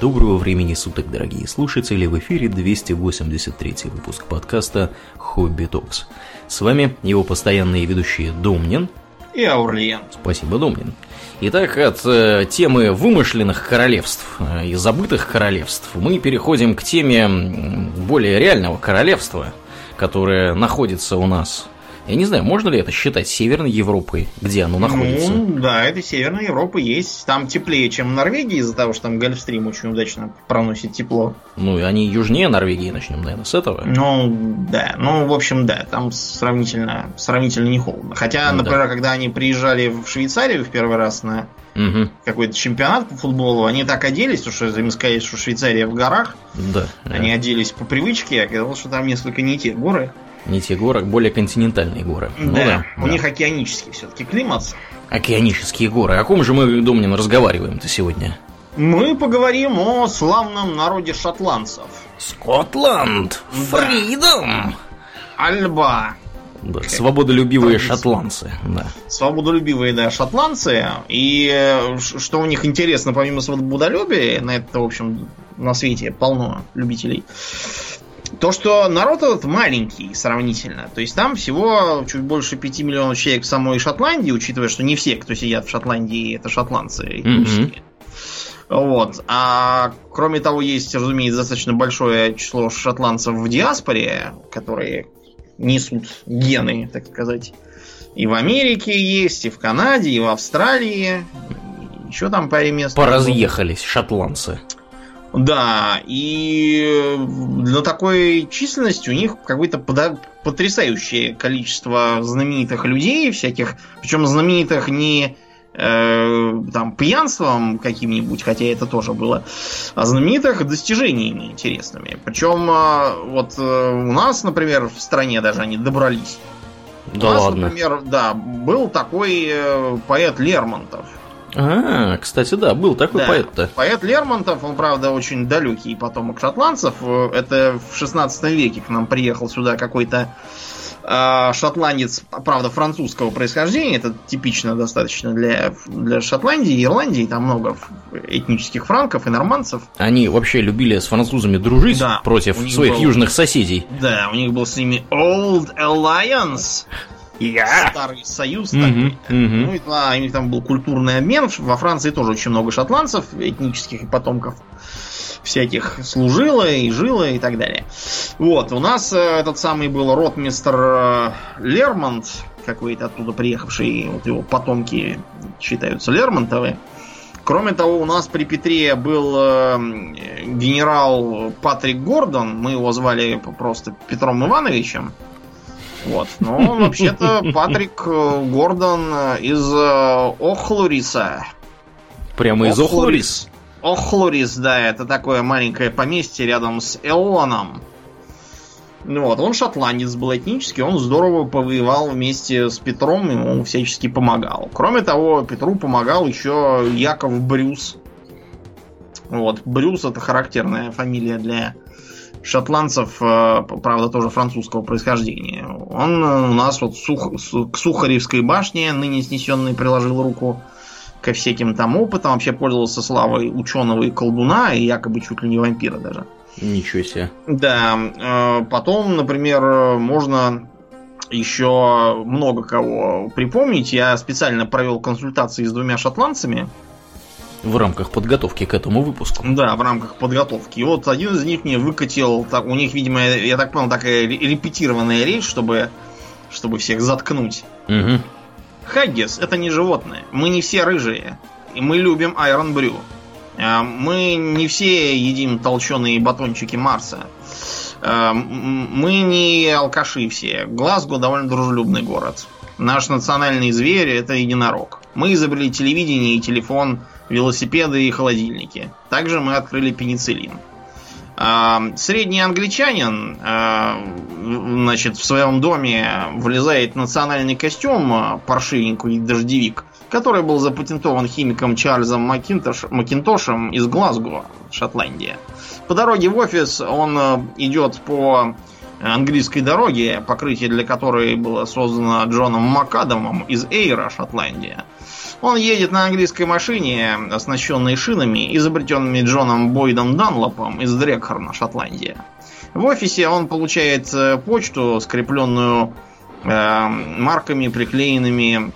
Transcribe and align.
Доброго 0.00 0.38
времени 0.38 0.72
суток, 0.72 1.10
дорогие 1.10 1.46
слушатели! 1.46 2.06
В 2.06 2.18
эфире 2.18 2.48
283 2.48 3.74
выпуск 3.90 4.24
подкаста 4.24 4.90
«Хобби 5.18 5.66
Токс». 5.66 6.06
С 6.48 6.62
вами 6.62 6.96
его 7.02 7.22
постоянные 7.22 7.84
ведущие 7.84 8.32
Домнин 8.32 8.88
и 9.34 9.44
Аурлиен. 9.44 10.00
Спасибо, 10.10 10.58
Домнин. 10.58 10.94
Итак, 11.42 11.76
от 11.76 12.00
э, 12.06 12.46
темы 12.48 12.92
вымышленных 12.92 13.68
королевств 13.68 14.38
э, 14.38 14.68
и 14.68 14.74
забытых 14.74 15.28
королевств 15.28 15.90
мы 15.94 16.18
переходим 16.18 16.74
к 16.74 16.82
теме 16.82 17.28
более 17.28 18.38
реального 18.38 18.78
королевства, 18.78 19.52
которое 19.98 20.54
находится 20.54 21.18
у 21.18 21.26
нас 21.26 21.68
я 22.06 22.14
не 22.14 22.24
знаю, 22.24 22.44
можно 22.44 22.68
ли 22.68 22.78
это 22.78 22.90
считать 22.90 23.28
Северной 23.28 23.70
Европой, 23.70 24.28
где 24.40 24.64
оно 24.64 24.78
находится? 24.78 25.30
Ну, 25.30 25.60
да, 25.60 25.84
это 25.84 26.02
Северная 26.02 26.44
Европа 26.44 26.78
есть. 26.78 27.24
Там 27.26 27.46
теплее, 27.46 27.88
чем 27.90 28.08
в 28.08 28.12
Норвегии, 28.12 28.58
из-за 28.58 28.74
того, 28.74 28.92
что 28.92 29.02
там 29.02 29.18
Гольфстрим 29.18 29.66
очень 29.66 29.90
удачно 29.90 30.32
проносит 30.48 30.92
тепло. 30.92 31.34
Ну, 31.56 31.78
и 31.78 31.82
они 31.82 32.06
южнее 32.06 32.48
Норвегии, 32.48 32.90
начнем, 32.90 33.22
наверное, 33.22 33.44
с 33.44 33.54
этого. 33.54 33.82
Ну, 33.84 34.66
да. 34.70 34.94
Ну, 34.98 35.26
в 35.26 35.32
общем, 35.32 35.66
да, 35.66 35.86
там 35.90 36.10
сравнительно, 36.12 37.12
сравнительно 37.16 37.68
не 37.68 37.78
холодно. 37.78 38.14
Хотя, 38.14 38.50
например, 38.52 38.84
да. 38.84 38.88
когда 38.88 39.12
они 39.12 39.28
приезжали 39.28 39.88
в 39.88 40.06
Швейцарию 40.08 40.64
в 40.64 40.68
первый 40.68 40.96
раз 40.96 41.22
на 41.22 41.48
угу. 41.74 42.08
какой-то 42.24 42.54
чемпионат 42.54 43.08
по 43.08 43.16
футболу, 43.16 43.64
они 43.66 43.84
так 43.84 44.04
оделись, 44.04 44.40
потому 44.40 44.70
что 44.70 44.80
им 44.80 44.90
сказали, 44.90 45.18
что 45.20 45.36
Швейцария 45.36 45.86
в 45.86 45.94
горах. 45.94 46.36
Да. 46.54 46.86
Они 47.04 47.28
да. 47.28 47.34
оделись 47.34 47.72
по 47.72 47.84
привычке, 47.84 48.42
а 48.42 48.44
оказалось, 48.46 48.78
что 48.78 48.88
там 48.88 49.06
несколько 49.06 49.42
не 49.42 49.58
те 49.58 49.72
горы. 49.72 50.12
Не 50.46 50.60
те 50.60 50.74
горы, 50.76 51.02
более 51.02 51.30
континентальные 51.30 52.04
горы. 52.04 52.30
Да, 52.38 52.44
ну, 52.44 52.52
да 52.52 52.84
у 52.96 53.02
да. 53.02 53.08
них 53.12 53.24
океанический 53.24 53.92
все-таки 53.92 54.24
климат. 54.24 54.74
Океанические 55.08 55.90
горы. 55.90 56.16
О 56.16 56.24
ком 56.24 56.44
же 56.44 56.54
мы, 56.54 56.80
Домнин, 56.80 57.12
разговариваем-то 57.14 57.88
сегодня? 57.88 58.38
Мы 58.76 59.16
поговорим 59.16 59.78
о 59.78 60.06
славном 60.06 60.76
народе 60.76 61.12
шотландцев. 61.12 61.86
Скотланд! 62.18 63.42
Фридом! 63.50 64.74
Альба! 65.36 66.14
Да, 66.62 66.82
свободолюбивые 66.82 67.78
Традиция. 67.78 67.96
шотландцы. 67.96 68.52
Да. 68.64 68.86
Свободолюбивые, 69.08 69.94
да, 69.94 70.10
шотландцы. 70.10 70.88
И 71.08 71.50
э, 71.50 71.98
что 71.98 72.38
у 72.38 72.44
них 72.44 72.66
интересно, 72.66 73.14
помимо 73.14 73.40
свободолюбия, 73.40 74.42
на 74.42 74.56
это, 74.56 74.80
в 74.80 74.84
общем, 74.84 75.28
на 75.56 75.72
свете 75.72 76.10
полно 76.12 76.62
любителей 76.74 77.24
то, 78.38 78.52
что 78.52 78.88
народ 78.88 79.22
этот 79.22 79.44
маленький 79.44 80.14
сравнительно. 80.14 80.88
То 80.94 81.00
есть 81.00 81.14
там 81.14 81.34
всего 81.34 82.04
чуть 82.08 82.22
больше 82.22 82.56
5 82.56 82.80
миллионов 82.80 83.18
человек 83.18 83.42
в 83.42 83.46
самой 83.46 83.78
Шотландии, 83.78 84.30
учитывая, 84.30 84.68
что 84.68 84.82
не 84.82 84.96
все, 84.96 85.16
кто 85.16 85.34
сидят 85.34 85.66
в 85.66 85.70
Шотландии, 85.70 86.36
это 86.36 86.48
шотландцы. 86.48 87.06
Mm-hmm. 87.06 87.74
Вот. 88.70 89.24
А 89.26 89.92
кроме 90.12 90.38
того, 90.38 90.60
есть, 90.60 90.94
разумеется, 90.94 91.38
достаточно 91.40 91.72
большое 91.72 92.34
число 92.34 92.70
шотландцев 92.70 93.34
в 93.34 93.48
диаспоре, 93.48 94.32
которые 94.52 95.08
несут 95.58 96.04
гены, 96.24 96.88
так 96.90 97.06
сказать. 97.06 97.52
И 98.14 98.26
в 98.26 98.34
Америке 98.34 98.98
есть, 98.98 99.44
и 99.44 99.50
в 99.50 99.58
Канаде, 99.58 100.10
и 100.10 100.20
в 100.20 100.28
Австралии. 100.28 101.24
Еще 102.08 102.28
там 102.28 102.48
паре 102.48 102.70
мест. 102.70 102.96
Поразъехались 102.96 103.82
шотландцы. 103.82 104.60
Да, 105.32 106.00
и 106.06 107.16
для 107.18 107.82
такой 107.82 108.48
численности 108.50 109.10
у 109.10 109.12
них 109.12 109.36
какое-то 109.44 109.78
потрясающее 110.42 111.34
количество 111.34 112.18
знаменитых 112.20 112.84
людей 112.84 113.30
всяких, 113.30 113.76
причем 114.00 114.26
знаменитых 114.26 114.88
не 114.88 115.36
э, 115.74 116.62
там 116.72 116.96
пьянством 116.96 117.78
каким-нибудь, 117.78 118.42
хотя 118.42 118.64
это 118.64 118.86
тоже 118.86 119.12
было, 119.12 119.44
а 119.94 120.04
знаменитых 120.04 120.66
достижениями 120.66 121.44
интересными. 121.44 122.18
Причем 122.24 122.68
э, 122.68 123.30
вот 123.30 123.54
э, 123.56 123.62
у 123.62 124.12
нас, 124.12 124.42
например, 124.42 124.88
в 124.88 125.00
стране 125.00 125.40
даже 125.40 125.60
они 125.60 125.76
добрались. 125.76 126.38
Да 127.14 127.28
у 127.28 127.32
нас, 127.32 127.42
ладно. 127.42 127.60
например, 127.62 128.00
да, 128.04 128.34
был 128.34 128.88
такой 128.88 129.46
э, 129.48 129.98
поэт 130.08 130.40
Лермонтов. 130.40 131.06
А, 131.54 132.16
кстати, 132.18 132.54
да, 132.54 132.74
был 132.74 132.94
такой 132.94 133.22
да. 133.22 133.28
поэт-то. 133.28 133.70
Поэт 133.74 134.02
Лермонтов, 134.02 134.64
он, 134.64 134.76
правда, 134.76 135.10
очень 135.10 135.46
далекий 135.46 135.94
потомок 135.94 136.40
шотландцев. 136.40 136.94
Это 137.02 137.78
в 137.90 137.96
16 137.96 138.42
веке 138.44 138.80
к 138.80 138.88
нам 138.88 139.06
приехал 139.06 139.48
сюда 139.48 139.76
какой-то 139.76 140.34
э, 141.02 141.52
шотландец, 141.54 142.22
правда, 142.44 142.70
французского 142.70 143.30
происхождения. 143.30 143.96
Это 143.96 144.14
типично 144.26 144.74
достаточно 144.76 145.32
для, 145.32 145.74
для 145.86 146.20
Шотландии 146.20 146.72
и 146.72 146.84
Ирландии. 146.84 147.26
Там 147.26 147.44
много 147.44 147.76
этнических 148.26 148.86
франков 148.86 149.26
и 149.26 149.30
нормандцев. 149.30 149.82
Они 149.98 150.28
вообще 150.28 150.60
любили 150.60 150.98
с 150.98 151.06
французами 151.06 151.56
дружить 151.56 151.98
да, 151.98 152.20
против 152.24 152.56
своих 152.70 152.94
был, 152.94 153.02
южных 153.02 153.30
соседей. 153.30 153.86
Да, 154.00 154.28
у 154.32 154.36
них 154.36 154.52
был 154.52 154.66
с 154.66 154.76
ними 154.76 155.04
Old 155.10 155.74
Alliance. 155.76 156.86
Я. 157.40 157.88
Старый 157.90 158.24
союз 158.24 158.72
mm-hmm, 158.72 158.88
такой. 158.88 159.18
Mm-hmm. 159.28 159.66
Ну, 159.66 159.74
и, 159.74 159.80
а, 159.88 160.14
у 160.14 160.20
них 160.20 160.32
там 160.32 160.50
был 160.50 160.62
культурный 160.62 161.18
обмен. 161.18 161.48
Во 161.58 161.76
Франции 161.76 162.10
тоже 162.10 162.32
очень 162.32 162.50
много 162.50 162.70
шотландцев, 162.70 163.24
этнических 163.34 164.02
и 164.02 164.06
потомков 164.06 164.54
всяких 165.42 166.00
служило 166.02 166.68
и 166.68 166.90
жило 166.90 167.28
и 167.28 167.38
так 167.38 167.58
далее. 167.58 167.84
Вот, 168.38 168.72
у 168.72 168.78
нас 168.78 169.12
э, 169.12 169.18
этот 169.18 169.58
самый 169.58 169.88
был 169.88 170.14
ротмистер 170.14 170.74
э, 170.76 171.32
Лермонт, 171.58 172.26
какой-то 172.66 173.06
оттуда 173.06 173.32
приехавший, 173.32 174.08
вот 174.08 174.26
его 174.26 174.42
потомки 174.42 175.18
считаются 175.58 176.12
Лермонтовы. 176.12 176.76
Кроме 177.42 177.72
того, 177.72 177.98
у 178.00 178.04
нас 178.04 178.28
при 178.28 178.44
Петре 178.44 178.94
был 178.94 179.34
э, 179.38 179.78
генерал 180.46 181.52
Патрик 181.62 181.98
Гордон, 181.98 182.58
мы 182.58 182.72
его 182.72 182.92
звали 182.92 183.40
просто 183.58 183.94
Петром 184.08 184.46
Ивановичем. 184.46 185.12
Вот. 186.06 186.28
Он 186.40 186.80
вообще-то 186.80 187.42
Патрик 187.54 188.02
э, 188.06 188.44
Гордон 188.50 189.12
э, 189.12 189.40
из 189.40 189.72
э, 189.72 190.34
Охлуриса. 190.40 191.44
Прямо 192.36 192.68
из 192.68 192.78
Охлурис? 192.78 193.48
Охлурис, 193.82 194.56
да, 194.56 194.78
это 194.78 195.04
такое 195.04 195.42
маленькое 195.42 195.90
поместье 195.90 196.46
рядом 196.46 196.80
с 196.80 196.98
Элоном. 197.02 197.82
Ну 199.04 199.24
вот, 199.24 199.40
он 199.40 199.54
шотландец 199.54 200.14
был 200.14 200.36
этнический, 200.36 200.82
он 200.82 200.98
здорово 200.98 201.44
повоевал 201.44 202.10
вместе 202.10 202.68
с 202.68 202.78
Петром, 202.78 203.30
ему 203.30 203.64
всячески 203.64 204.08
помогал. 204.08 204.68
Кроме 204.72 205.00
того, 205.00 205.42
Петру 205.42 205.74
помогал 205.76 206.26
еще 206.26 206.86
Яков 206.94 207.40
Брюс. 207.40 207.96
Вот, 209.30 209.62
Брюс 209.64 210.04
это 210.04 210.20
характерная 210.20 210.90
фамилия 210.90 211.38
для 211.38 211.74
шотландцев, 212.42 213.20
э, 213.20 213.62
правда, 213.82 214.08
тоже 214.08 214.30
французского 214.30 214.82
происхождения. 214.82 215.66
Он 215.66 216.24
э, 216.24 216.50
у 216.50 216.54
нас 216.54 216.80
вот 216.80 216.96
сух, 216.96 217.32
к 217.72 217.76
Сухаревской 217.76 218.42
башне, 218.42 218.92
ныне 218.92 219.22
снесенной, 219.22 219.74
приложил 219.74 220.22
руку 220.22 220.60
ко 221.20 221.32
всяким 221.32 221.74
там 221.74 221.96
опытам, 221.96 222.32
вообще 222.32 222.52
пользовался 222.52 223.02
славой 223.02 223.50
ученого 223.50 224.02
и 224.02 224.10
колдуна, 224.10 224.72
и 224.72 224.84
якобы 224.84 225.20
чуть 225.20 225.42
ли 225.42 225.48
не 225.48 225.58
вампира 225.58 225.98
даже. 225.98 226.24
Ничего 226.60 227.02
себе. 227.02 227.30
Да. 227.46 227.98
Э, 228.18 228.64
потом, 228.64 229.16
например, 229.16 229.98
можно 229.98 230.68
еще 231.30 232.22
много 232.24 232.62
кого 232.62 233.30
припомнить. 233.34 233.92
Я 233.92 234.16
специально 234.16 234.66
провел 234.66 235.00
консультации 235.00 235.64
с 235.64 235.72
двумя 235.72 235.96
шотландцами. 235.96 236.68
В 237.62 237.76
рамках 237.76 238.10
подготовки 238.10 238.64
к 238.64 238.72
этому 238.72 239.02
выпуску. 239.02 239.44
Да, 239.46 239.76
в 239.76 239.82
рамках 239.82 240.16
подготовки. 240.16 240.80
И 240.80 240.84
вот 240.84 241.08
один 241.08 241.34
из 241.34 241.44
них 241.44 241.64
мне 241.64 241.78
выкатил, 241.78 242.46
так, 242.50 242.64
у 242.64 242.74
них, 242.74 242.94
видимо, 242.94 243.20
я 243.20 243.56
так 243.56 243.72
понял, 243.72 243.90
такая 243.90 244.26
репетированная 244.26 245.24
речь, 245.24 245.44
чтобы, 245.44 245.90
чтобы 246.50 246.78
всех 246.78 247.02
заткнуть. 247.02 247.64
Угу. 247.88 248.20
Хаггис 248.84 249.38
это 249.38 249.56
не 249.56 249.70
животное. 249.70 250.24
Мы 250.32 250.48
не 250.48 250.62
все 250.62 250.84
рыжие. 250.84 251.38
И 251.74 251.80
мы 251.80 251.98
любим 251.98 252.34
Айрон 252.36 252.72
Брю. 252.72 252.94
А, 253.58 253.82
мы 253.82 254.34
не 254.36 254.66
все 254.66 255.16
едим 255.16 255.58
толченые 255.58 256.18
батончики 256.18 256.76
Марса. 256.76 257.26
А, 258.00 258.32
мы 258.32 259.20
не 259.20 259.68
алкаши 259.70 260.28
все. 260.28 260.64
Глазго 260.66 261.18
довольно 261.18 261.48
дружелюбный 261.48 262.02
город. 262.02 262.46
Наш 262.78 263.08
национальный 263.10 263.70
зверь 263.72 264.08
это 264.08 264.32
единорог. 264.32 265.00
Мы 265.14 265.34
изобрели 265.34 265.70
телевидение 265.70 266.36
и 266.36 266.40
телефон 266.40 267.00
велосипеды 267.30 268.06
и 268.06 268.10
холодильники. 268.10 268.90
Также 269.08 269.40
мы 269.40 269.54
открыли 269.54 269.92
пенициллин. 269.92 270.52
А, 271.42 271.80
средний 271.96 272.40
англичанин 272.40 273.38
а, 273.42 273.98
значит, 274.42 275.16
в 275.16 275.24
своем 275.24 275.62
доме 275.62 276.24
влезает 276.34 276.96
национальный 276.96 277.56
костюм 277.56 278.12
а, 278.12 278.40
паршивенький 278.46 279.20
дождевик, 279.20 279.86
который 280.10 280.42
был 280.42 280.58
запатентован 280.58 281.26
химиком 281.26 281.76
Чарльзом 281.76 282.20
Макинтош, 282.20 282.84
Макинтошем 282.90 283.70
из 283.70 283.86
Глазго, 283.86 284.44
Шотландия. 284.70 285.38
По 285.88 285.94
дороге 285.94 286.28
в 286.28 286.36
офис 286.36 286.82
он 286.82 287.18
идет 287.56 288.00
по 288.02 288.54
английской 289.00 289.60
дороге, 289.60 290.22
покрытие 290.26 290.68
для 290.68 290.84
которой 290.84 291.36
было 291.36 291.64
создано 291.64 292.22
Джоном 292.24 292.62
Макадамом 292.64 293.44
из 293.48 293.64
Эйра, 293.70 294.10
Шотландия. 294.10 294.84
Он 295.42 295.56
едет 295.56 295.90
на 295.90 296.04
английской 296.04 296.44
машине, 296.44 297.14
оснащенной 297.30 297.96
шинами, 297.96 298.54
изобретенными 298.56 299.22
Джоном 299.22 299.72
Бойдом 299.72 300.16
Данлопом 300.16 300.80
из 300.82 300.94
Дрекхорна, 300.94 301.54
Шотландия. 301.54 302.16
В 302.74 302.84
офисе 302.84 303.26
он 303.28 303.48
получает 303.48 304.12
э, 304.12 304.36
почту, 304.36 305.00
скрепленную 305.00 305.94
э, 306.44 306.88
марками, 306.88 307.68
приклеенными 307.68 308.72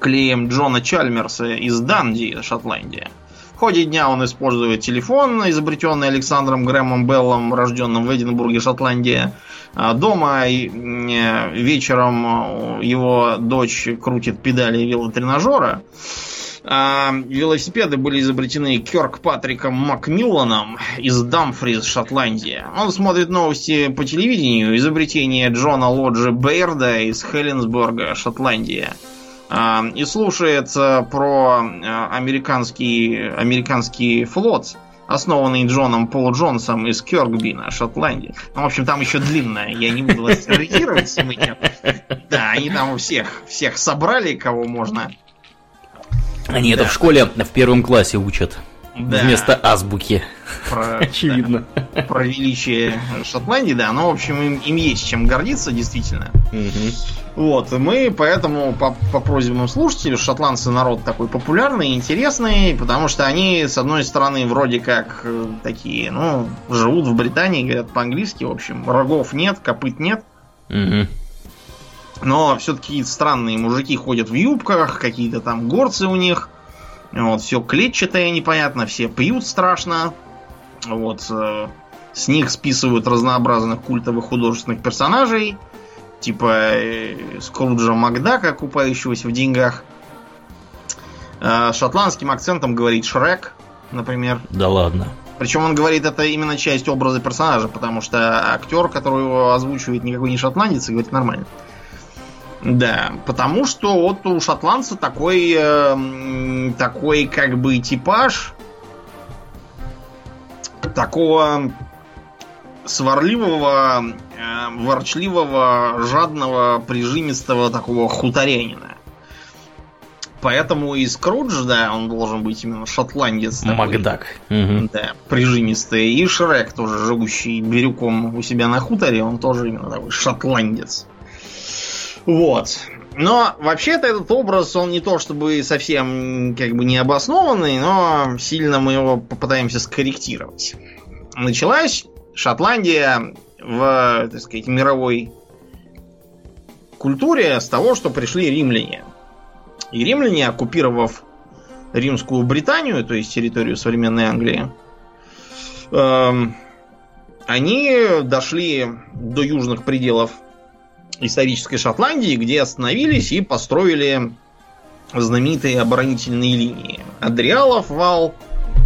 клеем 0.00 0.48
Джона 0.48 0.80
Чальмерса 0.80 1.46
из 1.46 1.78
Данди, 1.80 2.40
Шотландия. 2.42 3.10
В 3.54 3.58
ходе 3.58 3.84
дня 3.84 4.08
он 4.08 4.24
использует 4.24 4.80
телефон, 4.80 5.48
изобретенный 5.50 6.08
Александром 6.08 6.64
Грэмом 6.64 7.06
Беллом, 7.06 7.52
рожденным 7.52 8.06
в 8.06 8.14
Эдинбурге, 8.14 8.60
Шотландия. 8.60 9.34
А 9.74 9.94
дома 9.94 10.46
э, 10.48 10.68
вечером 11.54 12.80
его 12.80 13.36
дочь 13.38 13.88
крутит 14.00 14.40
педали 14.40 14.82
велотренажера. 14.84 15.82
А 16.70 17.12
велосипеды 17.12 17.96
были 17.96 18.20
изобретены 18.20 18.78
Кёрк 18.78 19.20
Патриком 19.20 19.74
Макмилланом 19.74 20.76
из 20.98 21.22
Дамфрис, 21.22 21.84
Шотландия. 21.84 22.66
Он 22.76 22.92
смотрит 22.92 23.30
новости 23.30 23.88
по 23.88 24.04
телевидению. 24.04 24.76
Изобретение 24.76 25.48
Джона 25.48 25.88
Лоджи 25.88 26.30
Бейрда 26.30 27.00
из 27.00 27.22
Хелленсбурга, 27.24 28.14
Шотландия. 28.14 28.96
А, 29.48 29.82
и 29.94 30.04
слушает 30.04 30.70
про 30.74 31.62
а, 31.62 32.10
американский, 32.12 33.16
американский 33.16 34.24
флот, 34.24 34.76
основанный 35.08 35.66
Джоном 35.66 36.06
Пол 36.06 36.30
Джонсом 36.32 36.86
из 36.86 37.02
Кёркбина, 37.02 37.70
Шотландии. 37.72 38.34
Ну, 38.54 38.62
в 38.62 38.66
общем, 38.66 38.84
там 38.84 39.00
еще 39.00 39.18
длинная, 39.18 39.70
я 39.70 39.90
не 39.90 40.02
буду 40.02 40.22
вас 40.22 40.44
терроризировать 40.44 41.08
Да, 42.30 42.50
они 42.50 42.70
там 42.70 42.96
всех, 42.98 43.42
всех 43.48 43.78
собрали, 43.78 44.34
кого 44.34 44.64
можно. 44.64 45.10
Они 46.46 46.74
да. 46.74 46.82
это 46.82 46.90
в 46.90 46.92
школе 46.92 47.24
в 47.24 47.48
первом 47.48 47.82
классе 47.82 48.18
учат. 48.18 48.58
Да. 48.98 49.18
Вместо 49.18 49.58
азбуки. 49.62 50.22
Про, 50.68 50.98
Очевидно. 51.00 51.64
Да, 51.74 52.02
про 52.02 52.24
величие 52.24 53.00
Шотландии, 53.24 53.74
да. 53.74 53.92
Но, 53.92 54.08
в 54.10 54.14
общем, 54.14 54.40
им, 54.42 54.58
им 54.58 54.76
есть 54.76 55.06
чем 55.06 55.26
гордиться, 55.26 55.72
действительно. 55.72 56.30
Угу. 56.52 57.44
Вот. 57.44 57.70
Мы 57.72 58.12
поэтому 58.16 58.72
по, 58.72 58.96
по 59.12 59.20
просьбам 59.20 59.68
слушателей, 59.68 60.16
шотландцы 60.16 60.70
народ 60.70 61.04
такой 61.04 61.28
популярный, 61.28 61.94
интересный, 61.94 62.76
потому 62.76 63.08
что 63.08 63.26
они, 63.26 63.66
с 63.66 63.78
одной 63.78 64.02
стороны, 64.04 64.46
вроде 64.46 64.80
как 64.80 65.20
э, 65.24 65.46
такие, 65.62 66.10
ну, 66.10 66.48
живут 66.68 67.06
в 67.06 67.14
Британии, 67.14 67.62
говорят 67.62 67.90
по-английски, 67.90 68.44
в 68.44 68.50
общем, 68.50 68.88
рогов 68.90 69.32
нет, 69.32 69.58
копыт 69.60 70.00
нет. 70.00 70.24
Угу. 70.68 71.06
Но 72.22 72.56
все-таки 72.58 73.02
странные 73.04 73.58
мужики 73.58 73.96
ходят 73.96 74.28
в 74.28 74.34
юбках, 74.34 74.98
какие-то 74.98 75.40
там 75.40 75.68
горцы 75.68 76.06
у 76.06 76.16
них. 76.16 76.48
Вот, 77.12 77.40
все 77.40 77.60
клетчатое 77.60 78.30
непонятно, 78.30 78.86
все 78.86 79.08
пьют 79.08 79.46
страшно. 79.46 80.12
Вот, 80.86 81.26
э, 81.30 81.68
с 82.12 82.28
них 82.28 82.50
списывают 82.50 83.06
разнообразных 83.06 83.80
культовых 83.80 84.26
художественных 84.26 84.82
персонажей. 84.82 85.56
Типа 86.20 86.74
э, 86.74 87.40
Скруджа 87.40 87.94
Макдака, 87.94 88.52
купающегося 88.52 89.28
в 89.28 89.32
деньгах. 89.32 89.84
Э, 91.40 91.72
шотландским 91.72 92.30
акцентом 92.30 92.74
говорит 92.74 93.04
Шрек, 93.04 93.54
например. 93.90 94.40
Да 94.50 94.68
ладно. 94.68 95.08
Причем 95.38 95.62
он 95.62 95.74
говорит, 95.74 96.04
это 96.04 96.24
именно 96.24 96.56
часть 96.56 96.88
образа 96.88 97.20
персонажа, 97.20 97.68
потому 97.68 98.00
что 98.00 98.52
актер, 98.52 98.88
который 98.88 99.22
его 99.22 99.52
озвучивает, 99.52 100.02
никакой 100.02 100.30
не 100.30 100.36
шотландец, 100.36 100.88
и 100.88 100.92
говорит 100.92 101.12
нормально. 101.12 101.46
Да, 102.62 103.12
потому 103.24 103.66
что 103.66 104.00
вот 104.00 104.26
у 104.26 104.40
шотландца 104.40 104.96
такой, 104.96 105.54
э, 105.56 106.72
такой 106.76 107.26
как 107.26 107.58
бы 107.58 107.78
типаж 107.78 108.52
такого 110.94 111.70
сварливого, 112.84 114.04
э, 114.36 114.76
ворчливого, 114.76 116.02
жадного, 116.02 116.80
прижимистого 116.80 117.70
такого 117.70 118.08
хуторянина. 118.08 118.96
Поэтому 120.40 120.94
и 120.94 121.06
Скрудж, 121.06 121.64
да, 121.64 121.92
он 121.92 122.08
должен 122.08 122.42
быть 122.42 122.62
именно 122.62 122.86
шотландец. 122.86 123.60
Такой, 123.60 123.76
Макдак. 123.76 124.26
Угу. 124.50 124.88
Да, 124.92 125.12
прижимистый. 125.28 126.12
И 126.12 126.26
Шрек, 126.26 126.72
тоже 126.72 126.98
живущий 126.98 127.60
бирюком 127.60 128.36
у 128.36 128.42
себя 128.42 128.68
на 128.68 128.78
хуторе, 128.78 129.22
он 129.22 129.38
тоже 129.38 129.68
именно 129.68 129.90
такой 129.90 130.10
шотландец. 130.10 131.06
Вот. 132.28 132.80
Но 133.16 133.56
вообще-то 133.58 134.06
этот 134.06 134.30
образ, 134.30 134.76
он 134.76 134.90
не 134.90 135.00
то 135.00 135.18
чтобы 135.18 135.62
совсем 135.62 136.54
как 136.58 136.76
бы 136.76 136.84
необоснованный, 136.84 137.80
но 137.80 138.36
сильно 138.38 138.80
мы 138.80 138.92
его 138.92 139.16
попытаемся 139.16 139.80
скорректировать. 139.80 140.76
Началась 141.34 142.04
Шотландия 142.34 143.34
в, 143.58 144.28
так 144.30 144.40
сказать, 144.42 144.66
мировой 144.66 145.32
культуре 146.98 147.58
с 147.58 147.68
того, 147.70 147.94
что 147.94 148.10
пришли 148.10 148.50
римляне. 148.50 149.04
И 149.90 150.04
римляне, 150.04 150.48
оккупировав 150.48 151.22
римскую 151.94 152.42
Британию, 152.42 153.02
то 153.06 153.14
есть 153.14 153.32
территорию 153.32 153.78
современной 153.78 154.26
Англии, 154.26 154.70
эм, 155.92 156.54
они 157.46 158.20
дошли 158.22 158.86
до 159.14 159.40
южных 159.40 159.86
пределов 159.86 160.32
исторической 161.20 161.76
Шотландии, 161.76 162.36
где 162.36 162.62
остановились 162.62 163.32
и 163.32 163.40
построили 163.40 164.32
знаменитые 165.14 165.80
оборонительные 165.80 166.56
линии. 166.56 167.00
Адриалов 167.20 167.90
вал, 167.90 168.34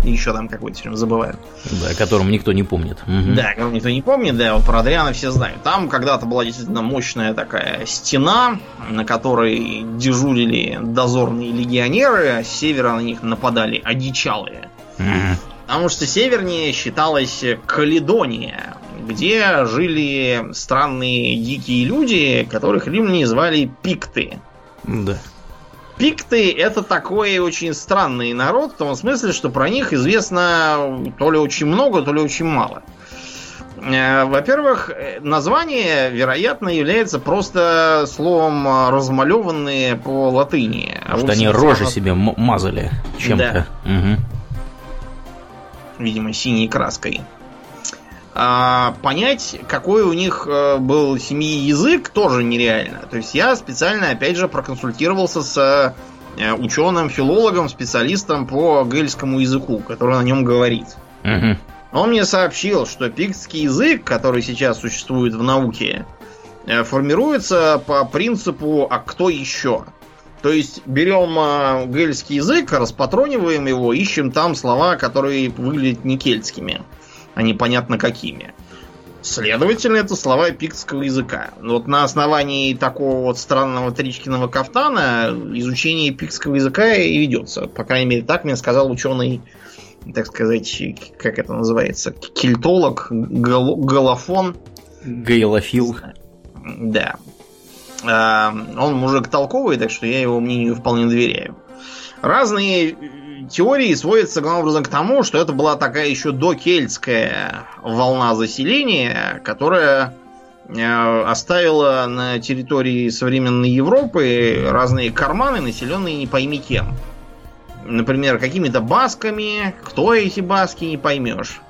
еще 0.05 0.33
там 0.33 0.49
какой-то 0.49 0.79
фильм 0.79 0.97
забываю. 0.97 1.37
Да, 1.65 1.91
о 1.91 1.95
котором 1.95 2.31
никто 2.31 2.53
не 2.53 2.63
помнит. 2.63 2.99
Угу. 3.07 3.35
Да, 3.35 3.51
о 3.51 3.55
котором 3.55 3.73
никто 3.75 3.91
не 3.91 4.03
помнит, 4.03 4.37
да, 4.37 4.55
вот 4.55 4.65
про 4.65 4.81
Адриана 4.81 5.13
все 5.13 5.31
знают. 5.31 5.63
Там 5.63 5.89
когда-то 5.89 6.27
была 6.27 6.45
действительно 6.45 6.83
мощная 6.83 7.35
такая 7.35 7.87
стена, 7.87 8.59
на 8.91 9.05
которой 9.05 9.85
дежурили 9.97 10.79
дозорные 10.83 11.53
легионеры, 11.53 12.29
а 12.29 12.45
с 12.45 12.49
севера 12.49 12.95
на 12.95 13.01
них 13.01 13.23
нападали 13.23 13.81
одичалые. 13.83 14.69
Угу. 14.99 15.07
Потому 15.67 15.89
что 15.89 16.07
севернее 16.07 16.73
считалась 16.73 17.45
Каледония, 17.67 18.77
где 19.07 19.65
жили 19.67 20.49
странные 20.53 21.37
дикие 21.37 21.85
люди, 21.85 22.47
которых 22.51 22.87
римляне 22.87 23.27
звали 23.27 23.71
пикты. 23.83 24.39
Да. 24.85 25.19
Пикты 25.97 26.51
это 26.53 26.83
такой 26.83 27.39
очень 27.39 27.75
странный 27.75 28.33
народ, 28.33 28.73
в 28.73 28.77
том 28.77 28.95
смысле, 28.97 29.33
что 29.33 29.51
про 29.51 29.69
них 29.69 29.93
известно 29.93 31.05
то 31.19 31.31
ли 31.31 31.39
очень 31.39 31.67
много, 31.67 32.03
то 32.03 32.13
ли 32.13 32.21
очень 32.21 32.47
мало. 32.47 32.83
Э, 33.77 34.25
во-первых, 34.25 34.91
название, 35.21 36.11
вероятно, 36.11 36.69
является 36.69 37.19
просто 37.19 38.07
словом 38.09 38.89
размалеванные 38.91 39.97
по 39.97 40.31
латыни. 40.31 40.99
А 41.05 41.19
что 41.19 41.33
они 41.33 41.49
рожи 41.49 41.87
себе 41.87 42.15
мазали 42.15 42.91
чем-то. 43.19 43.67
Да. 43.85 43.91
Угу. 43.91 44.17
Видимо, 45.99 46.33
синей 46.33 46.69
краской 46.69 47.21
а, 48.35 48.95
понять, 49.03 49.61
какой 49.69 50.03
у 50.03 50.15
них 50.15 50.47
э, 50.49 50.79
был 50.79 51.19
семьи 51.19 51.59
язык, 51.59 52.09
тоже 52.09 52.43
нереально. 52.43 53.01
То 53.11 53.19
есть 53.19 53.35
я 53.35 53.55
специально, 53.57 54.11
опять 54.11 54.37
же, 54.37 54.49
проконсультировался 54.49 55.43
с 55.43 55.95
э, 56.39 56.53
ученым, 56.55 57.11
филологом, 57.11 57.69
специалистом 57.69 58.47
по 58.47 58.85
гельскому 58.85 59.41
языку, 59.41 59.81
который 59.81 60.17
на 60.17 60.23
нем 60.23 60.45
говорит. 60.45 60.87
Угу. 61.25 61.59
Он 61.93 62.09
мне 62.09 62.25
сообщил, 62.25 62.87
что 62.87 63.11
пиктский 63.11 63.65
язык, 63.65 64.03
который 64.03 64.41
сейчас 64.41 64.81
существует 64.81 65.35
в 65.35 65.43
науке, 65.43 66.07
э, 66.65 66.85
формируется 66.85 67.83
по 67.87 68.07
принципу 68.07 68.87
«а 68.91 68.99
кто 68.99 69.29
еще?». 69.29 69.85
То 70.41 70.51
есть 70.51 70.83
берем 70.87 71.93
гельский 71.93 72.37
язык, 72.37 72.73
распатрониваем 72.73 73.67
его, 73.67 73.93
ищем 73.93 74.33
там 74.33 74.55
слова, 74.55 74.97
которые 74.97 75.51
выглядят 75.51 76.05
не 76.05 76.17
кельтскими 76.17 76.81
а 77.35 77.43
непонятно 77.43 77.99
какими. 77.99 78.53
Следовательно, 79.23 79.99
это 79.99 80.17
слова 80.17 80.51
пиктского 80.51 81.03
языка. 81.03 81.51
Вот 81.61 81.87
на 81.87 82.03
основании 82.03 82.75
такого 82.75 83.23
вот 83.23 83.39
странного 83.39 83.93
Тричкиного 83.93 84.49
кафтана 84.49 85.33
изучение 85.55 86.11
пиктского 86.11 86.57
языка 86.57 86.95
и 86.95 87.19
ведется. 87.19 87.69
По 87.69 87.85
крайней 87.85 88.07
мере, 88.07 88.23
так 88.23 88.43
мне 88.43 88.57
сказал 88.57 88.91
ученый, 88.91 89.41
так 90.13 90.27
сказать, 90.27 90.83
как 91.19 91.39
это 91.39 91.53
называется, 91.53 92.11
кельтолог, 92.11 93.07
гол 93.11 93.77
голофон. 93.77 94.57
Гейлофил. 95.05 95.97
Да. 96.81 97.15
А, 98.05 98.53
он 98.77 98.95
мужик 98.95 99.29
толковый, 99.29 99.77
так 99.77 99.91
что 99.91 100.07
я 100.07 100.21
его 100.21 100.41
мнению 100.41 100.75
вполне 100.75 101.07
доверяю. 101.07 101.57
Разные 102.23 102.97
теории 103.51 103.95
сводятся 103.95 104.41
главным 104.41 104.63
образом 104.63 104.85
к 104.85 104.89
тому, 104.89 105.23
что 105.23 105.39
это 105.39 105.53
была 105.53 105.77
такая 105.77 106.09
еще 106.09 106.33
докельтская 106.33 107.65
волна 107.83 108.35
заселения, 108.35 109.41
которая 109.45 110.15
э, 110.69 111.23
оставила 111.25 112.07
на 112.09 112.39
территории 112.39 113.09
современной 113.09 113.71
Европы 113.71 114.67
разные 114.69 115.11
карманы, 115.11 115.61
населенные 115.61 116.17
не 116.17 116.27
пойми 116.27 116.59
кем. 116.59 116.95
например, 117.85 118.39
какими-то 118.39 118.81
басками. 118.81 119.75
Кто 119.83 120.15
эти 120.15 120.41
баски, 120.41 120.85
не 120.85 120.97
поймешь. 120.97 121.61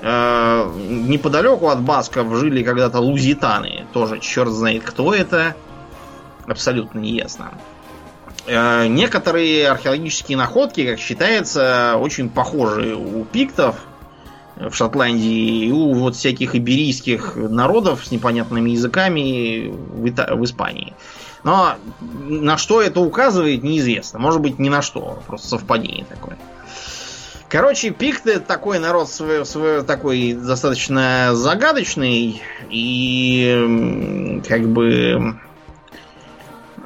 Э, 0.00 0.70
неподалеку 0.76 1.68
от 1.68 1.80
басков 1.80 2.34
жили 2.36 2.62
когда-то 2.62 3.00
лузитаны. 3.00 3.86
Тоже 3.92 4.20
черт 4.20 4.50
знает, 4.50 4.82
кто 4.84 5.14
это. 5.14 5.54
Абсолютно 6.46 6.98
неясно. 6.98 7.52
Некоторые 8.46 9.68
археологические 9.68 10.36
находки, 10.36 10.86
как 10.86 10.98
считается, 10.98 11.96
очень 11.98 12.28
похожи 12.28 12.94
у 12.94 13.24
пиктов 13.24 13.76
в 14.56 14.72
Шотландии 14.72 15.66
и 15.66 15.72
у 15.72 15.94
вот 15.94 16.16
всяких 16.16 16.54
иберийских 16.54 17.36
народов 17.36 18.04
с 18.06 18.10
непонятными 18.10 18.70
языками 18.70 19.68
в, 19.68 20.04
Ита- 20.06 20.34
в 20.34 20.44
Испании. 20.44 20.94
Но 21.42 21.74
на 22.00 22.56
что 22.56 22.80
это 22.80 23.00
указывает, 23.00 23.62
неизвестно. 23.62 24.18
Может 24.18 24.40
быть, 24.40 24.58
ни 24.58 24.68
на 24.68 24.80
что. 24.80 25.22
Просто 25.26 25.48
совпадение 25.48 26.04
такое. 26.04 26.38
Короче, 27.48 27.90
пикты 27.90 28.40
такой 28.40 28.78
народ 28.78 29.10
свой, 29.10 29.44
свой, 29.44 29.82
такой 29.84 30.32
достаточно 30.32 31.30
загадочный 31.34 32.42
и 32.70 34.40
как 34.48 34.68
бы 34.68 35.38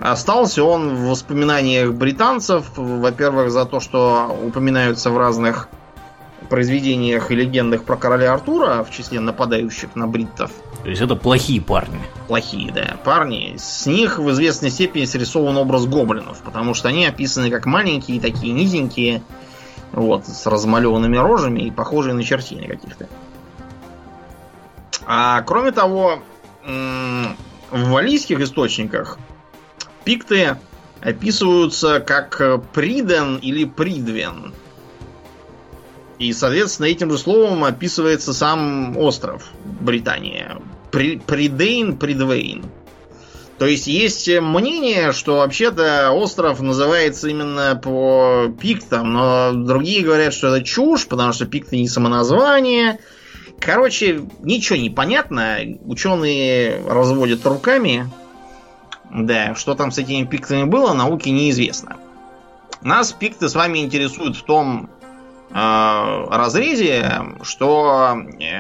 остался 0.01 0.65
он 0.65 0.95
в 0.95 1.09
воспоминаниях 1.09 1.93
британцев, 1.93 2.67
во-первых, 2.77 3.51
за 3.51 3.65
то, 3.65 3.81
что 3.81 4.39
упоминаются 4.45 5.11
в 5.11 5.19
разных 5.19 5.69
произведениях 6.49 7.31
и 7.31 7.35
легендах 7.35 7.85
про 7.85 7.97
короля 7.97 8.33
Артура 8.33 8.85
в 8.85 8.91
числе 8.91 9.21
нападающих 9.21 9.95
на 9.95 10.07
бриттов. 10.07 10.51
То 10.83 10.89
есть 10.89 11.03
это 11.03 11.17
плохие 11.17 11.61
парни. 11.61 12.01
Плохие, 12.27 12.73
да, 12.73 12.97
парни. 13.05 13.57
С 13.59 13.87
них 13.87 14.19
в 14.19 14.31
известной 14.31 14.71
степени 14.71 15.05
срисован 15.05 15.57
образ 15.57 15.87
гоблинов, 15.87 16.41
потому 16.43 16.75
что 16.75 16.89
они 16.89 17.05
описаны 17.07 17.51
как 17.51 17.67
маленькие, 17.67 18.21
такие 18.21 18.53
низенькие, 18.53 19.23
вот, 19.93 20.27
с 20.27 20.47
размалеванными 20.47 21.17
рожами 21.17 21.61
и 21.61 21.71
похожие 21.71 22.15
на 22.15 22.23
чертины 22.23 22.67
каких-то. 22.67 23.09
А 25.07 25.43
кроме 25.43 25.73
того, 25.73 26.21
в 26.65 27.91
валийских 27.91 28.41
источниках 28.41 29.19
пикты 30.05 30.57
описываются 31.01 32.01
как 32.01 32.63
Приден 32.73 33.37
или 33.37 33.65
Придвен. 33.65 34.53
И, 36.19 36.33
соответственно, 36.33 36.87
этим 36.87 37.11
же 37.11 37.19
словом 37.19 37.65
описывается 37.65 38.33
сам 38.33 38.97
остров 38.97 39.51
Британия. 39.65 40.61
При, 40.91 41.19
Придейн, 41.19 41.97
Придвейн. 41.97 42.65
То 43.59 43.67
есть 43.67 43.89
есть 43.89 44.29
мнение, 44.41 45.13
что 45.13 45.39
вообще-то 45.39 46.13
остров 46.13 46.61
называется 46.61 47.29
именно 47.29 47.79
по 47.83 48.47
пиктам, 48.61 49.13
но 49.13 49.53
другие 49.53 50.05
говорят, 50.05 50.33
что 50.33 50.55
это 50.55 50.65
чушь, 50.65 51.09
потому 51.09 51.33
что 51.33 51.45
пикты 51.45 51.77
не 51.77 51.89
самоназвание. 51.89 53.01
Короче, 53.59 54.23
ничего 54.41 54.79
не 54.79 54.91
понятно. 54.91 55.59
Ученые 55.85 56.81
разводят 56.87 57.45
руками. 57.45 58.09
Да, 59.11 59.55
что 59.55 59.75
там 59.75 59.91
с 59.91 59.99
этими 59.99 60.25
пиктами 60.25 60.65
было, 60.65 60.93
науке 60.93 61.31
неизвестно. 61.31 61.97
Нас 62.83 63.13
пикты 63.13 63.49
с 63.49 63.55
вами 63.55 63.79
интересуют 63.79 64.37
в 64.37 64.43
том 64.45 64.91
э, 65.51 65.55
разрезе, 65.55 67.23
что 67.43 68.17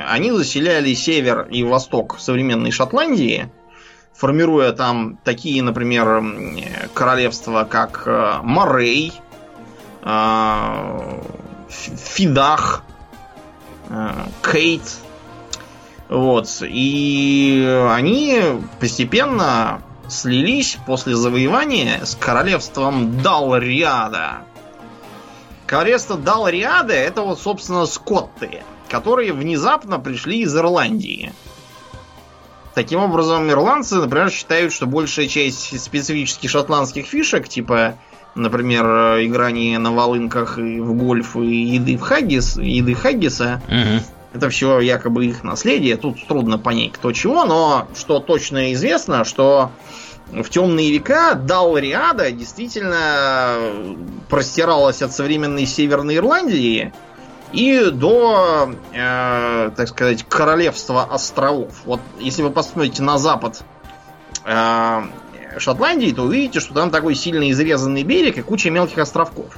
они 0.08 0.32
заселяли 0.32 0.94
север 0.94 1.46
и 1.50 1.62
восток 1.62 2.16
современной 2.18 2.70
Шотландии, 2.70 3.50
формируя 4.14 4.72
там 4.72 5.18
такие, 5.22 5.62
например, 5.62 6.24
королевства, 6.94 7.64
как 7.70 8.02
э, 8.06 8.38
Морей, 8.42 9.12
э, 10.02 11.20
Фидах, 11.68 12.82
э, 13.88 14.10
Кейт. 14.42 14.82
Вот. 16.08 16.48
И 16.62 17.86
они 17.90 18.42
постепенно 18.80 19.82
слились 20.08 20.78
после 20.86 21.14
завоевания 21.14 22.04
с 22.04 22.14
королевством 22.14 23.20
Далриада. 23.22 24.38
Королевство 25.66 26.16
Далриада 26.16 26.94
это 26.94 27.22
вот, 27.22 27.40
собственно, 27.40 27.86
скотты, 27.86 28.62
которые 28.88 29.32
внезапно 29.32 29.98
пришли 29.98 30.40
из 30.40 30.56
Ирландии. 30.56 31.32
Таким 32.74 33.00
образом, 33.00 33.50
ирландцы, 33.50 33.96
например, 33.96 34.30
считают, 34.30 34.72
что 34.72 34.86
большая 34.86 35.26
часть 35.26 35.80
специфических 35.80 36.48
шотландских 36.48 37.06
фишек, 37.06 37.48
типа, 37.48 37.98
например, 38.34 38.86
играние 39.24 39.78
на 39.78 39.92
волынках 39.92 40.58
и 40.58 40.80
в 40.80 40.94
гольф 40.94 41.36
и 41.36 41.74
еды 41.74 41.96
в 41.96 42.02
хаггис, 42.02 42.56
еды 42.56 42.94
хаггиса, 42.94 43.60
угу. 43.66 44.04
Это 44.32 44.50
все 44.50 44.80
якобы 44.80 45.26
их 45.26 45.42
наследие. 45.42 45.96
Тут 45.96 46.26
трудно 46.26 46.58
понять, 46.58 46.92
кто 46.92 47.12
чего, 47.12 47.44
но 47.44 47.88
что 47.96 48.20
точно 48.20 48.72
известно, 48.72 49.24
что 49.24 49.70
в 50.30 50.48
темные 50.50 50.90
века 50.90 51.34
Далриада 51.34 52.30
действительно 52.30 53.56
простиралась 54.28 55.00
от 55.02 55.12
современной 55.12 55.66
Северной 55.66 56.16
Ирландии 56.16 56.92
и 57.52 57.90
до, 57.90 58.70
э, 58.92 59.70
так 59.74 59.88
сказать, 59.88 60.24
королевства 60.28 61.04
островов. 61.04 61.72
Вот 61.86 62.00
если 62.18 62.42
вы 62.42 62.50
посмотрите 62.50 63.02
на 63.02 63.16
запад 63.16 63.62
э, 64.44 65.02
Шотландии, 65.56 66.12
то 66.12 66.24
увидите, 66.24 66.60
что 66.60 66.74
там 66.74 66.90
такой 66.90 67.14
сильно 67.14 67.50
изрезанный 67.50 68.02
берег 68.02 68.36
и 68.36 68.42
куча 68.42 68.70
мелких 68.70 68.98
островков. 68.98 69.56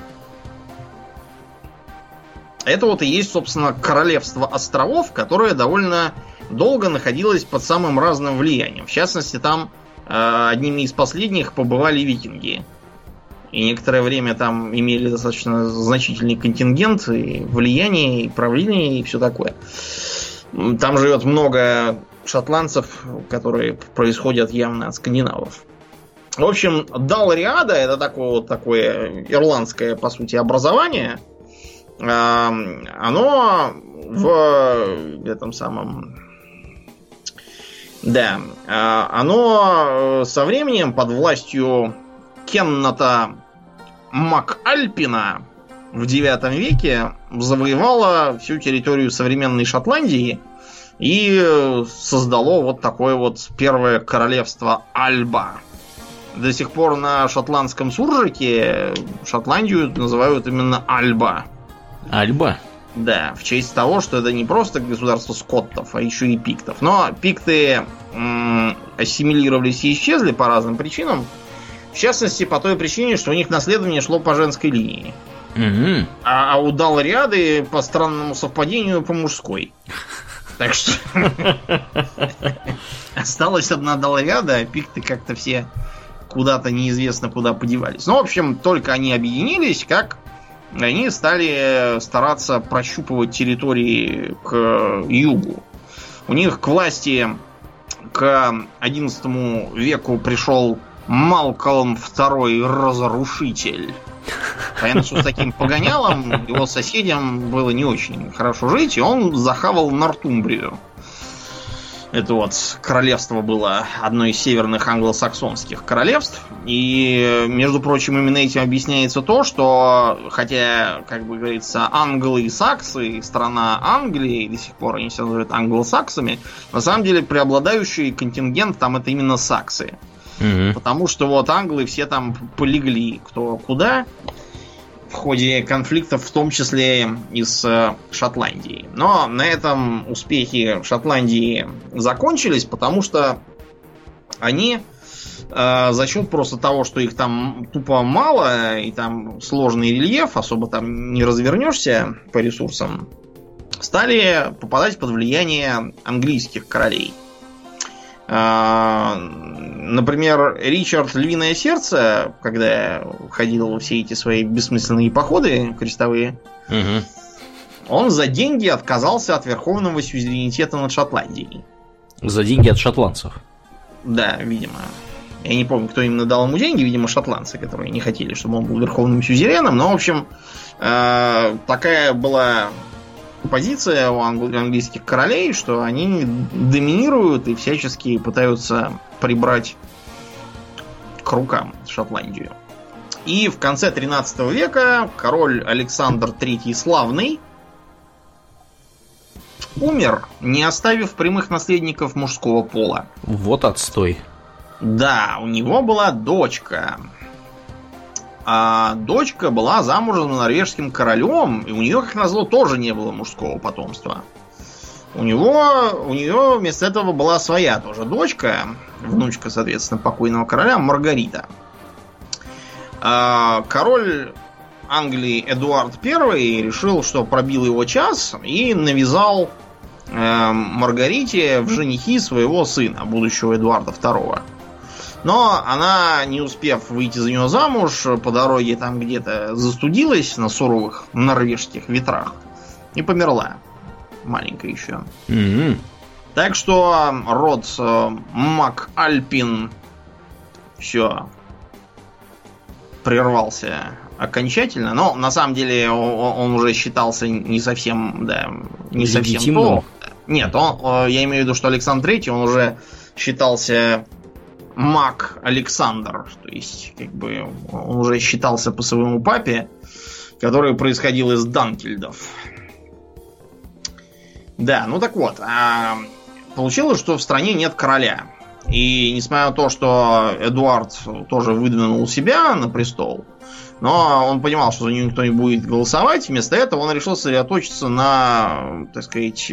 Это 2.65 2.87
вот 2.87 3.03
и 3.03 3.07
есть, 3.07 3.33
собственно, 3.33 3.73
королевство 3.73 4.47
островов, 4.47 5.13
которое 5.13 5.55
довольно 5.55 6.15
долго 6.51 6.89
находилось 6.89 7.45
под 7.45 7.63
самым 7.63 7.99
разным 7.99 8.39
влиянием. 8.39 8.87
В 8.87 8.91
частности, 8.91 9.39
там 9.39 9.71
э, 10.07 10.49
одними 10.51 10.83
из 10.83 10.93
последних 10.93 11.53
побывали 11.55 12.01
викинги. 12.01 12.65
И 13.53 13.65
некоторое 13.65 14.03
время 14.03 14.35
там 14.35 14.75
имели 14.75 15.09
достаточно 15.09 15.69
значительный 15.69 16.37
контингент, 16.37 17.09
и 17.09 17.41
влияние, 17.41 18.23
и 18.23 18.29
правление, 18.29 19.01
и 19.01 19.03
все 19.03 19.19
такое. 19.19 19.55
Там 20.81 20.99
живет 20.99 21.25
много 21.25 21.99
шотландцев, 22.25 23.05
которые 23.29 23.75
происходят 23.75 24.53
явно 24.53 24.89
от 24.89 24.95
скандинавов. 24.95 25.65
В 26.37 26.45
общем, 26.45 26.87
Далриада 26.87 27.75
это 27.75 27.97
такое 27.97 28.43
такое 28.43 29.25
ирландское, 29.29 29.97
по 29.97 30.11
сути, 30.11 30.37
образование. 30.37 31.19
Оно 32.01 33.73
в 34.07 35.27
этом 35.27 35.53
самом 35.53 36.15
да, 38.03 38.41
оно 38.67 40.25
со 40.25 40.47
временем 40.47 40.95
под 40.95 41.11
властью 41.11 41.95
Кенната 42.47 43.37
МакАльпина 44.11 45.43
в 45.93 46.07
9 46.07 46.55
веке 46.55 47.13
завоевала 47.31 48.39
всю 48.39 48.59
территорию 48.59 49.11
современной 49.11 49.67
Шотландии 49.67 50.41
и 50.99 51.85
создало 51.89 52.63
вот 52.63 52.81
такое 52.81 53.17
вот 53.17 53.51
первое 53.59 54.01
королевство 54.01 54.85
Альба. 54.95 55.61
До 56.37 56.53
сих 56.53 56.71
пор 56.71 56.97
на 56.97 57.29
шотландском 57.29 57.91
суржике 57.93 58.95
Шотландию 59.27 59.91
называют 59.91 60.47
именно 60.47 60.83
Альба. 60.87 61.45
Альба? 62.11 62.59
Да, 62.97 63.35
в 63.37 63.45
честь 63.45 63.75
того, 63.75 64.01
что 64.01 64.19
это 64.19 64.33
не 64.33 64.45
просто 64.45 64.81
государство 64.81 65.33
скоттов, 65.33 65.95
а 65.95 66.03
еще 66.03 66.27
и 66.29 66.37
пиктов. 66.37 66.79
Но 66.81 67.11
пикты 67.21 67.85
м- 68.13 68.77
ассимилировались 68.99 69.85
и 69.85 69.93
исчезли 69.93 70.33
по 70.33 70.49
разным 70.49 70.77
причинам. 70.77 71.25
В 71.93 71.99
частности, 71.99 72.45
по 72.45 72.59
той 72.61 72.77
причине, 72.77 73.17
что 73.17 73.31
у 73.31 73.35
них 73.35 73.49
наследование 73.51 74.01
шло 74.01 74.19
по 74.19 74.35
женской 74.35 74.71
линии. 74.71 75.15
Угу. 75.57 76.07
А, 76.25 76.55
а 76.55 76.59
у 76.59 76.71
Далриады, 76.73 77.65
по 77.65 77.83
странному 77.83 78.35
совпадению, 78.35 79.03
по 79.03 79.13
мужской. 79.13 79.73
Так 80.59 80.75
что 80.75 80.93
осталась 83.15 83.73
одна 83.73 83.97
Далриада, 83.97 84.57
а 84.57 84.65
пикты 84.67 85.01
как-то 85.01 85.35
все 85.35 85.67
куда-то 86.29 86.71
неизвестно 86.71 87.31
куда 87.31 87.55
подевались. 87.55 88.07
Ну, 88.07 88.17
в 88.17 88.19
общем, 88.19 88.57
только 88.57 88.93
они 88.93 89.15
объединились, 89.15 89.87
как 89.89 90.19
они 90.79 91.11
стали 91.11 91.99
стараться 92.01 92.61
прощупывать 92.61 93.33
территории 93.33 94.37
к 94.45 95.05
югу. 95.09 95.63
У 96.29 96.33
них 96.33 96.61
к 96.61 96.69
власти 96.69 97.29
к 98.13 98.55
XI 98.81 99.77
веку 99.77 100.19
пришел 100.19 100.79
Малкольм 101.07 101.95
II 101.95 102.67
Разрушитель. 102.67 103.95
Понятно, 104.81 105.03
что 105.03 105.21
с 105.21 105.25
таким 105.25 105.53
погонялом 105.53 106.47
его 106.47 106.67
соседям 106.67 107.51
было 107.51 107.71
не 107.71 107.85
очень 107.85 108.31
хорошо 108.31 108.69
жить, 108.69 108.97
и 108.97 109.01
он 109.01 109.35
захавал 109.35 109.91
Нортумбрию. 109.91 110.79
Это 112.13 112.35
вот 112.35 112.53
королевство 112.83 113.41
было 113.41 113.87
одно 114.01 114.27
из 114.27 114.39
северных 114.39 114.89
англосаксонских 114.89 115.85
королевств. 115.85 116.43
И, 116.67 117.47
между 117.49 117.81
прочим, 117.81 118.19
именно 118.19 118.39
этим 118.39 118.63
объясняется 118.63 119.23
то, 119.23 119.45
что, 119.45 120.19
хотя, 120.31 121.03
как 121.09 121.25
бы 121.25 121.39
говорится, 121.39 121.89
англы 121.91 122.43
и 122.43 122.51
саксы, 122.51 123.23
страна 123.23 123.79
Англии, 123.81 124.49
до 124.49 124.59
сих 124.59 124.75
пор 124.75 124.97
они 124.97 125.09
все 125.09 125.23
называют 125.23 125.53
англосаксами, 125.53 126.41
на 126.73 126.81
самом 126.81 127.05
деле 127.05 127.23
преобладающий 127.23 128.11
контингент 128.11 128.79
там 128.79 128.97
это 128.97 129.11
именно 129.11 129.37
саксы. 129.37 129.95
Угу. 130.41 130.75
Потому 130.75 131.07
что 131.07 131.27
вот 131.27 131.49
англы 131.51 131.85
все 131.85 132.07
там 132.07 132.35
полегли 132.57 133.21
кто 133.25 133.57
куда 133.59 134.07
в 135.11 135.15
ходе 135.15 135.63
конфликтов, 135.63 136.25
в 136.25 136.31
том 136.31 136.51
числе 136.51 137.09
и 137.33 137.43
с 137.43 137.65
э, 137.65 137.95
Шотландией. 138.13 138.89
Но 138.95 139.27
на 139.27 139.45
этом 139.45 140.09
успехи 140.11 140.81
Шотландии 140.85 141.69
закончились, 141.93 142.65
потому 142.65 143.03
что 143.03 143.41
они 144.39 144.79
э, 145.51 145.93
за 145.93 146.07
счет 146.07 146.31
просто 146.31 146.59
того, 146.59 146.85
что 146.85 147.01
их 147.01 147.17
там 147.17 147.67
тупо 147.73 148.03
мало, 148.03 148.79
и 148.79 148.93
там 148.93 149.41
сложный 149.41 149.91
рельеф, 149.91 150.37
особо 150.37 150.69
там 150.69 151.13
не 151.13 151.25
развернешься 151.25 152.17
по 152.33 152.39
ресурсам, 152.39 153.09
стали 153.81 154.55
попадать 154.61 154.99
под 154.99 155.11
влияние 155.11 155.93
английских 156.05 156.69
королей. 156.69 157.13
А, 158.33 159.17
например, 159.17 160.57
Ричард 160.63 161.17
Львиное 161.17 161.53
Сердце, 161.53 162.33
когда 162.43 163.03
ходил 163.31 163.71
во 163.71 163.81
все 163.81 164.01
эти 164.01 164.15
свои 164.15 164.45
бессмысленные 164.45 165.11
походы 165.11 165.75
крестовые, 165.77 166.39
угу. 166.69 167.05
он 167.89 168.11
за 168.11 168.29
деньги 168.29 168.69
отказался 168.69 169.35
от 169.35 169.47
верховного 169.47 170.01
суверенитета 170.01 170.77
над 170.77 170.93
Шотландией. 170.93 171.65
За 172.23 172.45
деньги 172.45 172.69
от 172.69 172.79
шотландцев? 172.79 173.33
Да, 174.05 174.37
видимо. 174.37 174.79
Я 175.43 175.57
не 175.57 175.65
помню, 175.65 175.89
кто 175.89 176.03
именно 176.03 176.25
дал 176.25 176.47
ему 176.47 176.57
деньги, 176.57 176.85
видимо, 176.85 177.09
шотландцы, 177.09 177.59
которые 177.59 177.91
не 177.91 177.99
хотели, 177.99 178.35
чтобы 178.35 178.59
он 178.59 178.67
был 178.67 178.79
верховным 178.79 179.25
сюзереном. 179.25 179.77
Но, 179.77 179.91
в 179.91 179.95
общем, 179.95 180.29
э, 180.79 181.57
такая 181.67 182.13
была 182.13 182.69
позиция 183.49 184.11
у 184.11 184.21
английских 184.21 185.05
королей, 185.05 185.53
что 185.53 185.83
они 185.83 186.25
доминируют 186.53 187.49
и 187.49 187.55
всячески 187.55 188.19
пытаются 188.19 188.93
прибрать 189.21 189.77
к 191.23 191.33
рукам 191.33 191.75
Шотландию. 191.87 192.51
И 193.27 193.49
в 193.49 193.59
конце 193.59 193.91
13 193.91 194.41
века 194.51 195.11
король 195.17 195.63
Александр 195.65 196.31
III 196.31 196.75
Славный 196.75 197.39
умер, 199.81 200.27
не 200.41 200.63
оставив 200.63 201.13
прямых 201.13 201.51
наследников 201.51 202.15
мужского 202.15 202.63
пола. 202.63 203.07
Вот 203.23 203.65
отстой. 203.65 204.19
Да, 204.81 205.39
у 205.41 205.47
него 205.47 205.83
была 205.83 206.11
дочка, 206.11 206.99
а 208.53 208.95
дочка 208.97 209.53
была 209.53 209.85
замужем 209.85 210.33
за 210.33 210.41
норвежским 210.41 210.91
королем, 210.91 211.61
и 211.61 211.71
у 211.71 211.77
нее, 211.77 212.03
как 212.03 212.17
назло, 212.17 212.45
тоже 212.45 212.79
не 212.79 212.93
было 212.93 213.13
мужского 213.13 213.61
потомства. 213.61 214.25
У 215.15 215.23
него, 215.23 216.05
у 216.09 216.15
нее 216.15 216.59
вместо 216.59 216.87
этого 216.87 217.13
была 217.13 217.39
своя 217.39 217.79
тоже 217.79 218.05
дочка, 218.05 218.67
внучка, 219.03 219.51
соответственно, 219.51 220.01
покойного 220.01 220.47
короля, 220.47 220.79
Маргарита. 220.79 221.47
А 223.01 223.63
король 223.69 224.33
Англии 224.89 225.45
Эдуард 225.47 226.05
I 226.05 226.61
решил, 226.61 227.05
что 227.05 227.25
пробил 227.25 227.65
его 227.65 227.85
час 227.85 228.35
и 228.43 228.75
навязал 228.75 229.49
э, 230.09 230.53
Маргарите 230.53 231.61
в 231.61 231.71
женихи 231.71 232.19
своего 232.19 232.65
сына, 232.65 233.05
будущего 233.05 233.55
Эдуарда 233.55 233.93
II. 233.93 234.43
Но 235.23 235.63
она, 235.67 236.25
не 236.25 236.41
успев 236.41 236.91
выйти 236.91 237.19
за 237.19 237.31
него 237.31 237.49
замуж, 237.49 238.07
по 238.23 238.31
дороге 238.31 238.77
там 238.77 238.99
где-то 238.99 239.55
застудилась 239.55 240.37
на 240.37 240.49
суровых 240.49 241.05
норвежских 241.13 241.89
ветрах 241.89 242.35
и 242.95 243.03
померла. 243.03 243.57
Маленькая 244.25 244.71
еще. 244.71 245.03
Mm-hmm. 245.29 245.79
Так 246.35 246.55
что 246.55 247.23
род 247.27 247.67
э, 247.79 248.11
Мак 248.33 248.91
Альпин 248.95 249.71
все 250.79 251.29
прервался 253.03 253.99
окончательно, 254.17 254.95
но 254.95 255.15
на 255.15 255.31
самом 255.31 255.55
деле 255.55 255.91
он, 255.91 256.53
уже 256.53 256.73
считался 256.73 257.27
не 257.27 257.59
совсем, 257.59 258.27
да, 258.27 258.51
не 258.91 259.07
совсем 259.07 259.55
то. 259.55 259.85
Нет, 260.27 260.55
он, 260.55 261.07
э, 261.07 261.11
я 261.11 261.25
имею 261.25 261.43
в 261.43 261.47
виду, 261.47 261.55
что 261.55 261.69
Александр 261.69 262.11
III, 262.11 262.31
он 262.31 262.43
уже 262.43 262.79
считался 263.17 264.07
маг 264.75 265.39
Александр. 265.43 266.27
То 266.43 266.49
есть, 266.49 266.95
как 266.97 267.13
бы, 267.13 267.49
он 267.73 267.97
уже 267.97 268.19
считался 268.19 268.73
по 268.73 268.83
своему 268.83 269.23
папе, 269.23 269.69
который 270.41 270.75
происходил 270.75 271.33
из 271.33 271.45
Данкельдов. 271.45 272.17
Да, 274.57 274.87
ну 274.87 274.99
так 274.99 275.17
вот. 275.17 275.41
А, 275.41 275.97
получилось, 276.55 276.99
что 276.99 277.17
в 277.17 277.23
стране 277.23 277.55
нет 277.55 277.75
короля. 277.75 278.27
И 278.69 279.13
несмотря 279.15 279.47
на 279.47 279.53
то, 279.53 279.69
что 279.69 280.33
Эдуард 280.39 280.97
тоже 281.29 281.53
выдвинул 281.53 282.07
себя 282.07 282.55
на 282.55 282.69
престол, 282.69 283.25
но 283.81 284.27
он 284.29 284.43
понимал, 284.43 284.71
что 284.71 284.85
за 284.85 284.91
него 284.91 285.07
никто 285.07 285.25
не 285.25 285.31
будет 285.31 285.65
голосовать, 285.65 286.29
вместо 286.29 286.57
этого 286.57 286.81
он 286.81 286.93
решил 286.93 287.17
сосредоточиться 287.17 287.89
на, 287.89 288.87
так 288.93 289.05
сказать, 289.05 289.51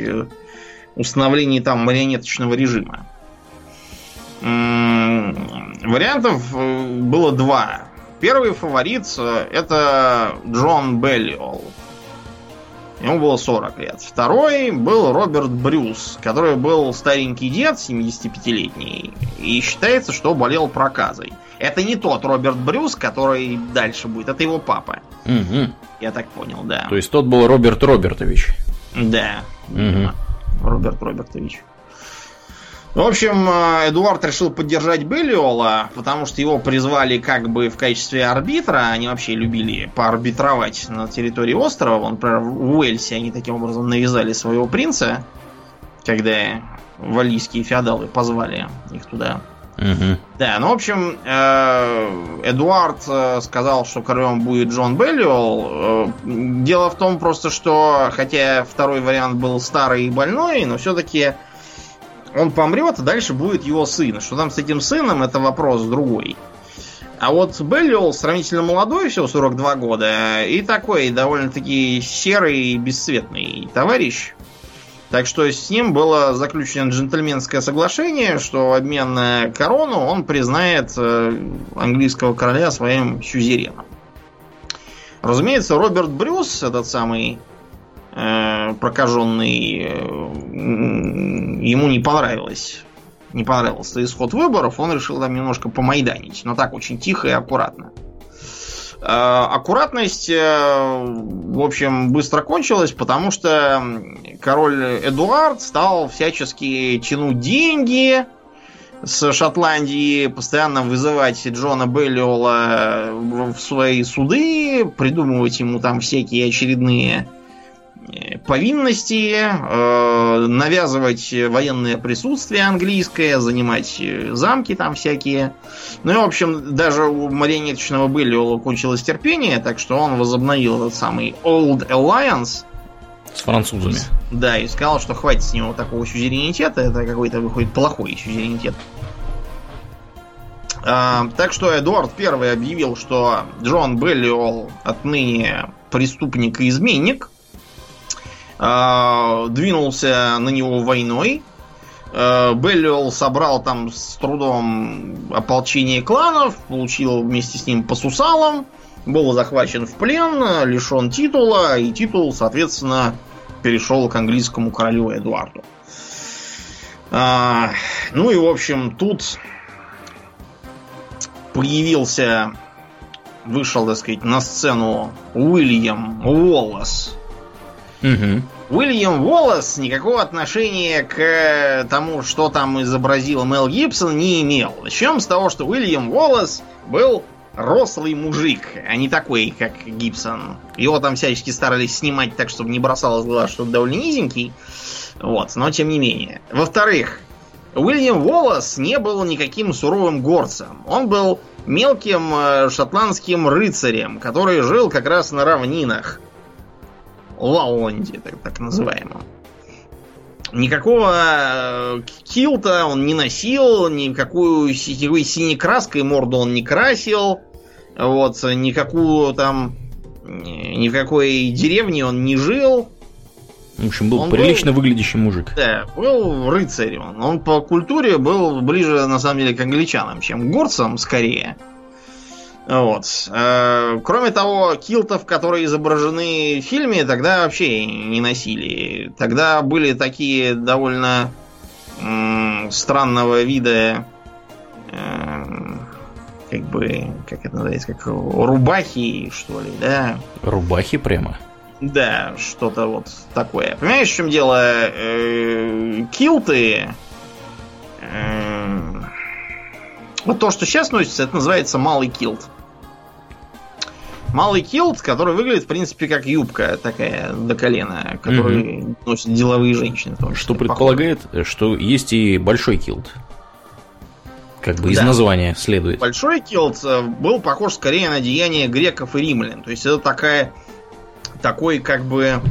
установлении 0.95 1.61
там 1.61 1.79
марионеточного 1.79 2.53
режима. 2.53 3.07
Вариантов 5.83 6.43
э, 6.53 6.99
было 7.01 7.31
два. 7.31 7.81
Первый 8.19 8.53
фаворит 8.53 9.03
э, 9.17 9.47
это 9.51 10.35
Джон 10.45 10.99
Беллиол. 10.99 11.63
Ему 13.01 13.19
было 13.19 13.37
40 13.37 13.77
лет. 13.79 14.01
Второй 14.01 14.71
был 14.71 15.13
Роберт 15.13 15.51
Брюс, 15.51 16.17
который 16.21 16.55
был 16.55 16.91
старенький 16.93 17.49
дед, 17.49 17.75
75-летний, 17.75 19.13
и 19.37 19.61
считается, 19.61 20.11
что 20.11 20.33
болел 20.33 20.67
проказой. 20.67 21.33
Это 21.59 21.83
не 21.83 21.95
тот 21.95 22.25
Роберт 22.25 22.57
Брюс, 22.57 22.95
который 22.95 23.59
дальше 23.73 24.07
будет, 24.07 24.29
это 24.29 24.41
его 24.41 24.57
папа. 24.57 24.99
Угу. 25.25 25.71
Я 26.01 26.11
так 26.11 26.27
понял, 26.29 26.63
да. 26.63 26.87
То 26.89 26.95
есть 26.95 27.11
тот 27.11 27.25
был 27.25 27.47
Роберт 27.47 27.83
Робертович. 27.83 28.55
Да. 28.95 29.41
Угу. 29.69 30.67
Роберт 30.67 31.01
Робертович. 31.01 31.61
В 32.97 33.01
общем, 33.01 33.47
э, 33.47 33.89
Эдуард 33.89 34.25
решил 34.25 34.49
поддержать 34.49 35.03
Беллиола, 35.03 35.91
потому 35.93 36.25
что 36.25 36.41
его 36.41 36.57
призвали 36.57 37.19
как 37.19 37.47
бы 37.47 37.69
в 37.69 37.77
качестве 37.77 38.25
арбитра. 38.25 38.87
Они 38.87 39.07
вообще 39.07 39.35
любили 39.35 39.91
поарбитровать 39.93 40.87
на 40.89 41.07
территории 41.07 41.53
острова. 41.53 42.05
Он, 42.05 42.13
например, 42.13 42.39
в 42.39 42.75
Уэльсе 42.75 43.17
они 43.17 43.29
таким 43.31 43.57
образом 43.57 43.87
навязали 43.87 44.33
своего 44.33 44.65
принца, 44.65 45.23
когда 46.05 46.63
валийские 46.97 47.63
феодалы 47.63 48.07
позвали 48.07 48.67
их 48.91 49.05
туда. 49.05 49.41
Угу. 49.77 50.17
Да, 50.39 50.57
ну, 50.59 50.69
в 50.69 50.73
общем, 50.73 51.19
э, 51.23 52.41
Эдуард 52.45 53.03
э, 53.07 53.41
сказал, 53.41 53.85
что 53.85 54.01
королем 54.01 54.41
будет 54.41 54.69
Джон 54.69 54.97
Беллиол. 54.97 56.11
Дело 56.23 56.89
в 56.89 56.95
том 56.95 57.19
просто, 57.19 57.51
что, 57.51 58.09
хотя 58.11 58.65
второй 58.67 59.01
вариант 59.01 59.35
был 59.35 59.59
старый 59.59 60.05
и 60.05 60.09
больной, 60.09 60.65
но 60.65 60.79
все-таки 60.79 61.35
он 62.35 62.51
помрет, 62.51 62.95
а 62.99 63.01
дальше 63.01 63.33
будет 63.33 63.63
его 63.63 63.85
сын. 63.85 64.21
Что 64.21 64.37
там 64.37 64.51
с 64.51 64.57
этим 64.57 64.81
сыном, 64.81 65.23
это 65.23 65.39
вопрос 65.39 65.83
другой. 65.83 66.35
А 67.19 67.31
вот 67.31 67.59
Беллиол 67.59 68.13
сравнительно 68.13 68.61
молодой, 68.61 69.09
всего 69.09 69.27
42 69.27 69.75
года, 69.75 70.43
и 70.43 70.61
такой 70.61 71.09
довольно-таки 71.09 71.99
серый 72.01 72.57
и 72.59 72.77
бесцветный 72.77 73.67
товарищ. 73.73 74.33
Так 75.09 75.25
что 75.25 75.49
с 75.49 75.69
ним 75.69 75.93
было 75.93 76.33
заключено 76.33 76.89
джентльменское 76.89 77.61
соглашение, 77.61 78.39
что 78.39 78.69
в 78.69 78.73
обмен 78.73 79.13
на 79.13 79.51
корону 79.55 79.99
он 79.99 80.25
признает 80.25 80.93
э, 80.97 81.33
английского 81.75 82.33
короля 82.33 82.71
своим 82.71 83.23
сюзереном. 83.23 83.85
Разумеется, 85.21 85.75
Роберт 85.75 86.09
Брюс, 86.09 86.61
этот 86.61 86.85
самый 86.87 87.39
прокаженный, 88.79 89.83
э, 89.83 89.89
ему 91.61 91.87
не 91.87 91.99
понравилось. 91.99 92.81
Не 93.33 93.43
понравился 93.43 94.03
исход 94.03 94.33
выборов, 94.33 94.79
он 94.79 94.91
решил 94.93 95.19
там 95.19 95.35
немножко 95.35 95.69
помайданить, 95.69 96.41
но 96.43 96.55
так 96.55 96.73
очень 96.73 96.97
тихо 96.97 97.27
и 97.27 97.31
аккуратно. 97.31 97.91
Э, 99.01 99.45
аккуратность, 99.51 100.29
э, 100.29 101.05
в 101.05 101.61
общем, 101.61 102.11
быстро 102.11 102.41
кончилась, 102.41 102.91
потому 102.91 103.29
что 103.29 103.83
король 104.41 104.99
Эдуард 105.03 105.61
стал 105.61 106.09
всячески 106.09 106.97
тянуть 106.97 107.39
деньги 107.39 108.25
с 109.03 109.31
Шотландии, 109.31 110.25
постоянно 110.25 110.81
вызывать 110.81 111.45
Джона 111.45 111.85
Беллиола 111.85 113.09
в 113.11 113.59
свои 113.59 114.03
суды, 114.03 114.85
придумывать 114.85 115.59
ему 115.59 115.79
там 115.79 115.99
всякие 115.99 116.47
очередные 116.47 117.27
повинности, 118.45 119.35
э, 119.35 120.47
навязывать 120.47 121.33
военное 121.49 121.97
присутствие 121.97 122.63
английское, 122.63 123.39
занимать 123.39 124.01
замки 124.31 124.75
там 124.75 124.95
всякие. 124.95 125.53
Ну 126.03 126.11
и, 126.11 126.15
в 126.15 126.21
общем, 126.21 126.75
даже 126.75 127.05
у 127.05 127.29
марионеточного 127.29 128.07
Беллиола 128.07 128.59
кончилось 128.59 129.03
терпение, 129.03 129.59
так 129.59 129.79
что 129.79 129.97
он 129.97 130.17
возобновил 130.17 130.85
этот 130.85 130.95
самый 130.95 131.35
Old 131.43 131.87
Alliance. 131.89 132.63
С 133.33 133.41
французами. 133.41 133.97
Да, 134.31 134.57
и 134.57 134.67
сказал, 134.67 134.99
что 134.99 135.13
хватит 135.13 135.43
с 135.43 135.53
него 135.53 135.73
такого 135.73 136.05
сюзеренитета, 136.05 136.81
это 136.81 137.05
какой-то 137.05 137.39
выходит 137.39 137.71
плохой 137.71 138.17
сюзеренитет. 138.17 138.73
А, 140.83 141.27
так 141.35 141.51
что 141.51 141.77
Эдуард 141.77 142.11
I 142.17 142.53
объявил, 142.53 142.95
что 142.95 143.41
Джон 143.61 143.97
Беллиол 143.97 144.71
отныне 144.83 145.69
преступник 145.91 146.61
и 146.61 146.69
изменник. 146.69 147.29
А, 148.59 149.47
двинулся 149.49 150.37
на 150.39 150.49
него 150.49 150.79
войной. 150.79 151.43
А, 152.13 152.53
Беллиол 152.53 153.11
собрал 153.11 153.61
там 153.61 153.91
с 153.91 154.17
трудом 154.17 155.31
ополчение 155.31 156.01
кланов, 156.01 156.57
получил 156.67 157.21
вместе 157.21 157.57
с 157.57 157.67
ним 157.67 157.83
по 157.83 157.95
сусалам, 157.95 158.65
был 159.05 159.31
захвачен 159.33 159.85
в 159.85 159.93
плен, 159.93 160.67
лишен 160.67 161.09
титула, 161.11 161.77
и 161.77 161.91
титул, 161.91 162.33
соответственно, 162.33 163.15
перешел 163.61 164.09
к 164.09 164.15
английскому 164.15 164.71
королю 164.71 165.11
Эдуарду. 165.11 165.63
А, 167.11 167.71
ну 168.11 168.31
и, 168.31 168.35
в 168.35 168.45
общем, 168.45 168.95
тут 168.95 169.39
появился, 171.53 172.51
вышел, 173.45 173.85
так 173.85 173.97
сказать, 173.97 174.23
на 174.23 174.41
сцену 174.41 175.11
Уильям 175.33 176.25
Уоллес. 176.25 177.15
Угу. 178.01 178.77
Уильям 178.77 179.25
Уоллес 179.25 179.77
никакого 179.77 180.21
отношения 180.21 181.03
к 181.03 181.87
тому, 181.89 182.21
что 182.21 182.49
там 182.49 182.81
изобразил 182.81 183.43
Мел 183.45 183.67
Гибсон, 183.67 184.17
не 184.17 184.41
имел. 184.41 184.75
Начнем 184.83 185.19
с 185.19 185.25
того, 185.25 185.49
что 185.49 185.65
Уильям 185.65 186.11
Уоллес 186.11 186.61
был 186.87 187.23
рослый 187.55 188.13
мужик, 188.13 188.61
а 188.87 188.95
не 188.95 189.09
такой, 189.09 189.53
как 189.57 189.73
Гибсон. 189.85 190.57
Его 190.77 190.99
там 190.99 191.15
всячески 191.15 191.49
старались 191.49 191.97
снимать 191.97 192.35
так, 192.35 192.49
чтобы 192.49 192.69
не 192.69 192.79
бросалось 192.79 193.25
в 193.25 193.27
глаз, 193.27 193.49
что 193.49 193.63
он 193.63 193.71
довольно 193.71 193.95
низенький. 193.95 194.53
Вот, 195.19 195.55
но 195.55 195.71
тем 195.71 195.89
не 195.89 195.97
менее. 195.97 196.41
Во-вторых, 196.51 197.19
Уильям 197.73 198.25
Уоллес 198.25 198.77
не 198.77 198.99
был 198.99 199.23
никаким 199.23 199.73
суровым 199.73 200.21
горцем. 200.21 200.83
Он 200.87 201.07
был 201.07 201.39
мелким 201.65 202.31
э, 202.33 202.69
шотландским 202.69 203.47
рыцарем, 203.47 204.19
который 204.19 204.61
жил 204.61 204.89
как 204.89 205.07
раз 205.07 205.31
на 205.31 205.43
равнинах. 205.43 206.21
Лаунде, 207.39 208.19
так, 208.19 208.37
так 208.39 208.59
называемом. 208.59 209.21
Никакого 210.53 211.11
э, 211.13 212.01
килта 212.23 212.85
он 212.85 213.05
не 213.05 213.13
носил, 213.13 213.89
никакую 213.89 214.73
сетевой 214.73 215.23
синей 215.23 215.57
краской 215.57 216.03
морду 216.03 216.37
он 216.37 216.53
не 216.53 216.63
красил. 216.63 217.39
Вот, 217.97 218.41
никакую 218.43 219.33
там... 219.33 219.75
Ни 220.25 220.89
в 220.89 220.91
какой 220.91 221.51
деревне 221.51 222.05
он 222.05 222.25
не 222.25 222.35
жил. 222.35 222.89
В 223.77 223.87
общем, 223.87 224.09
был 224.09 224.21
он 224.21 224.29
прилично 224.29 224.71
был, 224.71 224.81
выглядящий 224.81 225.19
мужик. 225.19 225.53
Да, 225.55 225.85
был 225.95 226.49
рыцарь. 226.49 226.97
Он, 226.97 227.21
он 227.21 227.39
по 227.39 227.61
культуре 227.61 228.17
был 228.17 228.61
ближе, 228.61 229.05
на 229.07 229.19
самом 229.19 229.39
деле, 229.39 229.55
к 229.55 229.61
англичанам, 229.61 230.19
чем 230.19 230.49
к 230.49 230.51
горцам, 230.51 230.97
скорее. 230.97 231.55
Вот. 232.67 233.29
Э, 233.31 233.99
кроме 234.03 234.31
того, 234.31 234.75
килтов, 234.75 235.25
которые 235.25 235.65
изображены 235.65 236.59
в 236.59 236.65
фильме, 236.65 237.05
тогда 237.05 237.43
вообще 237.43 237.85
не 237.85 238.19
носили. 238.19 239.13
Тогда 239.17 239.61
были 239.61 239.93
такие 239.93 240.53
довольно 240.53 241.31
странного 242.69 243.41
вида 243.41 244.05
э, 244.91 245.43
как 246.51 246.61
бы, 246.61 247.07
как 247.27 247.45
это 247.45 247.55
называется, 247.55 247.93
как 247.93 248.05
рубахи, 248.05 249.31
что 249.33 249.61
ли, 249.61 249.71
да? 249.79 250.19
Рубахи 250.43 250.97
прямо? 250.97 251.39
Да, 251.79 252.33
что-то 252.37 252.87
вот 252.87 253.07
такое. 253.33 253.77
Понимаешь, 253.79 254.09
в 254.09 254.15
чем 254.15 254.29
дело? 254.29 254.59
Э, 254.61 256.05
килты... 256.11 256.89
Вот 260.25 260.39
то, 260.39 260.51
что 260.51 260.65
сейчас 260.65 260.91
носится, 260.91 261.23
это 261.23 261.35
называется 261.35 261.77
малый 261.77 262.09
килт. 262.09 262.49
Малый 264.33 264.61
килт, 264.61 265.01
который 265.01 265.33
выглядит, 265.33 265.63
в 265.63 265.67
принципе, 265.67 266.07
как 266.07 266.25
юбка 266.25 266.77
такая 266.77 267.33
до 267.33 267.55
колена, 267.55 268.19
которую 268.21 268.79
угу. 268.79 268.95
носят 269.05 269.33
деловые 269.33 269.73
женщины. 269.73 270.15
Что 270.33 270.53
предполагает, 270.53 271.19
что 271.43 271.75
есть 271.75 272.13
и 272.13 272.37
большой 272.37 272.77
килт. 272.77 273.13
Как 274.61 274.77
бы 274.77 274.91
из 274.91 274.97
да. 274.97 275.05
названия 275.05 275.55
следует. 275.57 275.99
Большой 275.99 276.41
килт 276.41 276.83
э, 276.83 277.01
был 277.01 277.39
похож 277.39 277.75
скорее 277.75 278.09
на 278.09 278.19
деяние 278.19 278.67
греков 278.67 279.15
и 279.15 279.21
римлян. 279.21 279.63
То 279.63 279.71
есть 279.71 279.85
это 279.85 279.97
такая 279.97 280.51
такой 281.41 281.79
как 281.79 282.03
бы 282.03 282.41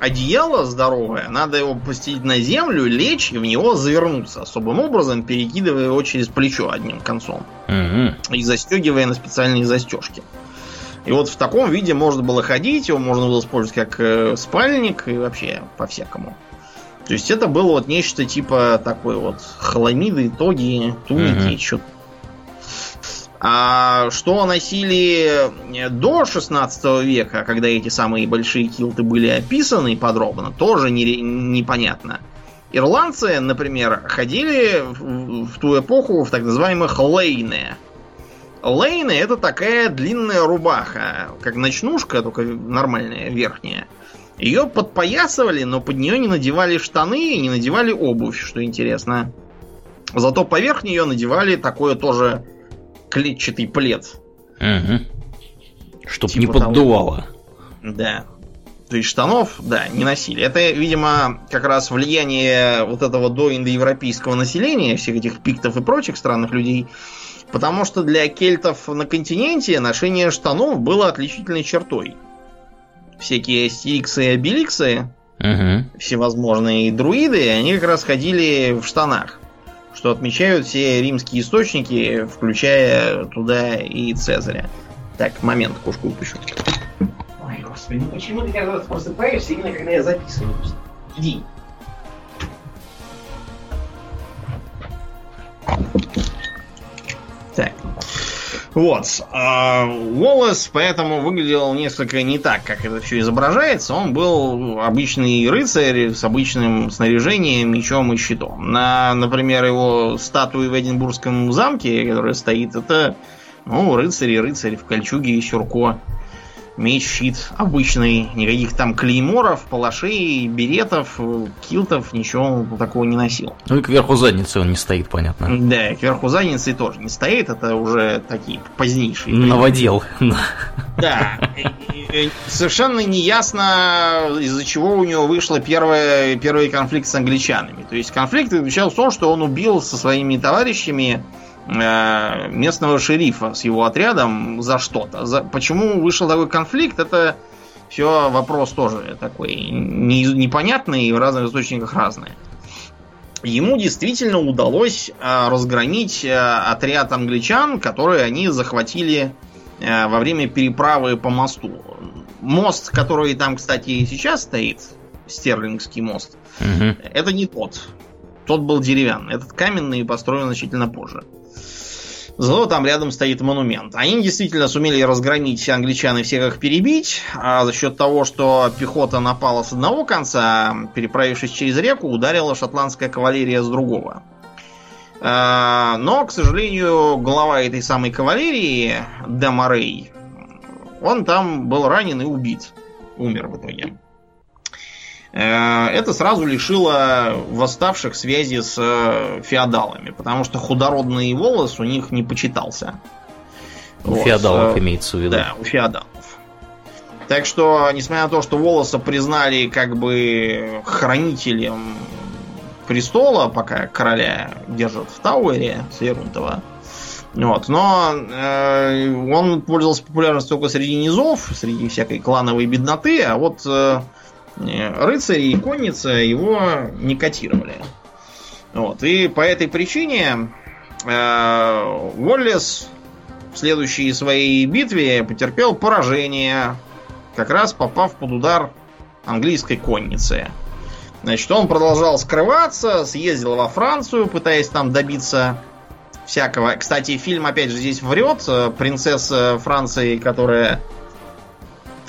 одеяло 0.00 0.64
здоровое, 0.64 1.28
надо 1.28 1.58
его 1.58 1.74
постелить 1.74 2.24
на 2.24 2.38
землю, 2.38 2.86
лечь 2.86 3.32
и 3.32 3.38
в 3.38 3.42
него 3.42 3.74
завернуться 3.74 4.42
особым 4.42 4.80
образом, 4.80 5.22
перекидывая 5.22 5.84
его 5.84 6.02
через 6.02 6.28
плечо 6.28 6.70
одним 6.70 7.00
концом. 7.00 7.46
Угу. 7.68 8.34
И 8.34 8.42
застегивая 8.42 9.06
на 9.06 9.14
специальные 9.14 9.66
застежки. 9.66 10.22
И 11.06 11.12
вот 11.12 11.28
в 11.28 11.36
таком 11.36 11.70
виде 11.70 11.94
можно 11.94 12.22
было 12.22 12.42
ходить, 12.42 12.88
его 12.88 12.98
можно 12.98 13.26
было 13.26 13.40
использовать 13.40 13.74
как 13.74 14.00
э, 14.00 14.36
спальник 14.36 15.08
и 15.08 15.16
вообще 15.16 15.62
по-всякому. 15.76 16.36
То 17.06 17.14
есть 17.14 17.30
это 17.30 17.46
было 17.46 17.72
вот 17.72 17.88
нечто 17.88 18.24
типа 18.24 18.80
такой 18.82 19.16
вот 19.16 19.40
хламиды, 19.58 20.30
тоги, 20.30 20.94
туники, 21.08 21.54
угу. 21.54 21.60
что-то 21.60 21.84
а 23.42 24.10
что 24.10 24.44
носили 24.44 25.48
э, 25.74 25.88
до 25.88 26.26
16 26.26 27.02
века, 27.02 27.42
когда 27.46 27.68
эти 27.68 27.88
самые 27.88 28.26
большие 28.26 28.68
килты 28.68 29.02
были 29.02 29.28
описаны 29.28 29.96
подробно, 29.96 30.52
тоже 30.52 30.90
не, 30.90 31.16
непонятно. 31.22 32.20
Ирландцы, 32.72 33.40
например, 33.40 34.02
ходили 34.06 34.82
в, 34.82 35.46
в 35.46 35.58
ту 35.58 35.80
эпоху 35.80 36.22
в 36.24 36.30
так 36.30 36.42
называемых 36.42 36.98
лейны. 37.00 37.76
Лейны 38.62 39.12
это 39.12 39.36
такая 39.36 39.88
длинная 39.88 40.42
рубаха, 40.46 41.30
как 41.40 41.56
ночнушка, 41.56 42.22
только 42.22 42.42
нормальная, 42.42 43.30
верхняя. 43.30 43.86
Ее 44.38 44.66
подпоясывали, 44.66 45.64
но 45.64 45.80
под 45.80 45.96
нее 45.96 46.18
не 46.18 46.28
надевали 46.28 46.78
штаны 46.78 47.34
и 47.34 47.40
не 47.40 47.50
надевали 47.50 47.92
обувь, 47.92 48.38
что 48.38 48.62
интересно. 48.62 49.32
Зато 50.14 50.44
поверх 50.44 50.82
нее 50.82 51.04
надевали 51.04 51.56
такое 51.56 51.94
тоже 51.94 52.44
клетчатый 53.10 53.68
плед. 53.68 54.06
Угу. 54.58 56.06
Чтоб 56.06 56.30
типа 56.30 56.40
не 56.40 56.46
поддувало. 56.46 57.26
Того. 57.82 57.94
Да. 57.94 58.26
То 58.88 58.96
есть 58.96 59.08
штанов, 59.08 59.54
да, 59.60 59.86
не 59.88 60.04
носили. 60.04 60.42
Это, 60.42 60.70
видимо, 60.72 61.46
как 61.48 61.64
раз 61.64 61.90
влияние 61.92 62.84
вот 62.84 63.02
этого 63.02 63.30
доиндоевропейского 63.30 64.34
населения, 64.34 64.96
всех 64.96 65.16
этих 65.16 65.42
пиктов 65.42 65.76
и 65.76 65.80
прочих 65.80 66.16
странных 66.16 66.50
людей. 66.50 66.88
Потому 67.52 67.84
что 67.84 68.02
для 68.02 68.28
кельтов 68.28 68.86
на 68.88 69.06
континенте 69.06 69.80
ношение 69.80 70.30
штанов 70.30 70.80
было 70.80 71.08
отличительной 71.08 71.64
чертой. 71.64 72.16
Всякие 73.18 73.66
астериксы 73.66 74.24
и 74.24 74.28
обеликсы, 74.28 75.08
угу. 75.38 75.98
всевозможные 75.98 76.92
друиды, 76.92 77.50
они 77.50 77.74
как 77.74 77.88
раз 77.88 78.04
ходили 78.04 78.72
в 78.72 78.84
штанах 78.84 79.40
что 79.94 80.12
отмечают 80.12 80.66
все 80.66 81.02
римские 81.02 81.42
источники, 81.42 82.24
включая 82.24 83.24
туда 83.26 83.76
и 83.76 84.14
Цезаря. 84.14 84.68
Так, 85.18 85.42
момент, 85.42 85.76
кошку 85.84 86.08
выпущу. 86.08 86.38
Ой, 87.44 87.58
господи, 87.66 87.98
ну 87.98 88.06
почему 88.06 88.42
ты 88.42 88.52
каждый 88.52 88.76
раз 88.76 88.86
просыпаешься 88.86 89.52
именно 89.52 89.72
когда 89.72 89.90
я 89.90 90.02
записываю? 90.02 90.54
Иди. 91.18 91.42
Так. 97.60 97.74
Вот. 98.72 99.04
А, 99.32 99.84
Уоллес 99.84 100.70
поэтому 100.72 101.20
выглядел 101.20 101.74
несколько 101.74 102.22
не 102.22 102.38
так, 102.38 102.64
как 102.64 102.86
это 102.86 103.00
все 103.00 103.18
изображается. 103.18 103.92
Он 103.92 104.14
был 104.14 104.80
обычный 104.80 105.50
рыцарь 105.50 106.14
с 106.14 106.24
обычным 106.24 106.90
снаряжением, 106.90 107.70
мечом 107.70 108.14
и 108.14 108.16
щитом. 108.16 108.72
На, 108.72 109.12
например, 109.14 109.66
его 109.66 110.16
статуи 110.18 110.68
в 110.68 110.80
Эдинбургском 110.80 111.52
замке, 111.52 112.08
которая 112.08 112.32
стоит, 112.32 112.74
это 112.74 113.14
ну, 113.66 113.94
рыцарь 113.94 114.30
и 114.30 114.40
рыцарь 114.40 114.76
в 114.76 114.86
кольчуге 114.86 115.32
и 115.32 115.42
сюрко 115.42 116.00
меч, 116.80 117.06
щит 117.06 117.50
обычный, 117.56 118.28
никаких 118.34 118.72
там 118.72 118.94
клейморов, 118.94 119.60
палашей, 119.70 120.48
беретов, 120.48 121.20
килтов, 121.68 122.12
ничего 122.12 122.66
такого 122.78 123.04
не 123.04 123.16
носил. 123.16 123.54
Ну 123.68 123.78
и 123.78 123.82
кверху 123.82 124.16
задницы 124.16 124.60
он 124.60 124.70
не 124.70 124.76
стоит, 124.76 125.08
понятно. 125.08 125.48
Да, 125.60 125.94
кверху 125.94 126.28
задницы 126.28 126.74
тоже 126.74 127.00
не 127.00 127.08
стоит, 127.08 127.48
это 127.50 127.74
уже 127.74 128.22
такие 128.26 128.60
позднейшие. 128.76 129.36
Новодел. 129.36 130.02
Да, 130.96 131.38
совершенно 132.46 133.00
не 133.00 133.20
ясно, 133.20 134.38
из-за 134.40 134.64
чего 134.64 134.94
у 134.94 135.04
него 135.04 135.26
вышел 135.26 135.58
первый, 135.60 136.36
первый 136.38 136.68
конфликт 136.68 137.06
с 137.06 137.14
англичанами. 137.14 137.84
То 137.88 137.96
есть 137.96 138.10
конфликт 138.10 138.50
заключался 138.50 138.94
в 138.94 138.96
том, 138.96 139.10
что 139.10 139.32
он 139.32 139.42
убил 139.42 139.80
со 139.82 139.96
своими 139.96 140.36
товарищами 140.36 141.22
местного 141.70 142.98
шерифа 142.98 143.54
с 143.54 143.64
его 143.64 143.84
отрядом 143.84 144.60
за 144.60 144.78
что-то. 144.78 145.24
За, 145.24 145.42
почему 145.42 146.00
вышел 146.00 146.28
такой 146.28 146.48
конфликт, 146.48 146.98
это 146.98 147.36
все 147.88 148.30
вопрос 148.30 148.70
тоже 148.70 149.16
такой 149.20 149.54
не, 149.54 150.24
непонятный 150.24 151.04
и 151.04 151.12
в 151.12 151.18
разных 151.18 151.46
источниках 151.46 151.92
разные. 151.94 152.32
Ему 153.42 153.78
действительно 153.78 154.38
удалось 154.38 155.10
э, 155.10 155.48
разгромить 155.48 156.24
э, 156.24 156.36
отряд 156.36 157.12
англичан, 157.12 157.80
которые 157.80 158.22
они 158.22 158.48
захватили 158.48 159.32
э, 159.80 160.06
во 160.08 160.18
время 160.18 160.46
переправы 160.46 161.16
по 161.16 161.30
мосту. 161.30 161.82
Мост, 162.40 162.90
который 162.90 163.34
там, 163.34 163.56
кстати, 163.56 163.90
и 163.90 164.06
сейчас 164.06 164.42
стоит, 164.42 164.80
Стерлингский 165.26 166.02
мост, 166.02 166.36
угу. 166.60 166.96
это 167.02 167.32
не 167.32 167.46
тот. 167.46 167.88
Тот 168.50 168.62
был 168.62 168.80
деревянный. 168.80 169.36
Этот 169.36 169.52
каменный 169.52 170.04
построен 170.04 170.46
значительно 170.46 170.88
позже. 170.88 171.22
Зато 172.36 172.66
там 172.66 172.84
рядом 172.84 173.12
стоит 173.12 173.40
монумент. 173.40 173.94
Они 173.94 174.20
действительно 174.20 174.66
сумели 174.66 175.00
разгромить 175.02 175.68
англичан 175.68 176.18
и 176.18 176.24
всех 176.24 176.54
их 176.54 176.58
перебить, 176.58 177.22
а 177.36 177.64
за 177.64 177.72
счет 177.72 177.96
того, 177.96 178.24
что 178.24 178.68
пехота 178.76 179.20
напала 179.20 179.62
с 179.62 179.72
одного 179.72 180.04
конца, 180.04 180.74
переправившись 180.96 181.52
через 181.52 181.78
реку, 181.78 182.08
ударила 182.08 182.56
шотландская 182.56 183.08
кавалерия 183.08 183.62
с 183.62 183.68
другого. 183.68 184.24
А, 185.20 185.96
но, 185.98 186.26
к 186.26 186.32
сожалению, 186.32 187.18
глава 187.18 187.62
этой 187.62 187.82
самой 187.82 188.10
кавалерии, 188.10 188.94
Демарей, 189.28 190.10
он 191.00 191.24
там 191.24 191.68
был 191.68 191.86
ранен 191.86 192.20
и 192.20 192.24
убит. 192.24 192.72
Умер 193.16 193.46
в 193.46 193.58
итоге. 193.58 193.96
Э, 195.32 195.86
это 195.88 196.12
сразу 196.12 196.44
лишило 196.44 197.34
восставших 197.50 198.14
связи 198.14 198.60
с 198.60 198.76
э, 198.78 199.42
феодалами, 199.44 200.10
потому 200.10 200.44
что 200.44 200.58
худородный 200.58 201.32
волос 201.34 201.78
у 201.78 201.84
них 201.84 202.10
не 202.10 202.22
почитался. 202.22 202.94
У 204.04 204.14
вот. 204.14 204.24
феодалов 204.24 204.76
э, 204.76 204.80
имеется 204.80 205.16
в 205.16 205.20
виду. 205.20 205.30
Да, 205.32 205.54
у 205.58 205.64
феодалов. 205.64 206.06
Так 207.28 207.46
что, 207.46 207.88
несмотря 207.92 208.24
на 208.24 208.28
то, 208.28 208.42
что 208.42 208.58
волоса 208.58 208.98
признали 208.98 209.68
как 209.68 209.96
бы 209.96 210.82
хранителем 210.84 211.96
престола, 212.88 213.48
пока 213.48 213.86
короля 213.86 214.50
держат 214.66 215.08
в 215.10 215.20
Тауэре 215.20 215.84
Сверунтова, 215.96 216.60
вот, 217.34 217.68
но 217.68 218.12
э, 218.12 219.32
он 219.32 219.62
пользовался 219.62 220.02
популярностью 220.02 220.56
только 220.56 220.68
среди 220.68 220.96
низов, 220.96 221.48
среди 221.54 221.88
всякой 221.88 222.18
клановой 222.18 222.66
бедноты, 222.66 223.22
а 223.22 223.36
вот 223.36 223.60
э, 223.64 224.00
рыцари 224.60 225.42
и 225.42 225.56
конница 225.56 226.10
его 226.10 226.60
не 226.98 227.16
котировали. 227.16 227.76
Вот. 228.72 229.02
И 229.02 229.28
по 229.28 229.40
этой 229.40 229.68
причине 229.68 230.50
э, 231.04 231.82
Уоллес 232.16 232.88
в 233.52 233.58
следующей 233.58 234.12
своей 234.12 234.64
битве 234.66 235.24
потерпел 235.24 235.74
поражение, 235.74 236.76
как 237.34 237.50
раз 237.50 237.72
попав 237.72 238.14
под 238.14 238.30
удар 238.30 238.70
английской 239.24 239.76
конницы. 239.76 240.50
Значит, 241.22 241.50
он 241.50 241.68
продолжал 241.68 242.18
скрываться, 242.18 243.04
съездил 243.04 243.56
во 243.56 243.68
Францию, 243.68 244.26
пытаясь 244.26 244.68
там 244.68 244.92
добиться 244.92 245.62
всякого. 246.26 246.76
Кстати, 246.76 247.18
фильм 247.18 247.44
опять 247.46 247.70
же 247.70 247.76
здесь 247.76 248.00
врет. 248.00 248.44
Принцесса 248.78 249.58
Франции, 249.58 250.16
которая 250.16 250.80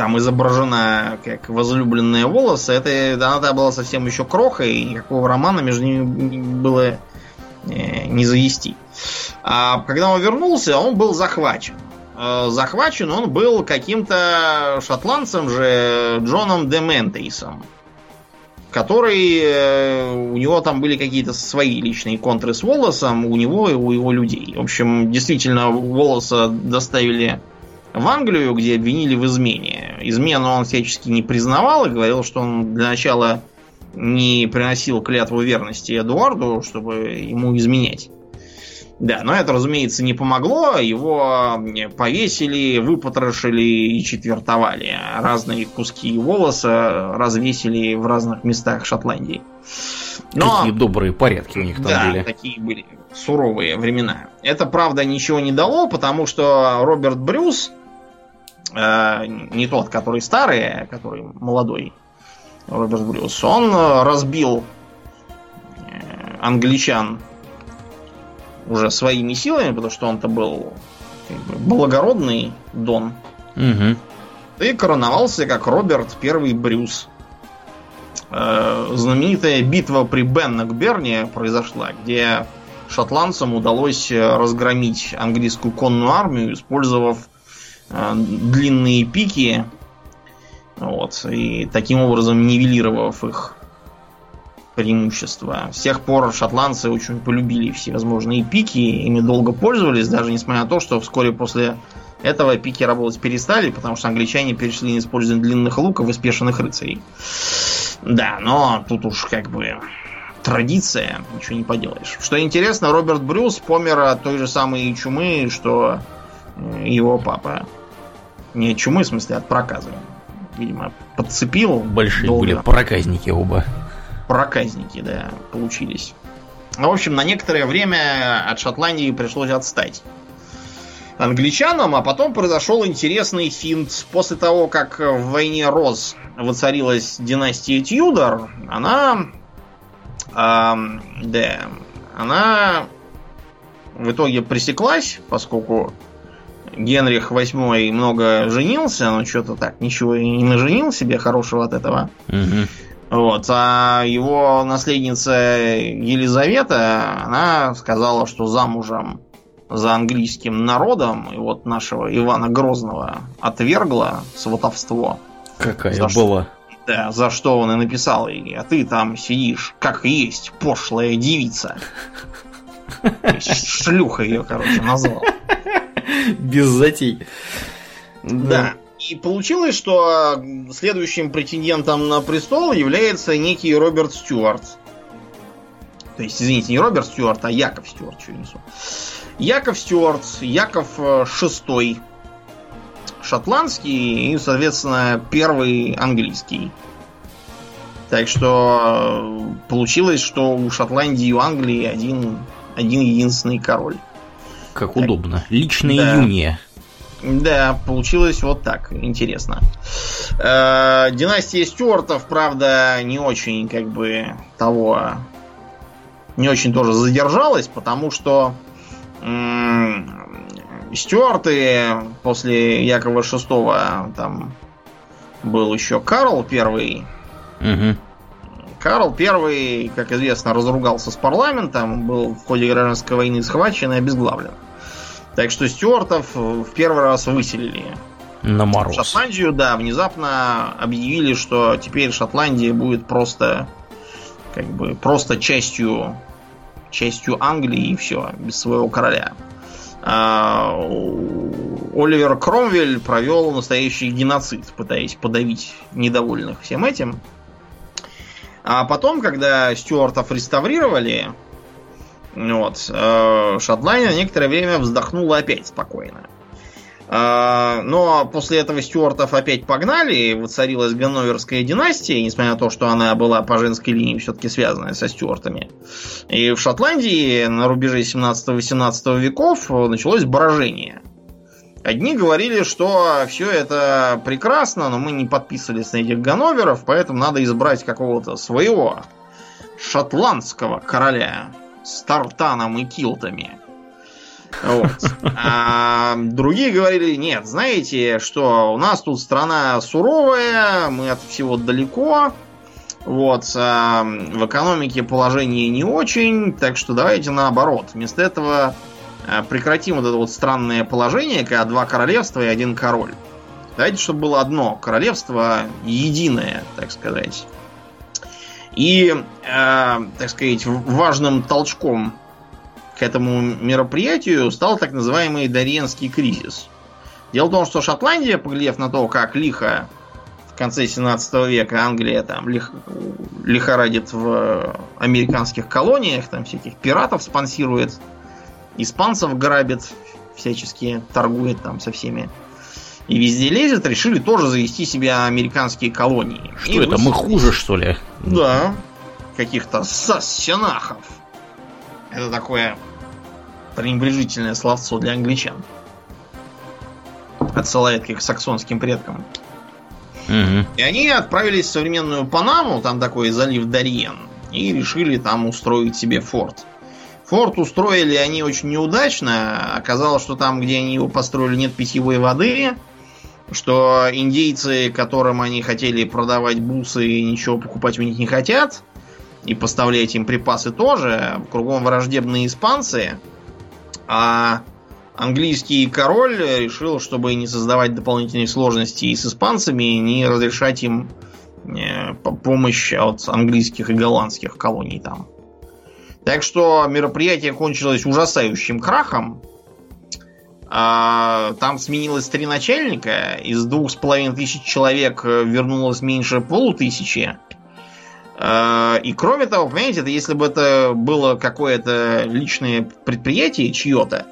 там 0.02 0.18
изображена 0.18 1.20
как 1.24 1.48
возлюбленные 1.48 2.26
волосы, 2.26 2.74
это 2.74 3.14
она 3.38 3.54
была 3.54 3.72
совсем 3.72 4.08
еще 4.08 4.26
крохой, 4.26 4.74
и 4.74 4.84
никакого 4.84 5.30
романа 5.30 5.60
между 5.60 5.84
ними 5.84 6.42
было 6.42 6.98
э, 7.68 8.06
не 8.08 8.26
завести. 8.26 8.76
А 9.44 9.84
когда 9.86 10.10
он 10.10 10.20
вернулся, 10.20 10.80
он 10.80 10.96
был 10.96 11.14
захвачен. 11.14 11.76
Э, 12.18 12.48
захвачен 12.50 13.12
он 13.12 13.30
был 13.30 13.64
каким-то 13.64 14.80
шотландцем 14.82 15.52
же 15.52 16.18
Джоном 16.24 16.68
Дементейсом, 16.68 17.64
который 18.72 19.40
э, 19.40 20.14
у 20.16 20.36
него 20.36 20.62
там 20.62 20.82
были 20.82 20.98
какие-то 20.98 21.34
свои 21.34 21.80
личные 21.80 22.18
контры 22.18 22.56
с 22.56 22.64
волосом, 22.64 23.28
у 23.28 23.36
него 23.36 23.70
и 23.70 23.76
у 23.76 23.92
его 23.92 24.12
людей. 24.12 24.56
В 24.58 24.62
общем, 24.62 25.12
действительно, 25.12 25.70
волоса 25.70 26.48
доставили 26.48 27.40
в 27.94 28.08
Англию, 28.08 28.54
где 28.54 28.76
обвинили 28.76 29.16
в 29.16 29.26
измене. 29.26 29.98
Измену 30.02 30.50
он 30.50 30.66
всячески 30.66 31.10
не 31.10 31.22
признавал 31.22 31.86
и 31.86 31.90
говорил, 31.90 32.24
что 32.24 32.42
он 32.42 32.74
для 32.74 32.90
начала 32.90 33.42
не 33.94 34.48
приносил 34.48 35.02
клятву 35.02 35.42
верности 35.42 36.00
Эдуарду, 36.00 36.62
чтобы 36.62 36.96
ему 36.96 37.56
изменять. 37.58 38.10
Да, 39.00 39.22
но 39.24 39.34
это, 39.34 39.52
разумеется, 39.52 40.04
не 40.04 40.14
помогло. 40.14 40.78
Его 40.78 41.60
повесили, 41.98 42.78
выпотрошили 42.78 43.62
и 43.64 44.04
четвертовали. 44.04 44.96
Разные 45.18 45.66
куски 45.66 46.16
волоса 46.20 47.14
развесили 47.16 47.96
в 47.96 48.06
разных 48.06 48.44
местах 48.44 48.86
Шотландии. 48.86 49.42
Но, 50.36 50.58
Какие 50.58 50.72
добрые 50.72 51.14
порядки 51.14 51.58
у 51.58 51.64
них 51.64 51.78
там 51.78 51.86
да, 51.86 52.10
были. 52.12 52.24
такие 52.24 52.62
были 52.62 52.86
суровые 53.12 53.76
времена. 53.76 54.28
Это, 54.44 54.68
правда, 54.68 55.04
ничего 55.04 55.40
не 55.40 55.52
дало, 55.52 55.88
потому 55.88 56.28
что 56.28 56.82
Роберт 56.84 57.18
Брюс 57.18 57.72
Э, 57.72 57.81
не 58.74 59.68
тот, 59.68 59.90
который 59.90 60.22
старый, 60.22 60.66
а 60.66 60.86
который 60.86 61.24
молодой 61.24 61.94
Роберт 62.68 63.02
Брюс, 63.02 63.44
он 63.44 63.74
э, 63.74 64.04
разбил 64.04 64.64
э, 65.78 66.38
англичан 66.40 67.20
уже 68.68 68.90
своими 68.92 69.34
силами, 69.34 69.70
потому 69.70 69.90
что 69.90 70.08
он-то 70.08 70.28
был 70.28 70.74
как 71.28 71.38
бы, 71.38 71.56
благородный 71.58 72.54
Дон. 72.74 73.14
Угу. 73.56 74.64
И 74.64 74.74
короновался 74.74 75.46
как 75.46 75.68
Роберт 75.68 76.16
Первый 76.22 76.54
Брюс. 76.54 77.10
знаменитая 78.30 79.62
битва 79.64 80.06
при 80.06 80.22
Беннокберне 80.22 81.26
произошла, 81.26 81.92
где 81.92 82.46
шотландцам 82.88 83.56
удалось 83.56 84.12
разгромить 84.12 85.14
английскую 85.18 85.74
конную 85.74 86.12
армию, 86.12 86.54
использовав 86.54 87.18
Э, 87.18 87.31
длинные 87.92 89.06
пики, 89.06 89.66
вот, 90.78 91.26
и 91.30 91.70
таким 91.72 92.00
образом 92.00 92.48
нивелировав 92.48 93.24
их 93.24 93.56
преимущества. 94.76 95.70
С 95.74 95.82
тех 95.82 96.02
пор 96.02 96.34
шотландцы 96.34 96.90
очень 96.90 97.20
полюбили 97.20 97.72
всевозможные 97.72 98.44
пики, 98.44 98.80
ими 98.80 99.20
долго 99.20 99.52
пользовались, 99.52 100.08
даже 100.08 100.32
несмотря 100.32 100.64
на 100.64 100.70
то, 100.70 100.80
что 100.80 101.00
вскоре 101.00 101.32
после 101.32 101.78
этого 102.24 102.56
пики 102.58 102.84
работать 102.84 103.20
перестали, 103.20 103.72
потому 103.72 103.96
что 103.96 104.08
англичане 104.08 104.54
перешли 104.54 104.94
на 104.94 105.00
использование 105.00 105.44
длинных 105.44 105.78
луков 105.78 106.08
и 106.10 106.14
спешенных 106.14 106.60
рыцарей. 106.60 107.02
Да, 108.02 108.40
но 108.40 108.86
тут 108.88 109.06
уж 109.06 109.26
как 109.26 109.50
бы 109.50 109.76
традиция, 110.42 111.22
ничего 111.36 111.58
не 111.58 111.64
поделаешь. 111.64 112.18
Что 112.20 112.40
интересно, 112.40 112.92
Роберт 112.92 113.22
Брюс 113.22 113.60
помер 113.60 114.00
от 114.00 114.24
той 114.24 114.38
же 114.38 114.48
самой 114.48 114.94
чумы, 114.96 115.50
что 115.52 116.00
его 116.84 117.18
папа. 117.18 117.68
Не 118.54 118.76
чумы, 118.76 119.04
в 119.04 119.08
смысле, 119.08 119.38
от 119.38 119.48
проказа. 119.48 119.90
Видимо, 120.58 120.92
подцепил. 121.16 121.80
Большие 121.80 122.28
долго. 122.28 122.42
были 122.42 122.56
проказники 122.56 123.30
оба. 123.30 123.66
Проказники, 124.28 125.02
да, 125.02 125.32
получились. 125.52 126.14
В 126.78 126.90
общем, 126.90 127.16
на 127.16 127.24
некоторое 127.24 127.66
время 127.66 128.50
от 128.50 128.60
Шотландии 128.60 129.12
пришлось 129.12 129.50
отстать 129.50 130.04
англичанам, 131.18 131.96
а 131.96 132.02
потом 132.02 132.34
произошел 132.34 132.86
интересный 132.86 133.50
финт. 133.50 134.06
После 134.12 134.38
того, 134.38 134.68
как 134.68 135.00
в 135.00 135.30
войне 135.30 135.70
Роз 135.70 136.16
воцарилась 136.38 137.18
династия 137.20 137.82
Тьюдор, 137.82 138.50
она... 138.70 139.28
Э, 140.36 140.74
да, 141.24 141.62
она 142.18 142.88
в 143.96 144.12
итоге 144.12 144.42
пресеклась, 144.42 145.20
поскольку 145.30 145.94
Генрих 146.76 147.32
VIII 147.32 147.92
много 147.92 148.50
женился, 148.50 149.12
но 149.12 149.26
что-то 149.26 149.56
так 149.56 149.82
ничего 149.82 150.16
и 150.16 150.26
не 150.26 150.44
наженил 150.44 150.92
себе 150.92 151.18
хорошего 151.18 151.66
от 151.66 151.74
этого. 151.74 152.10
Угу. 152.28 152.68
Вот, 153.12 153.46
а 153.50 154.04
его 154.06 154.64
наследница 154.64 155.34
Елизавета, 155.34 157.24
она 157.26 157.76
сказала, 157.76 158.26
что 158.26 158.48
замужем 158.48 159.20
за 159.70 159.94
английским 159.94 160.66
народом, 160.66 161.30
и 161.34 161.38
вот 161.38 161.66
нашего 161.66 162.14
Ивана 162.16 162.48
Грозного 162.48 163.20
отвергла 163.42 164.24
сватовство. 164.36 165.20
Какая 165.58 165.94
за 165.94 166.08
была. 166.08 166.44
Что, 166.44 166.78
да, 166.88 167.12
за 167.12 167.30
что 167.30 167.60
он 167.60 167.72
и 167.72 167.76
написал 167.76 168.30
ей, 168.30 168.56
а 168.56 168.64
ты 168.64 168.86
там 168.86 169.18
сидишь, 169.18 169.76
как 169.80 170.06
есть, 170.06 170.54
пошлая 170.60 171.16
девица. 171.16 171.78
Шлюха 173.40 174.24
ее, 174.24 174.44
короче, 174.44 174.82
назвал. 174.82 175.22
Без 176.40 176.68
затей. 176.68 177.20
Да. 178.24 178.74
И 179.00 179.16
получилось, 179.16 179.76
что 179.76 180.44
следующим 180.72 181.32
претендентом 181.32 182.08
на 182.08 182.22
престол 182.22 182.72
является 182.72 183.38
некий 183.38 183.76
Роберт 183.76 184.14
Стюарт. 184.14 184.64
То 186.18 186.24
есть, 186.24 186.42
извините, 186.42 186.74
не 186.74 186.80
Роберт 186.80 187.08
Стюарт, 187.08 187.44
а 187.46 187.52
Яков 187.52 187.90
Стюарт, 187.90 188.22
что 188.22 188.32
несу. 188.32 188.62
Яков 189.40 189.80
Стюарт, 189.80 190.24
Яков 190.42 191.00
VI, 191.00 191.98
шотландский 193.24 194.34
и, 194.34 194.38
соответственно, 194.38 195.24
первый 195.32 195.94
английский. 195.94 196.72
Так 198.12 198.28
что 198.28 199.56
получилось, 199.70 200.20
что 200.20 200.56
у 200.56 200.70
Шотландии 200.70 201.28
и 201.28 201.34
у 201.34 201.40
Англии 201.40 201.86
один, 201.86 202.40
один 202.76 203.02
единственный 203.02 203.58
король. 203.58 203.98
Как 204.82 204.96
так. 204.96 205.04
удобно. 205.04 205.46
Личное 205.52 205.98
да. 205.98 206.16
июня. 206.16 206.60
Да, 207.22 207.80
получилось 207.86 208.42
вот 208.42 208.64
так. 208.64 208.92
Интересно. 208.92 209.60
Э, 210.40 211.10
династия 211.12 211.64
Стюартов, 211.68 212.26
правда, 212.26 212.98
не 213.04 213.20
очень, 213.20 213.70
как 213.70 213.88
бы, 213.88 214.34
того... 214.58 215.12
Не 216.36 216.50
очень 216.50 216.74
тоже 216.74 216.94
задержалась, 216.94 217.68
потому 217.68 218.10
что 218.10 218.56
Стюарты 220.96 221.98
после 222.24 222.84
Якова 222.84 223.20
VI 223.20 224.14
там 224.16 224.52
был 225.44 225.72
еще 225.76 226.00
Карл 226.00 226.44
Первый. 226.44 227.06
Угу. 227.60 227.98
Карл 228.80 229.14
Первый, 229.14 229.92
как 229.96 230.12
известно, 230.12 230.56
разругался 230.56 231.12
с 231.12 231.16
парламентом, 231.16 232.08
был 232.08 232.34
в 232.34 232.46
ходе 232.48 232.68
гражданской 232.68 233.16
войны 233.16 233.44
схвачен 233.44 233.94
и 233.94 233.98
обезглавлен. 233.98 234.52
Так 235.36 235.52
что 235.52 235.68
Стюартов 235.68 236.36
в 236.36 236.72
первый 236.74 237.04
раз 237.04 237.28
выселили. 237.28 237.86
На 238.42 238.66
мороз. 238.66 238.96
Шотландию, 238.96 239.52
да, 239.52 239.78
внезапно 239.78 240.74
объявили, 240.74 241.36
что 241.36 241.78
теперь 241.78 242.12
Шотландия 242.12 242.74
будет 242.74 243.06
просто 243.06 243.68
как 244.54 244.66
бы 244.66 244.96
просто 244.96 245.38
частью 245.38 246.18
частью 246.90 247.38
Англии 247.40 247.92
и 247.92 247.96
все, 247.96 248.32
без 248.38 248.58
своего 248.58 248.90
короля. 248.90 249.34
А, 250.04 250.76
Оливер 251.96 252.38
Кромвель 252.38 253.00
провел 253.00 253.52
настоящий 253.52 254.10
геноцид, 254.10 254.66
пытаясь 254.76 255.16
подавить 255.16 255.74
недовольных 255.94 256.62
всем 256.62 256.86
этим. 256.86 257.20
А 258.64 258.84
потом, 258.86 259.22
когда 259.22 259.74
Стюартов 259.76 260.32
реставрировали, 260.32 261.32
вот, 262.36 262.90
э, 262.90 263.58
Шотландия 263.60 264.14
некоторое 264.14 264.48
время 264.48 264.78
вздохнула 264.80 265.38
опять 265.38 265.68
спокойно. 265.68 266.28
А, 267.14 267.82
но 267.84 268.26
после 268.26 268.60
этого 268.60 268.82
Стюартов 268.82 269.34
опять 269.34 269.66
погнали, 269.66 270.32
воцарилась 270.32 270.94
Ганноверская 270.94 271.62
династия, 271.62 272.24
несмотря 272.24 272.52
на 272.52 272.58
то, 272.58 272.70
что 272.70 272.88
она 272.88 273.14
была 273.16 273.42
по 273.42 273.58
женской 273.58 273.94
линии 273.94 274.18
все-таки 274.18 274.48
связанная 274.48 274.94
со 274.94 275.10
Стюартами. 275.10 275.70
И 276.30 276.52
в 276.52 276.58
Шотландии 276.58 277.48
на 277.48 277.68
рубеже 277.68 278.00
17-18 278.00 279.20
веков 279.20 279.70
началось 279.70 280.24
брожение. 280.24 281.02
Одни 281.84 282.16
говорили, 282.16 282.64
что 282.64 283.26
все 283.28 283.52
это 283.52 284.22
прекрасно, 284.24 284.90
но 284.90 284.98
мы 284.98 285.12
не 285.12 285.26
подписывались 285.26 285.92
на 285.92 285.98
этих 285.98 286.22
Ганноверов, 286.22 286.86
поэтому 286.86 287.20
надо 287.20 287.44
избрать 287.44 287.84
какого-то 287.84 288.38
своего 288.38 289.02
шотландского 289.78 290.80
короля 290.80 291.52
с 291.84 292.02
тартаном 292.04 292.78
и 292.78 292.86
килтами. 292.86 293.58
А 295.24 296.16
другие 296.18 296.72
говорили, 296.72 297.16
нет, 297.16 297.48
знаете, 297.48 298.20
что 298.20 298.74
у 298.74 298.78
нас 298.78 299.02
тут 299.02 299.20
страна 299.20 299.80
суровая, 299.82 300.90
мы 300.90 301.10
от 301.10 301.22
всего 301.22 301.58
далеко, 301.58 302.34
вот, 303.06 303.46
а 303.56 304.04
в 304.04 304.46
экономике 304.46 305.04
положение 305.04 305.70
не 305.70 305.84
очень, 305.84 306.54
так 306.54 306.78
что 306.78 306.94
давайте 306.94 307.32
наоборот. 307.32 307.88
Вместо 307.94 308.22
этого 308.22 308.76
а, 309.28 309.44
прекратим 309.44 309.96
вот 309.96 310.06
это 310.06 310.18
вот 310.18 310.30
странное 310.30 310.84
положение, 310.84 311.44
когда 311.44 311.66
два 311.66 311.86
королевства 311.86 312.42
и 312.42 312.48
один 312.48 312.76
король. 312.76 313.14
Давайте, 313.78 313.98
чтобы 313.98 314.22
было 314.22 314.42
одно 314.42 314.76
королевство, 314.76 315.62
единое, 315.86 316.64
так 316.76 316.92
сказать. 316.92 317.48
И, 318.76 319.14
э, 319.14 319.24
так 320.18 320.30
сказать, 320.30 320.66
важным 320.66 321.44
толчком 321.44 322.14
к 322.98 323.04
этому 323.04 323.42
мероприятию 323.42 324.50
стал 324.52 324.78
так 324.78 324.92
называемый 324.92 325.48
Дарьенский 325.48 326.10
кризис. 326.10 326.68
Дело 327.34 327.48
в 327.48 327.52
том, 327.52 327.66
что 327.66 327.82
Шотландия, 327.82 328.38
поглядев 328.38 328.78
на 328.78 328.90
то, 328.90 329.08
как 329.08 329.36
лихо 329.36 329.90
в 330.48 330.58
конце 330.58 330.86
17 330.86 331.48
века 331.48 331.84
Англия 331.84 332.24
там 332.24 332.48
лих, 332.48 332.72
лихорадит 333.44 334.14
в 334.14 334.76
американских 334.98 335.68
колониях, 335.68 336.28
там 336.28 336.46
всяких 336.46 336.76
пиратов 336.76 337.24
спонсирует, 337.24 338.00
испанцев 338.78 339.38
грабит, 339.38 339.82
всячески 340.36 341.02
торгует 341.14 341.62
там 341.62 341.80
со 341.80 341.92
всеми 341.92 342.30
и 343.12 343.20
везде 343.20 343.50
лезет, 343.50 343.86
решили 343.86 344.20
тоже 344.20 344.48
завести 344.48 344.86
себе 344.86 345.14
американские 345.14 345.92
колонии. 345.92 346.54
Что 346.64 346.72
и 346.72 346.78
это, 346.78 346.98
мы 346.98 347.12
хуже, 347.12 347.52
что 347.52 347.76
ли? 347.76 347.98
Да, 348.22 348.74
каких-то 349.36 349.84
сассенахов. 349.84 351.04
Это 352.10 352.32
такое 352.32 352.78
пренебрежительное 353.76 354.56
словцо 354.56 354.98
для 354.98 355.12
англичан. 355.12 355.62
Отсылает 357.54 358.06
к 358.06 358.10
их 358.12 358.22
саксонским 358.22 358.80
предкам. 358.80 359.26
Угу. 360.30 360.66
И 360.78 360.82
они 360.82 361.10
отправились 361.10 361.66
в 361.66 361.72
современную 361.72 362.26
Панаму, 362.26 362.82
там 362.82 363.02
такой 363.02 363.32
залив 363.32 363.66
Дарьен, 363.66 364.20
и 364.54 364.72
решили 364.72 365.18
там 365.18 365.48
устроить 365.48 365.98
себе 365.98 366.22
форт. 366.22 366.66
Форт 367.26 367.60
устроили 367.60 368.16
они 368.16 368.42
очень 368.42 368.70
неудачно. 368.70 369.76
Оказалось, 369.76 370.24
что 370.24 370.38
там, 370.38 370.62
где 370.62 370.78
они 370.78 370.94
его 370.94 371.10
построили, 371.10 371.58
нет 371.58 371.74
питьевой 371.74 372.20
воды. 372.20 372.72
Что 373.52 374.08
индейцы, 374.12 374.90
которым 374.90 375.42
они 375.42 375.62
хотели 375.62 376.06
продавать 376.06 376.60
бусы, 376.60 377.22
ничего 377.22 377.58
покупать 377.58 378.00
у 378.00 378.02
них 378.02 378.18
не 378.18 378.26
хотят. 378.26 378.84
И 379.46 379.56
поставлять 379.56 380.16
им 380.16 380.26
припасы 380.26 380.72
тоже. 380.72 381.42
Кругом 381.52 381.84
враждебные 381.84 382.48
испанцы. 382.48 383.20
А 384.08 384.62
английский 385.16 385.88
король 385.88 386.38
решил, 386.38 387.00
чтобы 387.00 387.34
не 387.36 387.48
создавать 387.48 387.94
дополнительных 387.94 388.50
сложностей 388.50 389.16
с 389.16 389.26
испанцами, 389.26 389.84
не 389.84 390.28
разрешать 390.28 390.84
им 390.84 391.10
э, 391.66 392.14
помощь 392.14 392.94
от 392.94 393.28
английских 393.28 393.90
и 393.90 393.94
голландских 393.94 394.58
колоний 394.58 395.00
там. 395.00 395.28
Так 396.24 396.44
что 396.44 396.86
мероприятие 396.88 397.54
кончилось 397.54 398.06
ужасающим 398.06 398.80
крахом. 398.80 399.42
А, 400.74 401.54
там 401.60 401.80
сменилось 401.80 402.30
три 402.30 402.46
начальника. 402.46 403.34
Из 403.44 403.66
двух 403.66 403.92
с 403.92 403.96
половиной 403.96 404.34
тысяч 404.34 404.64
человек 404.64 405.26
вернулось 405.26 406.02
меньше 406.02 406.40
полутысячи. 406.40 407.38
А, 408.38 408.96
и 409.04 409.12
кроме 409.12 409.48
того, 409.48 409.68
понимаете, 409.68 410.00
это 410.00 410.10
если 410.10 410.34
бы 410.34 410.46
это 410.46 410.94
было 410.96 411.36
какое-то 411.36 412.24
личное 412.24 412.84
предприятие 412.84 413.74
чье-то, 413.74 414.28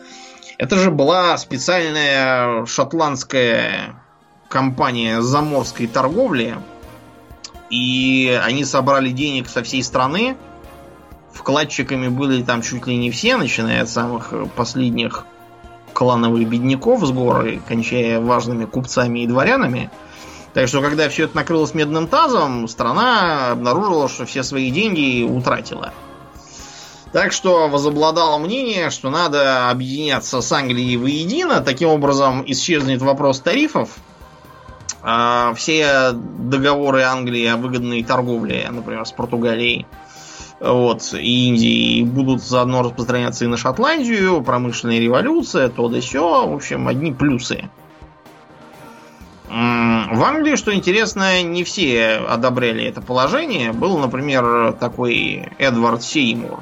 это 0.57 0.77
же 0.77 0.91
была 0.91 1.37
специальная 1.37 2.65
шотландская 2.65 4.01
компания 4.47 5.21
заморской 5.21 5.87
торговли, 5.87 6.55
и 7.69 8.39
они 8.41 8.63
собрали 8.63 9.09
денег 9.09 9.49
со 9.49 9.61
всей 9.61 9.83
страны. 9.83 10.37
Вкладчиками 11.33 12.07
были 12.07 12.43
там 12.43 12.61
чуть 12.61 12.87
ли 12.87 12.95
не 12.95 13.11
все, 13.11 13.35
начиная 13.35 13.83
от 13.83 13.89
самых 13.89 14.33
последних 14.55 15.25
клановых 15.99 16.47
бедняков 16.47 17.05
с 17.05 17.11
горы, 17.11 17.61
кончая 17.67 18.19
важными 18.19 18.65
купцами 18.65 19.19
и 19.19 19.27
дворянами– 19.27 19.91
так 20.53 20.67
что, 20.67 20.81
когда 20.81 21.09
все 21.09 21.25
это 21.25 21.35
накрылось 21.35 21.73
медным 21.73 22.07
тазом, 22.07 22.67
страна 22.67 23.51
обнаружила, 23.51 24.09
что 24.09 24.25
все 24.25 24.43
свои 24.43 24.71
деньги 24.71 25.23
утратила. 25.23 25.93
Так 27.11 27.31
что 27.31 27.67
возобладало 27.67 28.37
мнение, 28.37 28.89
что 28.89 29.09
надо 29.09 29.69
объединяться 29.69 30.41
с 30.41 30.51
Англией 30.51 30.97
воедино. 30.97 31.61
Таким 31.61 31.89
образом, 31.89 32.43
исчезнет 32.45 33.01
вопрос 33.01 33.39
тарифов. 33.39 33.89
А 35.01 35.53
все 35.55 36.11
договоры 36.11 37.03
Англии 37.03 37.45
о 37.45 37.57
выгодной 37.57 38.03
торговле, 38.03 38.67
например, 38.69 39.05
с 39.05 39.11
Португалией, 39.11 39.87
вот, 40.59 41.13
и 41.13 41.47
Индией, 41.47 42.03
будут 42.03 42.43
заодно 42.43 42.81
распространяться 42.81 43.45
и 43.45 43.47
на 43.47 43.55
Шотландию, 43.55 44.41
промышленная 44.41 44.99
революция, 44.99 45.69
то 45.69 45.87
да 45.87 46.01
сё. 46.01 46.47
В 46.47 46.53
общем, 46.53 46.87
одни 46.87 47.13
плюсы. 47.13 47.69
В 49.47 50.23
Англии, 50.23 50.55
что 50.55 50.73
интересно, 50.75 51.41
не 51.43 51.63
все 51.63 52.21
одобряли 52.27 52.83
это 52.83 53.01
положение. 53.01 53.71
Был, 53.71 53.97
например, 53.97 54.73
такой 54.73 55.49
Эдвард 55.57 56.03
Сеймур, 56.03 56.61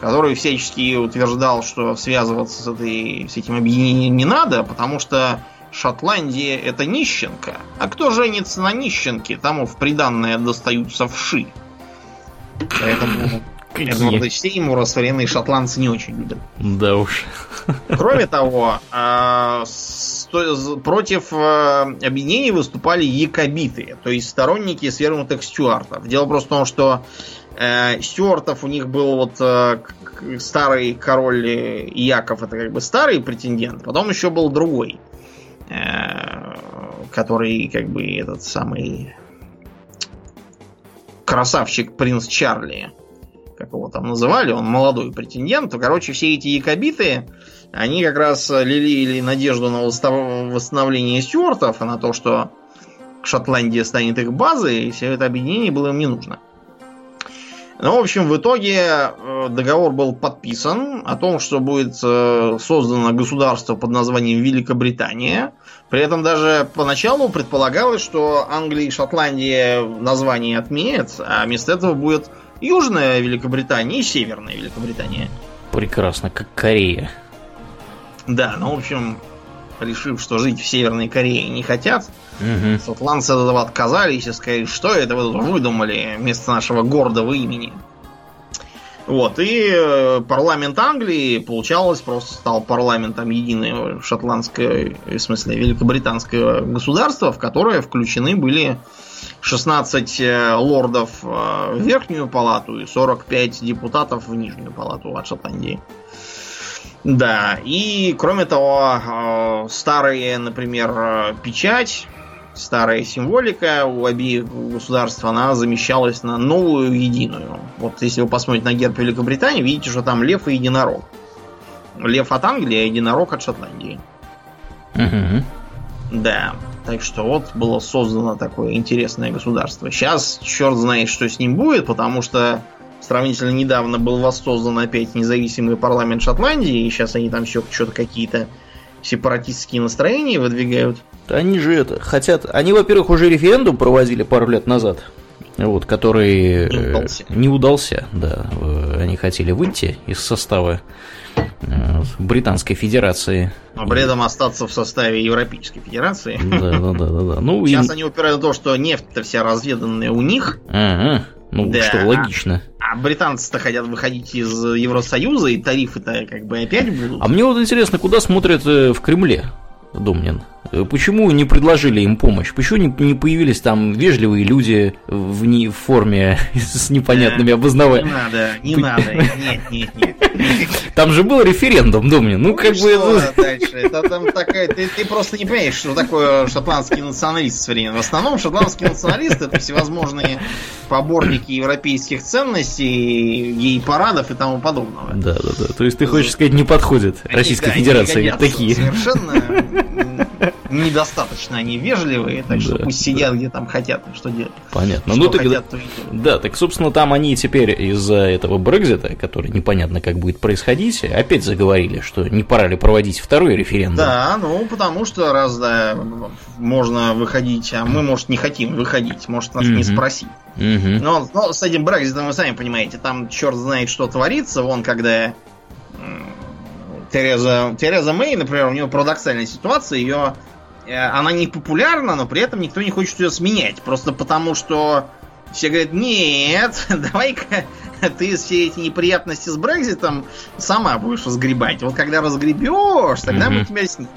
который 0.00 0.34
всячески 0.34 0.96
утверждал, 0.96 1.62
что 1.62 1.96
связываться 1.96 2.62
с, 2.62 2.66
этой, 2.68 3.28
с 3.28 3.36
этим 3.36 3.56
объединением 3.56 4.16
не 4.16 4.24
надо, 4.24 4.62
потому 4.62 5.00
что 5.00 5.40
Шотландия 5.70 6.56
это 6.56 6.86
нищенка, 6.86 7.56
а 7.78 7.88
кто 7.88 8.10
женится 8.10 8.62
на 8.62 8.72
нищенке, 8.72 9.36
тому 9.36 9.66
в 9.66 9.76
приданное 9.76 10.38
достаются 10.38 11.08
вши. 11.08 11.48
Поэтому 12.80 13.42
Эдварда 13.74 14.30
Сеймура 14.30 14.84
современные 14.84 15.26
шотландцы 15.26 15.80
не 15.80 15.88
очень 15.88 16.16
любят. 16.16 16.38
Да 16.58 16.96
уж. 16.96 17.24
Кроме 17.88 18.26
того, 18.28 18.80
а, 18.90 19.64
против 20.82 21.32
а, 21.32 21.82
объединений 21.82 22.50
выступали 22.50 23.04
якобиты, 23.04 23.96
то 24.02 24.10
есть 24.10 24.28
сторонники 24.28 24.88
свергнутых 24.90 25.42
стюартов. 25.42 26.06
Дело 26.08 26.26
просто 26.26 26.46
в 26.46 26.50
том, 26.50 26.64
что 26.64 27.04
э, 27.56 28.00
стюартов 28.02 28.64
у 28.64 28.68
них 28.68 28.88
был 28.88 29.16
вот 29.16 29.40
э, 29.40 29.80
старый 30.38 30.94
король 30.94 31.90
Яков, 31.94 32.42
это 32.42 32.58
как 32.58 32.72
бы 32.72 32.80
старый 32.80 33.20
претендент, 33.20 33.84
потом 33.84 34.08
еще 34.08 34.30
был 34.30 34.50
другой, 34.50 34.98
э, 35.68 36.54
который 37.10 37.68
как 37.68 37.88
бы 37.88 38.04
этот 38.16 38.42
самый 38.42 39.14
красавчик 41.28 41.94
принц 41.94 42.26
Чарли 42.26 42.90
как 43.58 43.72
его 43.72 43.88
там 43.88 44.04
называли, 44.04 44.52
он 44.52 44.64
молодой 44.66 45.12
претендент, 45.12 45.72
то, 45.72 45.80
короче, 45.80 46.12
все 46.12 46.34
эти 46.34 46.46
якобиты, 46.46 47.26
они 47.72 48.04
как 48.04 48.16
раз 48.16 48.48
лелеяли 48.50 49.20
надежду 49.20 49.68
на 49.68 49.82
восстановление 49.82 51.20
стюартов 51.20 51.82
и 51.82 51.84
на 51.84 51.98
то, 51.98 52.12
что 52.12 52.52
Шотландия 53.24 53.82
станет 53.82 54.16
их 54.18 54.32
базой, 54.32 54.84
и 54.84 54.90
все 54.92 55.06
это 55.06 55.26
объединение 55.26 55.72
было 55.72 55.88
им 55.88 55.98
не 55.98 56.06
нужно. 56.06 56.38
Ну, 57.80 57.96
в 57.96 58.00
общем, 58.00 58.28
в 58.28 58.36
итоге 58.36 58.76
э, 58.76 59.46
договор 59.50 59.92
был 59.92 60.12
подписан 60.12 61.02
о 61.06 61.14
том, 61.14 61.38
что 61.38 61.60
будет 61.60 61.94
э, 62.02 62.58
создано 62.60 63.12
государство 63.12 63.76
под 63.76 63.90
названием 63.90 64.42
Великобритания. 64.42 65.52
При 65.88 66.00
этом 66.00 66.24
даже 66.24 66.68
поначалу 66.74 67.28
предполагалось, 67.28 68.02
что 68.02 68.48
Англия 68.50 68.88
и 68.88 68.90
Шотландия 68.90 69.82
название 69.82 70.58
отменят, 70.58 71.12
а 71.20 71.44
вместо 71.44 71.72
этого 71.72 71.94
будет 71.94 72.28
Южная 72.60 73.20
Великобритания 73.20 74.00
и 74.00 74.02
Северная 74.02 74.54
Великобритания. 74.54 75.28
Прекрасно, 75.70 76.30
как 76.30 76.48
Корея. 76.56 77.12
Да, 78.26 78.56
ну, 78.58 78.74
в 78.74 78.78
общем, 78.78 79.18
решив, 79.78 80.20
что 80.20 80.38
жить 80.38 80.60
в 80.60 80.66
Северной 80.66 81.08
Корее 81.08 81.48
не 81.48 81.62
хотят, 81.62 82.10
угу. 82.40 82.78
шотландцы 82.84 83.32
от 83.32 83.40
этого 83.40 83.62
отказались 83.62 84.26
и 84.26 84.32
сказали, 84.32 84.64
что 84.64 84.88
это 84.94 85.16
вы 85.16 85.32
тут 85.32 85.42
выдумали 85.44 86.16
вместо 86.18 86.52
нашего 86.52 86.82
гордого 86.82 87.32
имени. 87.32 87.72
Вот, 89.06 89.38
и 89.38 89.70
э, 89.72 90.20
парламент 90.20 90.78
Англии, 90.78 91.38
получалось, 91.38 92.02
просто 92.02 92.34
стал 92.34 92.60
парламентом 92.60 93.30
единого 93.30 94.02
шотландское, 94.02 94.96
в 95.06 95.18
смысле, 95.18 95.56
великобританского 95.56 96.60
государства, 96.60 97.32
в 97.32 97.38
которое 97.38 97.80
включены 97.80 98.36
были 98.36 98.78
16 99.40 100.20
э, 100.20 100.54
лордов 100.56 101.10
э, 101.22 101.26
в 101.26 101.80
верхнюю 101.80 102.28
палату 102.28 102.78
и 102.80 102.86
45 102.86 103.64
депутатов 103.64 104.28
в 104.28 104.34
нижнюю 104.34 104.72
палату 104.72 105.16
от 105.16 105.26
Шотландии. 105.26 105.80
Да, 107.04 107.58
и 107.64 108.14
кроме 108.18 108.44
того, 108.44 109.00
э, 109.02 109.68
старые, 109.70 110.36
например, 110.36 111.34
печать, 111.42 112.06
старая 112.58 113.04
символика 113.04 113.86
у 113.86 114.04
обеих 114.04 114.46
государств, 114.46 115.24
она 115.24 115.54
замещалась 115.54 116.22
на 116.22 116.36
новую 116.38 116.92
единую. 116.92 117.58
Вот 117.78 118.02
если 118.02 118.20
вы 118.20 118.28
посмотрите 118.28 118.66
на 118.66 118.74
герб 118.74 118.98
Великобритании, 118.98 119.62
видите, 119.62 119.90
что 119.90 120.02
там 120.02 120.22
лев 120.22 120.48
и 120.48 120.54
единорог. 120.54 121.04
Лев 121.98 122.30
от 122.32 122.44
Англии, 122.44 122.78
а 122.78 122.84
единорог 122.84 123.32
от 123.32 123.42
Шотландии. 123.42 124.00
Угу. 124.94 125.44
Да. 126.12 126.54
Так 126.86 127.02
что 127.02 127.22
вот 127.22 127.50
было 127.54 127.80
создано 127.80 128.36
такое 128.36 128.72
интересное 128.72 129.30
государство. 129.30 129.90
Сейчас 129.90 130.40
черт 130.42 130.76
знает, 130.76 131.08
что 131.08 131.28
с 131.28 131.38
ним 131.38 131.56
будет, 131.56 131.86
потому 131.86 132.22
что 132.22 132.62
сравнительно 133.00 133.50
недавно 133.50 133.98
был 133.98 134.18
воссоздан 134.18 134.78
опять 134.78 135.14
независимый 135.14 135.76
парламент 135.76 136.22
Шотландии, 136.22 136.86
и 136.86 136.90
сейчас 136.90 137.14
они 137.14 137.30
там 137.30 137.44
все 137.44 137.62
что-то 137.70 137.92
какие-то 137.92 138.48
сепаратистские 139.02 139.82
настроения 139.82 140.38
выдвигают. 140.38 140.98
Они 141.30 141.58
же 141.58 141.74
это 141.74 142.00
хотят. 142.00 142.46
Они, 142.52 142.72
во-первых, 142.72 143.10
уже 143.10 143.28
референдум 143.28 143.76
проводили 143.76 144.22
пару 144.22 144.48
лет 144.48 144.66
назад. 144.66 144.98
Вот, 145.56 145.86
который 145.86 146.68
не 146.68 146.88
удался. 146.88 147.24
не 147.28 147.48
удался, 147.48 148.06
да. 148.12 148.46
Они 148.96 149.16
хотели 149.16 149.50
выйти 149.50 149.98
из 150.06 150.20
состава 150.20 150.80
Э, 151.62 152.02
Британской 152.18 152.76
Федерации. 152.76 153.52
Но 153.74 153.86
при 153.86 154.02
этом 154.02 154.22
остаться 154.22 154.66
в 154.66 154.72
составе 154.72 155.22
Европейской 155.22 155.80
Федерации. 155.80 156.38
Да, 156.42 156.78
да, 156.78 156.92
да, 156.92 157.06
да. 157.06 157.34
да. 157.34 157.40
Ну, 157.40 157.66
Сейчас 157.66 157.88
и... 157.88 157.92
они 157.92 158.04
упирают 158.04 158.38
в 158.38 158.40
то, 158.40 158.52
что 158.52 158.76
нефть-то 158.76 159.22
вся 159.22 159.42
разведанная 159.42 160.10
у 160.10 160.20
них. 160.20 160.58
Ага. 160.68 161.26
Ну, 161.50 161.66
да. 161.66 161.82
что 161.82 162.04
логично. 162.04 162.62
А 162.78 162.96
британцы-то 162.96 163.58
хотят 163.58 163.86
выходить 163.86 164.34
из 164.34 164.52
Евросоюза, 164.64 165.48
и 165.48 165.62
тарифы-то 165.62 166.26
как 166.28 166.46
бы 166.46 166.60
опять 166.60 166.94
будут. 166.94 167.22
А 167.22 167.28
мне 167.28 167.44
вот 167.44 167.58
интересно, 167.58 167.98
куда 167.98 168.20
смотрят 168.20 168.66
э, 168.66 168.92
в 168.92 169.00
Кремле, 169.00 169.46
Домнин? 169.94 170.42
Э, 170.72 170.84
почему 170.84 171.30
не 171.30 171.44
предложили 171.44 172.00
им 172.00 172.16
помощь? 172.16 172.52
Почему 172.52 172.78
не, 172.78 173.04
не 173.04 173.14
появились 173.14 173.60
там 173.60 173.92
вежливые 173.92 174.44
люди 174.44 174.94
в, 175.06 175.44
не, 175.44 175.68
в 175.68 175.76
форме 175.76 176.38
с 176.54 176.90
непонятными 176.90 177.52
обознаваниями? 177.52 178.08
Не 178.08 178.14
надо, 178.14 178.50
не 178.62 178.76
надо, 178.76 179.14
нет, 179.14 179.70
нет, 179.70 179.90
нет. 179.96 180.16
Там 180.94 181.12
же 181.12 181.22
был 181.22 181.42
референдум, 181.42 182.08
думаю, 182.08 182.38
ну, 182.38 182.50
ну 182.50 182.56
как 182.56 182.74
бы... 182.76 182.90
Это... 182.90 183.32
дальше? 183.36 183.76
Это 183.76 184.02
там 184.02 184.30
такая... 184.32 184.68
Ты, 184.68 184.88
просто 185.06 185.36
не 185.38 185.44
понимаешь, 185.44 185.74
что 185.74 185.94
такое 185.94 186.46
шотландский 186.48 187.02
националист 187.02 187.68
в 187.68 187.92
В 187.92 187.98
основном 187.98 188.38
шотландский 188.38 188.86
националист 188.86 189.40
это 189.40 189.58
всевозможные 189.58 190.40
поборники 190.88 191.52
европейских 191.52 192.22
ценностей, 192.22 193.52
гей-парадов 193.52 194.30
и 194.30 194.34
тому 194.34 194.60
подобного. 194.60 195.12
Да, 195.14 195.34
да, 195.34 195.50
да. 195.58 195.66
То 195.66 195.84
есть 195.84 195.98
ты 195.98 196.06
хочешь 196.06 196.32
сказать, 196.32 196.52
не 196.52 196.64
подходит 196.64 197.18
Российской 197.24 197.70
Федерации 197.70 198.34
такие. 198.38 198.74
Совершенно 198.74 200.27
недостаточно 200.70 201.58
они 201.58 201.78
вежливые, 201.78 202.42
так 202.42 202.60
что 202.60 202.78
да, 202.78 202.84
пусть 202.84 203.00
сидят 203.00 203.34
где 203.34 203.50
там 203.50 203.66
хотят, 203.66 204.02
что 204.14 204.30
делать. 204.30 204.52
Понятно. 204.70 205.14
Что 205.14 205.22
ну, 205.22 205.30
так, 205.30 205.42
хотят, 205.42 205.68
то 205.68 205.78
Да, 206.12 206.38
так, 206.38 206.56
собственно, 206.56 206.90
там 206.90 207.12
они 207.12 207.36
теперь 207.36 207.80
из-за 207.90 208.16
этого 208.16 208.58
Брекзита, 208.58 209.14
который 209.16 209.50
непонятно 209.50 210.00
как 210.00 210.18
будет 210.18 210.40
происходить, 210.40 211.04
опять 211.04 211.44
заговорили, 211.44 212.00
что 212.00 212.28
не 212.28 212.42
пора 212.42 212.68
ли 212.68 212.76
проводить 212.76 213.18
второй 213.18 213.56
референдум. 213.56 213.96
Да, 213.96 214.38
ну, 214.40 214.66
потому 214.66 215.04
что 215.04 215.32
раз, 215.32 215.56
да, 215.58 215.96
можно 216.58 217.14
выходить, 217.14 217.72
а 217.74 217.84
мы, 217.84 218.02
может, 218.02 218.28
не 218.28 218.36
хотим 218.36 218.74
выходить, 218.74 219.28
может, 219.28 219.54
нас 219.54 219.64
mm-hmm. 219.64 219.74
не 219.74 219.84
спросить. 219.84 220.28
Mm-hmm. 220.56 221.00
Но, 221.00 221.28
но 221.32 221.52
с 221.52 221.62
этим 221.62 221.84
Брекзитом 221.84 222.26
вы 222.26 222.32
сами 222.32 222.54
понимаете, 222.54 222.98
там 222.98 223.28
черт 223.28 223.56
знает, 223.56 223.88
что 223.88 224.06
творится, 224.06 224.62
вон, 224.62 224.82
когда 224.82 225.34
Тереза, 227.10 227.74
Тереза 227.78 228.12
Мэй, 228.12 228.36
например, 228.36 228.66
у 228.66 228.70
нее 228.70 228.86
парадоксальная 228.86 229.46
ситуация, 229.46 229.98
ее 229.98 230.34
она 230.92 231.32
не 231.32 231.46
популярна, 231.46 232.16
но 232.16 232.26
при 232.26 232.42
этом 232.42 232.60
никто 232.60 232.82
не 232.82 232.90
хочет 232.90 233.18
ее 233.20 233.30
сменять. 233.30 233.82
Просто 233.82 234.12
потому, 234.12 234.54
что 234.54 235.08
все 235.52 235.68
говорят, 235.68 235.92
нет, 235.92 236.86
давай-ка 236.88 237.64
ты 238.18 238.36
все 238.36 238.66
эти 238.66 238.80
неприятности 238.80 239.48
с 239.48 239.56
Брекзитом 239.56 240.24
сама 240.56 240.98
будешь 240.98 241.26
разгребать. 241.26 241.82
Вот 241.82 241.94
когда 241.94 242.20
разгребешь, 242.20 243.20
тогда 243.22 243.48
mm-hmm. 243.48 243.58
мы 243.58 243.64
тебя 243.64 243.86
снимем. 243.86 244.10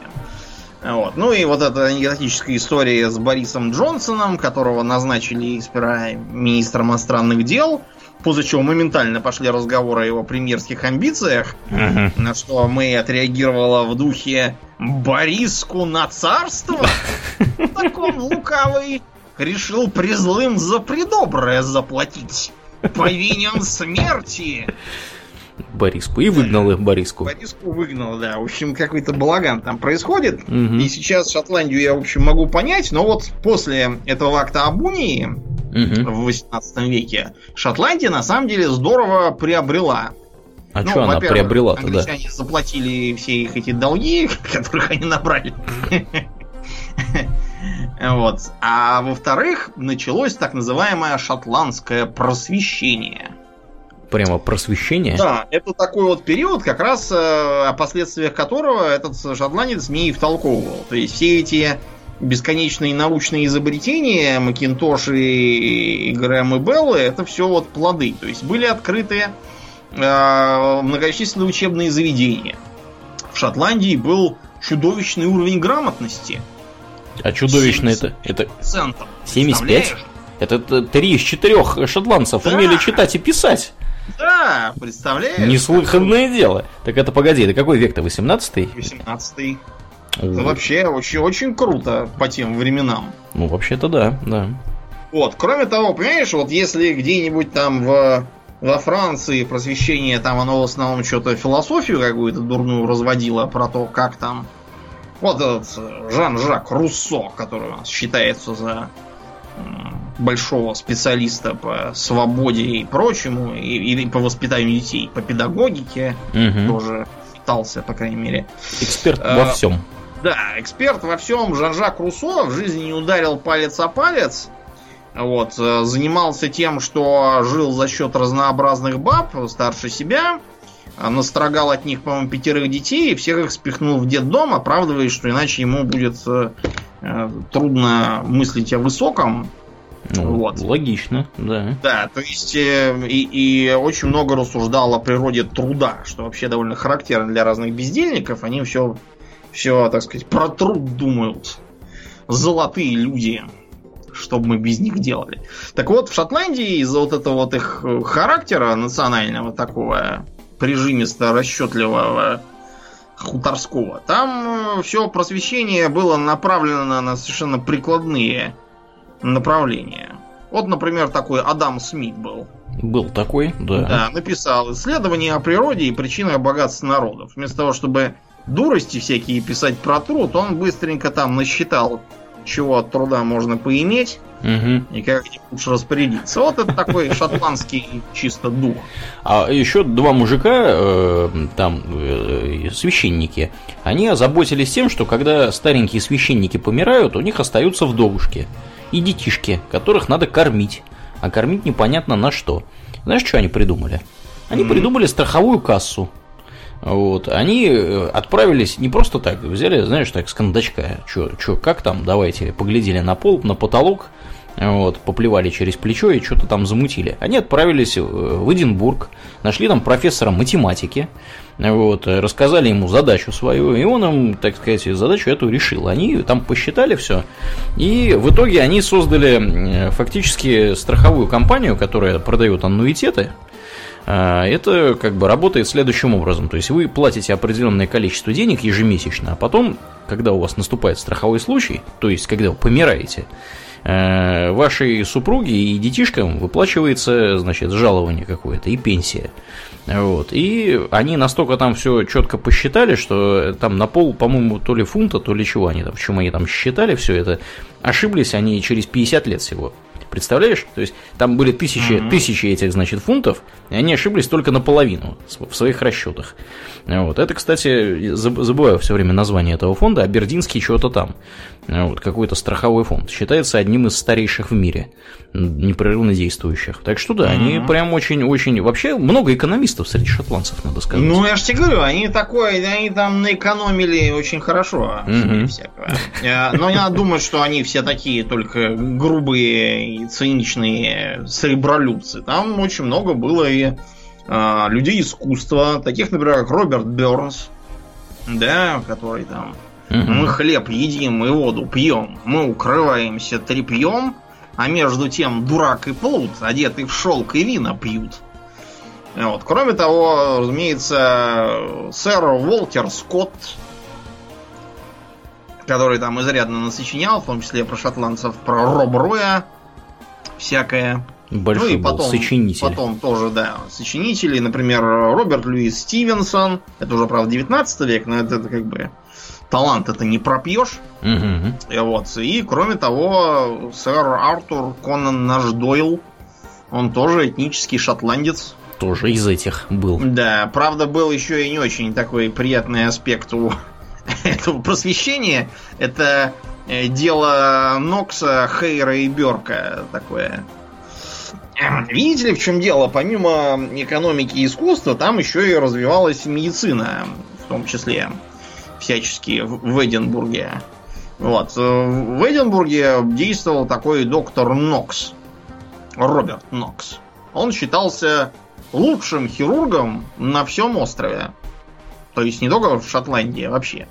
Вот. 0.84 1.16
Ну 1.16 1.32
и 1.32 1.46
вот 1.46 1.62
эта 1.62 1.86
анекдотическая 1.86 2.56
история 2.56 3.10
с 3.10 3.18
Борисом 3.18 3.72
Джонсоном, 3.72 4.38
которого 4.38 4.82
назначили 4.82 5.60
сперва 5.60 6.12
министром 6.12 6.90
иностранных 6.90 7.44
дел, 7.44 7.84
после 8.24 8.44
чего 8.44 8.62
моментально 8.62 9.22
пошли 9.22 9.50
разговоры 9.50 10.04
о 10.04 10.06
его 10.06 10.24
премьерских 10.24 10.84
амбициях, 10.84 11.56
uh-huh. 11.70 12.12
на 12.20 12.34
что 12.34 12.68
мы 12.68 12.96
отреагировала 12.96 13.84
в 13.84 13.96
духе 13.96 14.56
«Бориску 14.80 15.86
на 15.86 16.08
царство?» 16.08 16.80
Так 17.76 17.98
он 17.98 18.20
лукавый 18.20 19.02
решил 19.38 19.90
призлым 19.90 20.58
за 20.58 20.80
предоброе 20.80 21.62
заплатить. 21.62 22.52
Повинен 22.82 23.62
смерти. 23.62 24.68
Бориску. 25.74 26.22
И 26.22 26.30
выгнал 26.30 26.72
их 26.72 26.80
Бориску. 26.80 27.26
Бориску 27.26 27.72
выгнал, 27.72 28.18
да. 28.20 28.40
В 28.40 28.44
общем, 28.44 28.76
какой-то 28.76 29.14
балаган 29.14 29.62
там 29.62 29.78
происходит. 29.78 30.42
Угу. 30.48 30.76
И 30.76 30.90
сейчас 30.90 31.30
Шотландию 31.32 31.82
я, 31.82 31.94
в 31.94 32.00
общем, 32.00 32.24
могу 32.24 32.48
понять, 32.48 32.92
но 32.92 33.04
вот 33.04 33.32
после 33.44 33.98
этого 34.06 34.40
акта 34.40 34.66
об 34.66 34.82
унии 34.82 35.26
угу. 35.26 36.12
в 36.12 36.26
18 36.26 36.78
веке 36.88 37.34
Шотландия 37.56 38.10
на 38.10 38.24
самом 38.24 38.48
деле 38.48 38.70
здорово 38.70 39.32
приобрела. 39.32 40.12
А 40.74 40.84
ну, 40.84 40.90
что 40.90 41.04
она 41.04 41.20
приобрела 41.20 41.76
тогда? 41.76 42.02
Они 42.02 42.30
заплатили 42.30 43.14
все 43.16 43.44
их 43.44 43.58
эти 43.58 43.72
долги, 43.72 44.30
которых 44.52 44.92
они 44.92 45.06
набрали. 45.06 45.54
Вот. 48.02 48.40
А 48.62 49.04
во-вторых, 49.04 49.72
началось 49.76 50.34
так 50.34 50.56
называемое 50.56 51.20
шотландское 51.20 52.08
просвещение. 52.08 53.30
Прямо 54.12 54.38
просвещение. 54.38 55.16
Да, 55.18 55.48
это 55.50 55.74
такой 55.74 56.04
вот 56.04 56.24
период, 56.24 56.62
как 56.62 56.80
раз 56.80 57.12
э, 57.12 57.16
о 57.16 57.74
последствиях 57.74 58.34
которого 58.34 58.84
этот 58.88 59.16
шотландец 59.36 59.90
мне 59.90 60.10
и 60.10 60.12
втолковывал. 60.12 60.86
То 60.90 60.96
есть 60.96 61.16
все 61.16 61.40
эти 61.40 61.80
бесконечные 62.20 62.94
научные 62.94 63.46
изобретения 63.48 64.40
Макинтош 64.40 65.08
и 65.08 66.14
Грэм 66.16 66.56
и 66.56 66.60
Беллы, 66.60 67.00
это 67.00 67.26
все 67.26 67.48
вот 67.48 67.70
плоды. 67.70 68.14
То 68.20 68.28
есть 68.28 68.44
были 68.44 68.66
открыты 68.66 69.30
э, 69.94 70.82
многочисленные 70.84 71.50
учебные 71.50 71.90
заведения. 71.90 72.56
В 73.34 73.38
Шотландии 73.38 73.96
был 73.96 74.38
чудовищный 74.62 75.26
уровень 75.26 75.60
грамотности. 75.60 76.42
А 77.24 77.32
чудовищно 77.32 77.90
это? 77.90 78.14
Это 78.24 78.48
Центр. 78.62 79.06
75? 79.26 79.96
Это 80.40 80.82
три 80.82 81.14
из 81.14 81.22
четырех 81.22 81.78
шотландцев 81.88 82.44
Да. 82.44 82.52
умели 82.52 82.78
читать 82.78 83.16
и 83.16 83.20
писать. 83.20 83.74
Да, 84.18 84.74
представляешь? 84.80 85.38
Неслыханное 85.40 86.30
дело. 86.30 86.66
Так 86.84 86.98
это 86.98 87.12
погоди, 87.12 87.44
это 87.44 87.54
какой 87.54 87.78
век-то? 87.78 88.02
18-й? 88.02 88.70
18 88.76 89.58
О, 90.18 90.26
Это 90.26 90.42
вообще 90.44 90.88
очень, 90.88 91.20
очень 91.20 91.56
круто 91.56 92.10
по 92.20 92.28
тем 92.28 92.58
временам. 92.58 93.12
Ну, 93.34 93.48
вообще-то 93.48 93.88
да, 93.88 94.20
да. 94.26 94.50
Вот, 95.12 95.36
кроме 95.38 95.66
того, 95.66 95.94
понимаешь, 95.94 96.34
вот 96.34 96.52
если 96.52 96.94
где-нибудь 96.94 97.52
там 97.52 97.84
в, 97.84 98.26
во 98.62 98.78
Франции 98.78 99.44
просвещение, 99.44 100.20
там 100.20 100.40
оно 100.40 100.62
в 100.62 100.64
основном 100.64 101.04
что-то 101.04 101.36
философию 101.36 102.00
какую-то 102.00 102.40
дурную 102.40 102.86
разводило 102.86 103.46
про 103.46 103.68
то, 103.68 103.86
как 103.86 104.16
там 104.16 104.48
вот 105.20 105.38
этот 105.38 105.68
Жан-Жак 106.12 106.72
Руссо, 106.72 107.30
который 107.36 107.70
у 107.70 107.78
нас 107.78 107.88
считается 107.88 108.56
за 108.56 108.90
большого 110.22 110.74
специалиста 110.76 111.56
по 111.56 111.92
свободе 111.94 112.64
и 112.64 112.86
прочему, 112.86 113.54
и, 113.54 113.94
и 113.94 114.06
по 114.08 114.20
воспитанию 114.20 114.80
детей, 114.80 115.10
по 115.14 115.22
педагогике, 115.22 116.16
Мгм. 116.34 116.68
тоже 116.68 117.08
считался, 117.36 117.82
по 117.82 117.94
крайней 117.94 118.16
мере. 118.16 118.46
Эксперт 118.82 119.20
Э, 119.24 119.38
во 119.38 119.52
всем. 119.52 119.82
Да, 120.24 120.38
эксперт 120.58 121.04
во 121.04 121.18
всем 121.18 121.56
Жан-Жак 121.56 122.00
Руссо 122.00 122.44
в 122.46 122.52
жизни 122.52 122.86
не 122.86 122.94
ударил 122.94 123.38
палец 123.38 123.80
о 123.80 123.88
палец. 123.88 124.50
Вот, 125.16 125.56
э, 125.58 125.84
занимался 125.84 126.48
тем, 126.48 126.80
что 126.80 127.42
жил 127.44 127.72
за 127.72 127.88
счет 127.88 128.16
разнообразных 128.16 129.00
баб, 129.00 129.34
старше 129.50 129.90
себя, 129.90 130.40
э, 130.98 131.10
настрогал 131.10 131.72
от 131.72 131.84
них, 131.86 132.02
по-моему, 132.04 132.30
пятерых 132.30 132.70
детей 132.70 133.12
и 133.12 133.16
всех 133.16 133.40
их 133.40 133.52
спихнул 133.52 133.98
в 133.98 134.06
детдом, 134.08 134.54
оправдываясь, 134.54 135.12
что 135.12 135.30
иначе 135.30 135.64
ему 135.64 135.84
будет 135.84 136.16
э, 136.28 136.52
э, 137.02 137.30
трудно 137.52 138.22
мыслить 138.26 138.72
о 138.74 138.78
высоком. 138.80 139.50
Ну, 140.16 140.36
вот. 140.38 140.60
Логично, 140.60 141.28
да. 141.38 141.78
Да, 141.82 142.10
то 142.14 142.22
есть 142.22 142.56
э, 142.56 143.08
и, 143.08 143.22
и 143.68 143.74
очень 143.74 144.08
много 144.08 144.36
рассуждал 144.36 144.94
о 144.94 145.00
природе 145.00 145.44
труда, 145.44 146.00
что 146.06 146.24
вообще 146.24 146.48
довольно 146.48 146.76
характерно 146.76 147.32
для 147.32 147.44
разных 147.44 147.74
бездельников. 147.74 148.44
Они 148.44 148.62
все, 148.64 148.98
все, 149.52 149.90
так 149.90 150.02
сказать, 150.02 150.26
про 150.28 150.50
труд 150.50 150.98
думают. 150.98 151.58
Золотые 152.28 152.96
люди. 152.96 153.44
Что 154.14 154.40
бы 154.40 154.48
мы 154.48 154.58
без 154.58 154.80
них 154.80 155.00
делали. 155.00 155.42
Так 155.74 155.90
вот, 155.90 156.10
в 156.10 156.14
Шотландии 156.14 156.80
из-за 156.80 157.00
вот 157.00 157.14
этого 157.14 157.36
вот 157.36 157.54
их 157.54 157.82
э, 157.84 158.02
характера 158.04 158.76
национального 158.76 159.54
такого 159.54 160.26
прижимисто 160.60 161.34
расчетливого 161.34 162.42
хуторского, 163.18 164.02
там 164.06 164.82
все 164.84 165.08
просвещение 165.08 165.90
было 165.90 166.18
направлено 166.18 167.02
на 167.02 167.16
совершенно 167.16 167.60
прикладные 167.60 168.56
направления. 169.24 170.16
Вот, 170.52 170.68
например, 170.68 171.08
такой 171.10 171.42
Адам 171.42 171.80
Смит 171.80 172.16
был. 172.16 172.48
Был 172.82 173.10
такой, 173.10 173.54
да. 173.60 173.82
Да, 173.82 174.10
написал 174.12 174.72
исследование 174.74 175.34
о 175.34 175.40
природе 175.40 175.86
и 175.86 175.92
причинах 175.92 176.40
богатства 176.40 176.88
народов. 176.88 177.34
Вместо 177.36 177.58
того, 177.58 177.74
чтобы 177.74 178.16
дурости 178.48 179.00
всякие 179.00 179.42
писать 179.42 179.78
про 179.78 180.00
труд, 180.00 180.36
он 180.36 180.58
быстренько 180.58 181.10
там 181.12 181.36
насчитал, 181.36 182.02
чего 182.46 182.78
от 182.78 182.92
труда 182.92 183.24
можно 183.24 183.58
поиметь 183.58 184.20
Мгм. 184.42 184.88
и 184.92 185.02
как 185.04 185.24
лучше 185.52 185.70
распорядиться. 185.70 186.40
Вот 186.40 186.58
это 186.60 186.74
такой 186.74 187.10
шотландский 187.14 188.02
чисто 188.14 188.50
дух. 188.50 188.76
А 189.24 189.50
еще 189.52 189.84
два 189.84 190.14
мужика, 190.14 190.64
э, 190.68 191.30
там, 191.56 191.84
э, 191.94 192.70
священники, 192.74 193.52
они 193.84 194.08
озаботились 194.08 194.72
тем, 194.72 194.90
что 194.90 195.06
когда 195.06 195.52
старенькие 195.52 196.02
священники 196.02 196.58
помирают, 196.58 197.16
у 197.16 197.22
них 197.22 197.40
остаются 197.40 197.86
вдовушки 197.86 198.48
и 198.92 199.00
детишки, 199.00 199.60
которых 199.72 200.10
надо 200.10 200.28
кормить. 200.28 200.84
А 201.22 201.30
кормить 201.30 201.66
непонятно 201.66 202.16
на 202.16 202.32
что. 202.32 202.64
Знаешь, 203.04 203.26
что 203.26 203.38
они 203.38 203.48
придумали? 203.48 204.02
Они 204.50 204.64
придумали 204.64 205.06
страховую 205.06 205.60
кассу. 205.60 206.10
Вот. 206.82 207.28
Они 207.28 207.68
э, 207.70 208.08
отправились 208.08 208.80
не 208.80 208.90
просто 208.90 209.20
так, 209.20 209.42
взяли, 209.44 209.82
знаешь, 209.82 210.10
так 210.12 210.28
с 210.28 210.34
кондачка. 210.34 210.98
Чё, 211.08 211.30
чё, 211.40 211.56
как 211.56 211.82
там, 211.82 212.04
давайте, 212.04 212.54
поглядели 212.54 213.00
на 213.00 213.16
пол, 213.16 213.40
на 213.44 213.54
потолок, 213.54 214.10
вот, 214.58 214.98
поплевали 214.98 215.50
через 215.50 215.76
плечо 215.76 216.12
и 216.12 216.22
что-то 216.22 216.48
там 216.48 216.66
замутили. 216.66 217.18
Они 217.20 217.38
отправились 217.38 217.98
э, 217.98 218.02
в 218.02 218.52
Эдинбург, 218.54 219.10
нашли 219.44 219.68
там 219.68 219.82
профессора 219.82 220.32
математики, 220.32 221.08
вот, 221.58 222.08
рассказали 222.08 222.70
ему 222.70 222.88
задачу 222.88 223.32
свою, 223.32 223.76
и 223.76 223.84
он 223.84 224.04
им, 224.04 224.34
так 224.34 224.56
сказать, 224.56 224.84
задачу 224.84 225.30
эту 225.30 225.50
решил. 225.50 225.88
Они 225.88 226.18
там 226.18 226.42
посчитали 226.42 226.96
все, 226.96 227.24
и 227.78 228.16
в 228.18 228.34
итоге 228.34 228.62
они 228.62 228.82
создали 228.82 229.90
фактически 229.92 230.74
страховую 230.76 231.28
компанию, 231.28 231.76
которая 231.76 232.20
продает 232.20 232.64
аннуитеты, 232.64 233.32
а, 234.06 234.46
это 234.46 234.96
как 235.00 235.14
бы 235.14 235.28
работает 235.28 235.68
следующим 235.68 236.16
образом. 236.16 236.50
То 236.50 236.58
есть 236.58 236.70
вы 236.70 236.88
платите 236.88 237.34
определенное 237.34 237.88
количество 237.88 238.34
денег 238.34 238.62
ежемесячно, 238.62 239.34
а 239.34 239.36
потом, 239.36 239.78
когда 240.08 240.32
у 240.32 240.40
вас 240.40 240.58
наступает 240.58 240.98
страховой 241.00 241.40
случай, 241.40 241.82
то 242.00 242.10
есть 242.10 242.28
когда 242.28 242.50
вы 242.50 242.56
помираете, 242.56 243.26
вашей 243.84 245.04
супруге 245.06 245.54
и 245.54 245.78
детишкам 245.78 246.38
выплачивается, 246.38 247.40
значит, 247.40 247.72
жалование 247.72 248.26
какое-то 248.26 248.70
и 248.70 248.78
пенсия. 248.78 249.32
Вот. 249.88 250.28
И 250.32 250.80
они 250.92 251.18
настолько 251.18 251.58
там 251.58 251.74
все 251.74 252.04
четко 252.04 252.38
посчитали, 252.38 252.96
что 252.96 253.54
там 253.60 253.78
на 253.78 253.88
пол, 253.88 254.14
по-моему, 254.14 254.60
то 254.60 254.76
ли 254.76 254.84
фунта, 254.84 255.20
то 255.20 255.34
ли 255.34 255.44
чего 255.44 255.68
они 255.68 255.84
там, 255.84 255.94
в 255.94 256.00
чем 256.00 256.20
они 256.20 256.30
там 256.30 256.46
считали 256.46 256.96
все 256.96 257.16
это, 257.16 257.40
ошиблись 257.82 258.34
они 258.34 258.62
через 258.62 258.86
50 258.86 259.28
лет 259.28 259.42
всего. 259.42 259.74
Представляешь? 260.12 260.66
То 260.76 260.82
есть 260.82 260.94
там 261.18 261.38
были 261.38 261.52
тысячи, 261.52 261.94
Мгм. 261.94 262.10
тысячи 262.10 262.46
этих, 262.46 262.72
значит, 262.72 263.02
фунтов, 263.02 263.42
и 263.72 263.76
они 263.76 263.94
ошиблись 263.94 264.28
только 264.28 264.52
наполовину 264.52 265.18
в 265.40 265.56
своих 265.56 265.82
расчетах. 265.82 266.36
Вот. 266.86 267.18
Это, 267.18 267.34
кстати, 267.34 268.12
заб- 268.14 268.44
забываю 268.44 268.78
все 268.78 268.94
время 268.94 269.14
название 269.14 269.56
этого 269.56 269.74
фонда, 269.74 270.04
Абердинский 270.04 270.62
чего-то 270.62 270.90
там. 270.90 271.16
Вот, 271.68 272.00
какой-то 272.02 272.36
страховой 272.36 272.84
фонд. 272.84 273.10
Считается 273.10 273.58
одним 273.60 273.88
из 273.88 273.96
старейших 273.96 274.50
в 274.50 274.54
мире, 274.54 274.92
непрерывно 275.34 276.14
действующих. 276.14 276.82
Так 276.84 276.98
что 277.00 277.14
да, 277.14 277.30
они 277.30 277.60
Мгм. 277.60 277.68
прям 277.68 277.94
очень-очень... 277.94 278.60
Вообще 278.62 278.98
много 278.98 279.34
экономистов 279.34 279.88
среди 279.88 280.08
шотландцев, 280.08 280.64
надо 280.66 280.82
сказать. 280.82 281.06
Ну, 281.06 281.24
я 281.26 281.36
же 281.36 281.44
тебе 281.44 281.60
говорю, 281.60 281.82
они 281.82 282.08
такое, 282.10 282.66
они 282.68 282.90
там 282.90 283.22
наэкономили 283.22 284.10
очень 284.10 284.42
хорошо 284.42 285.02
себе 285.08 285.46
всякого. 285.48 285.88
Э, 286.24 286.52
Но 286.58 286.70
не 286.72 286.76
надо 286.76 286.96
думать, 286.96 287.22
что 287.22 287.42
они 287.44 287.62
все 287.64 287.84
такие 287.84 288.24
только 288.24 288.76
грубые 288.76 290.01
и 290.04 290.08
циничные 290.08 291.28
сребролюбцы. 291.28 292.22
Там 292.22 292.60
очень 292.60 292.86
много 292.86 293.14
было 293.14 293.50
и 293.50 293.74
а, 294.28 294.68
людей 294.70 295.02
искусства, 295.02 295.82
таких, 295.84 296.12
например, 296.12 296.40
как 296.40 296.52
Роберт 296.52 296.86
Бернс, 296.86 297.50
да, 298.28 298.82
который 298.88 299.26
там 299.26 299.56
мы 299.90 300.28
хлеб 300.28 300.70
едим 300.70 301.26
и 301.26 301.30
воду 301.30 301.66
пьем, 301.66 302.18
мы 302.24 302.50
укрываемся 302.50 303.40
тряпьем, 303.40 304.16
а 304.56 304.68
между 304.68 305.10
тем 305.10 305.46
дурак 305.46 305.88
и 305.88 305.94
плут, 305.94 306.32
одетый 306.40 306.86
в 306.86 306.94
шелк 306.94 307.36
и 307.36 307.44
вина 307.44 307.76
пьют. 307.76 308.22
Вот. 309.16 309.44
Кроме 309.44 309.74
того, 309.74 310.38
разумеется, 310.40 311.90
сэр 311.92 312.24
Уолтер 312.24 312.90
Скотт, 312.90 313.34
который 315.68 316.00
там 316.00 316.22
изрядно 316.22 316.62
насочинял, 316.62 317.20
в 317.20 317.26
том 317.26 317.42
числе 317.42 317.66
про 317.66 317.76
шотландцев, 317.76 318.36
про 318.36 318.74
Роб 318.74 318.96
Роя, 318.96 319.46
всякое. 320.42 321.06
Большой 321.30 321.70
ну 321.70 321.74
и 321.76 321.78
был 321.78 321.92
потом, 321.92 322.10
сочинитель. 322.10 322.68
потом 322.68 323.00
тоже, 323.00 323.30
да, 323.30 323.60
сочинители, 323.70 324.40
например, 324.40 324.82
Роберт 324.84 325.46
Льюис 325.46 325.80
Стивенсон, 325.80 326.60
это 326.80 326.94
уже, 326.94 327.08
правда, 327.08 327.32
19 327.32 327.82
век, 327.88 328.06
но 328.06 328.18
это, 328.18 328.36
это 328.36 328.50
как 328.50 328.66
бы 328.66 328.92
талант 329.50 329.88
это 329.88 330.04
не 330.04 330.18
пропьешь. 330.18 330.80
Мгм. 331.02 331.56
И 331.70 331.78
вот. 331.78 332.18
И 332.18 332.42
кроме 332.42 332.76
того, 332.76 333.72
сэр 333.74 334.08
Артур 334.08 334.74
Конан 334.84 335.28
наш 335.28 335.52
Дойл, 335.52 336.00
он 336.72 336.92
тоже 336.92 337.30
этнический 337.30 337.78
шотландец. 337.78 338.56
Тоже 338.80 339.12
из 339.12 339.28
этих 339.28 339.68
был. 339.70 340.02
Да, 340.04 340.50
правда, 340.52 340.88
был 340.88 341.12
еще 341.12 341.46
и 341.46 341.52
не 341.52 341.60
очень 341.60 341.94
такой 341.94 342.30
приятный 342.30 342.88
аспект 342.88 343.34
у 343.34 343.52
этого 344.24 344.62
просвещения. 344.62 345.50
Это 345.78 346.34
э, 346.44 346.51
дело 346.68 347.78
Нокса, 347.80 348.50
Хейра 348.60 348.98
и 348.98 349.08
Берка 349.08 349.86
такое. 349.92 350.44
видите 351.90 352.28
ли, 352.28 352.36
в 352.36 352.40
чем 352.40 352.60
дело? 352.60 352.88
Помимо 352.88 353.60
экономики 353.74 354.36
и 354.36 354.46
искусства, 354.46 354.96
там 354.96 355.18
еще 355.18 355.50
и 355.50 355.56
развивалась 355.56 356.26
медицина, 356.26 357.08
в 357.44 357.48
том 357.48 357.66
числе 357.66 358.10
всячески 358.80 359.42
в 359.42 359.86
Эдинбурге. 359.86 360.62
Вот. 361.20 361.56
В 361.56 362.30
Эдинбурге 362.30 363.00
действовал 363.04 363.68
такой 363.68 364.06
доктор 364.06 364.56
Нокс. 364.56 365.14
Роберт 365.96 366.52
Нокс. 366.52 366.98
Он 367.34 367.52
считался 367.52 368.32
лучшим 368.74 369.28
хирургом 369.28 370.06
на 370.18 370.46
всем 370.46 370.78
острове. 370.78 371.32
То 372.14 372.22
есть 372.24 372.42
не 372.42 372.50
только 372.50 372.80
в 372.80 372.90
Шотландии, 372.90 373.44
а 373.44 373.52
вообще. 373.52 373.88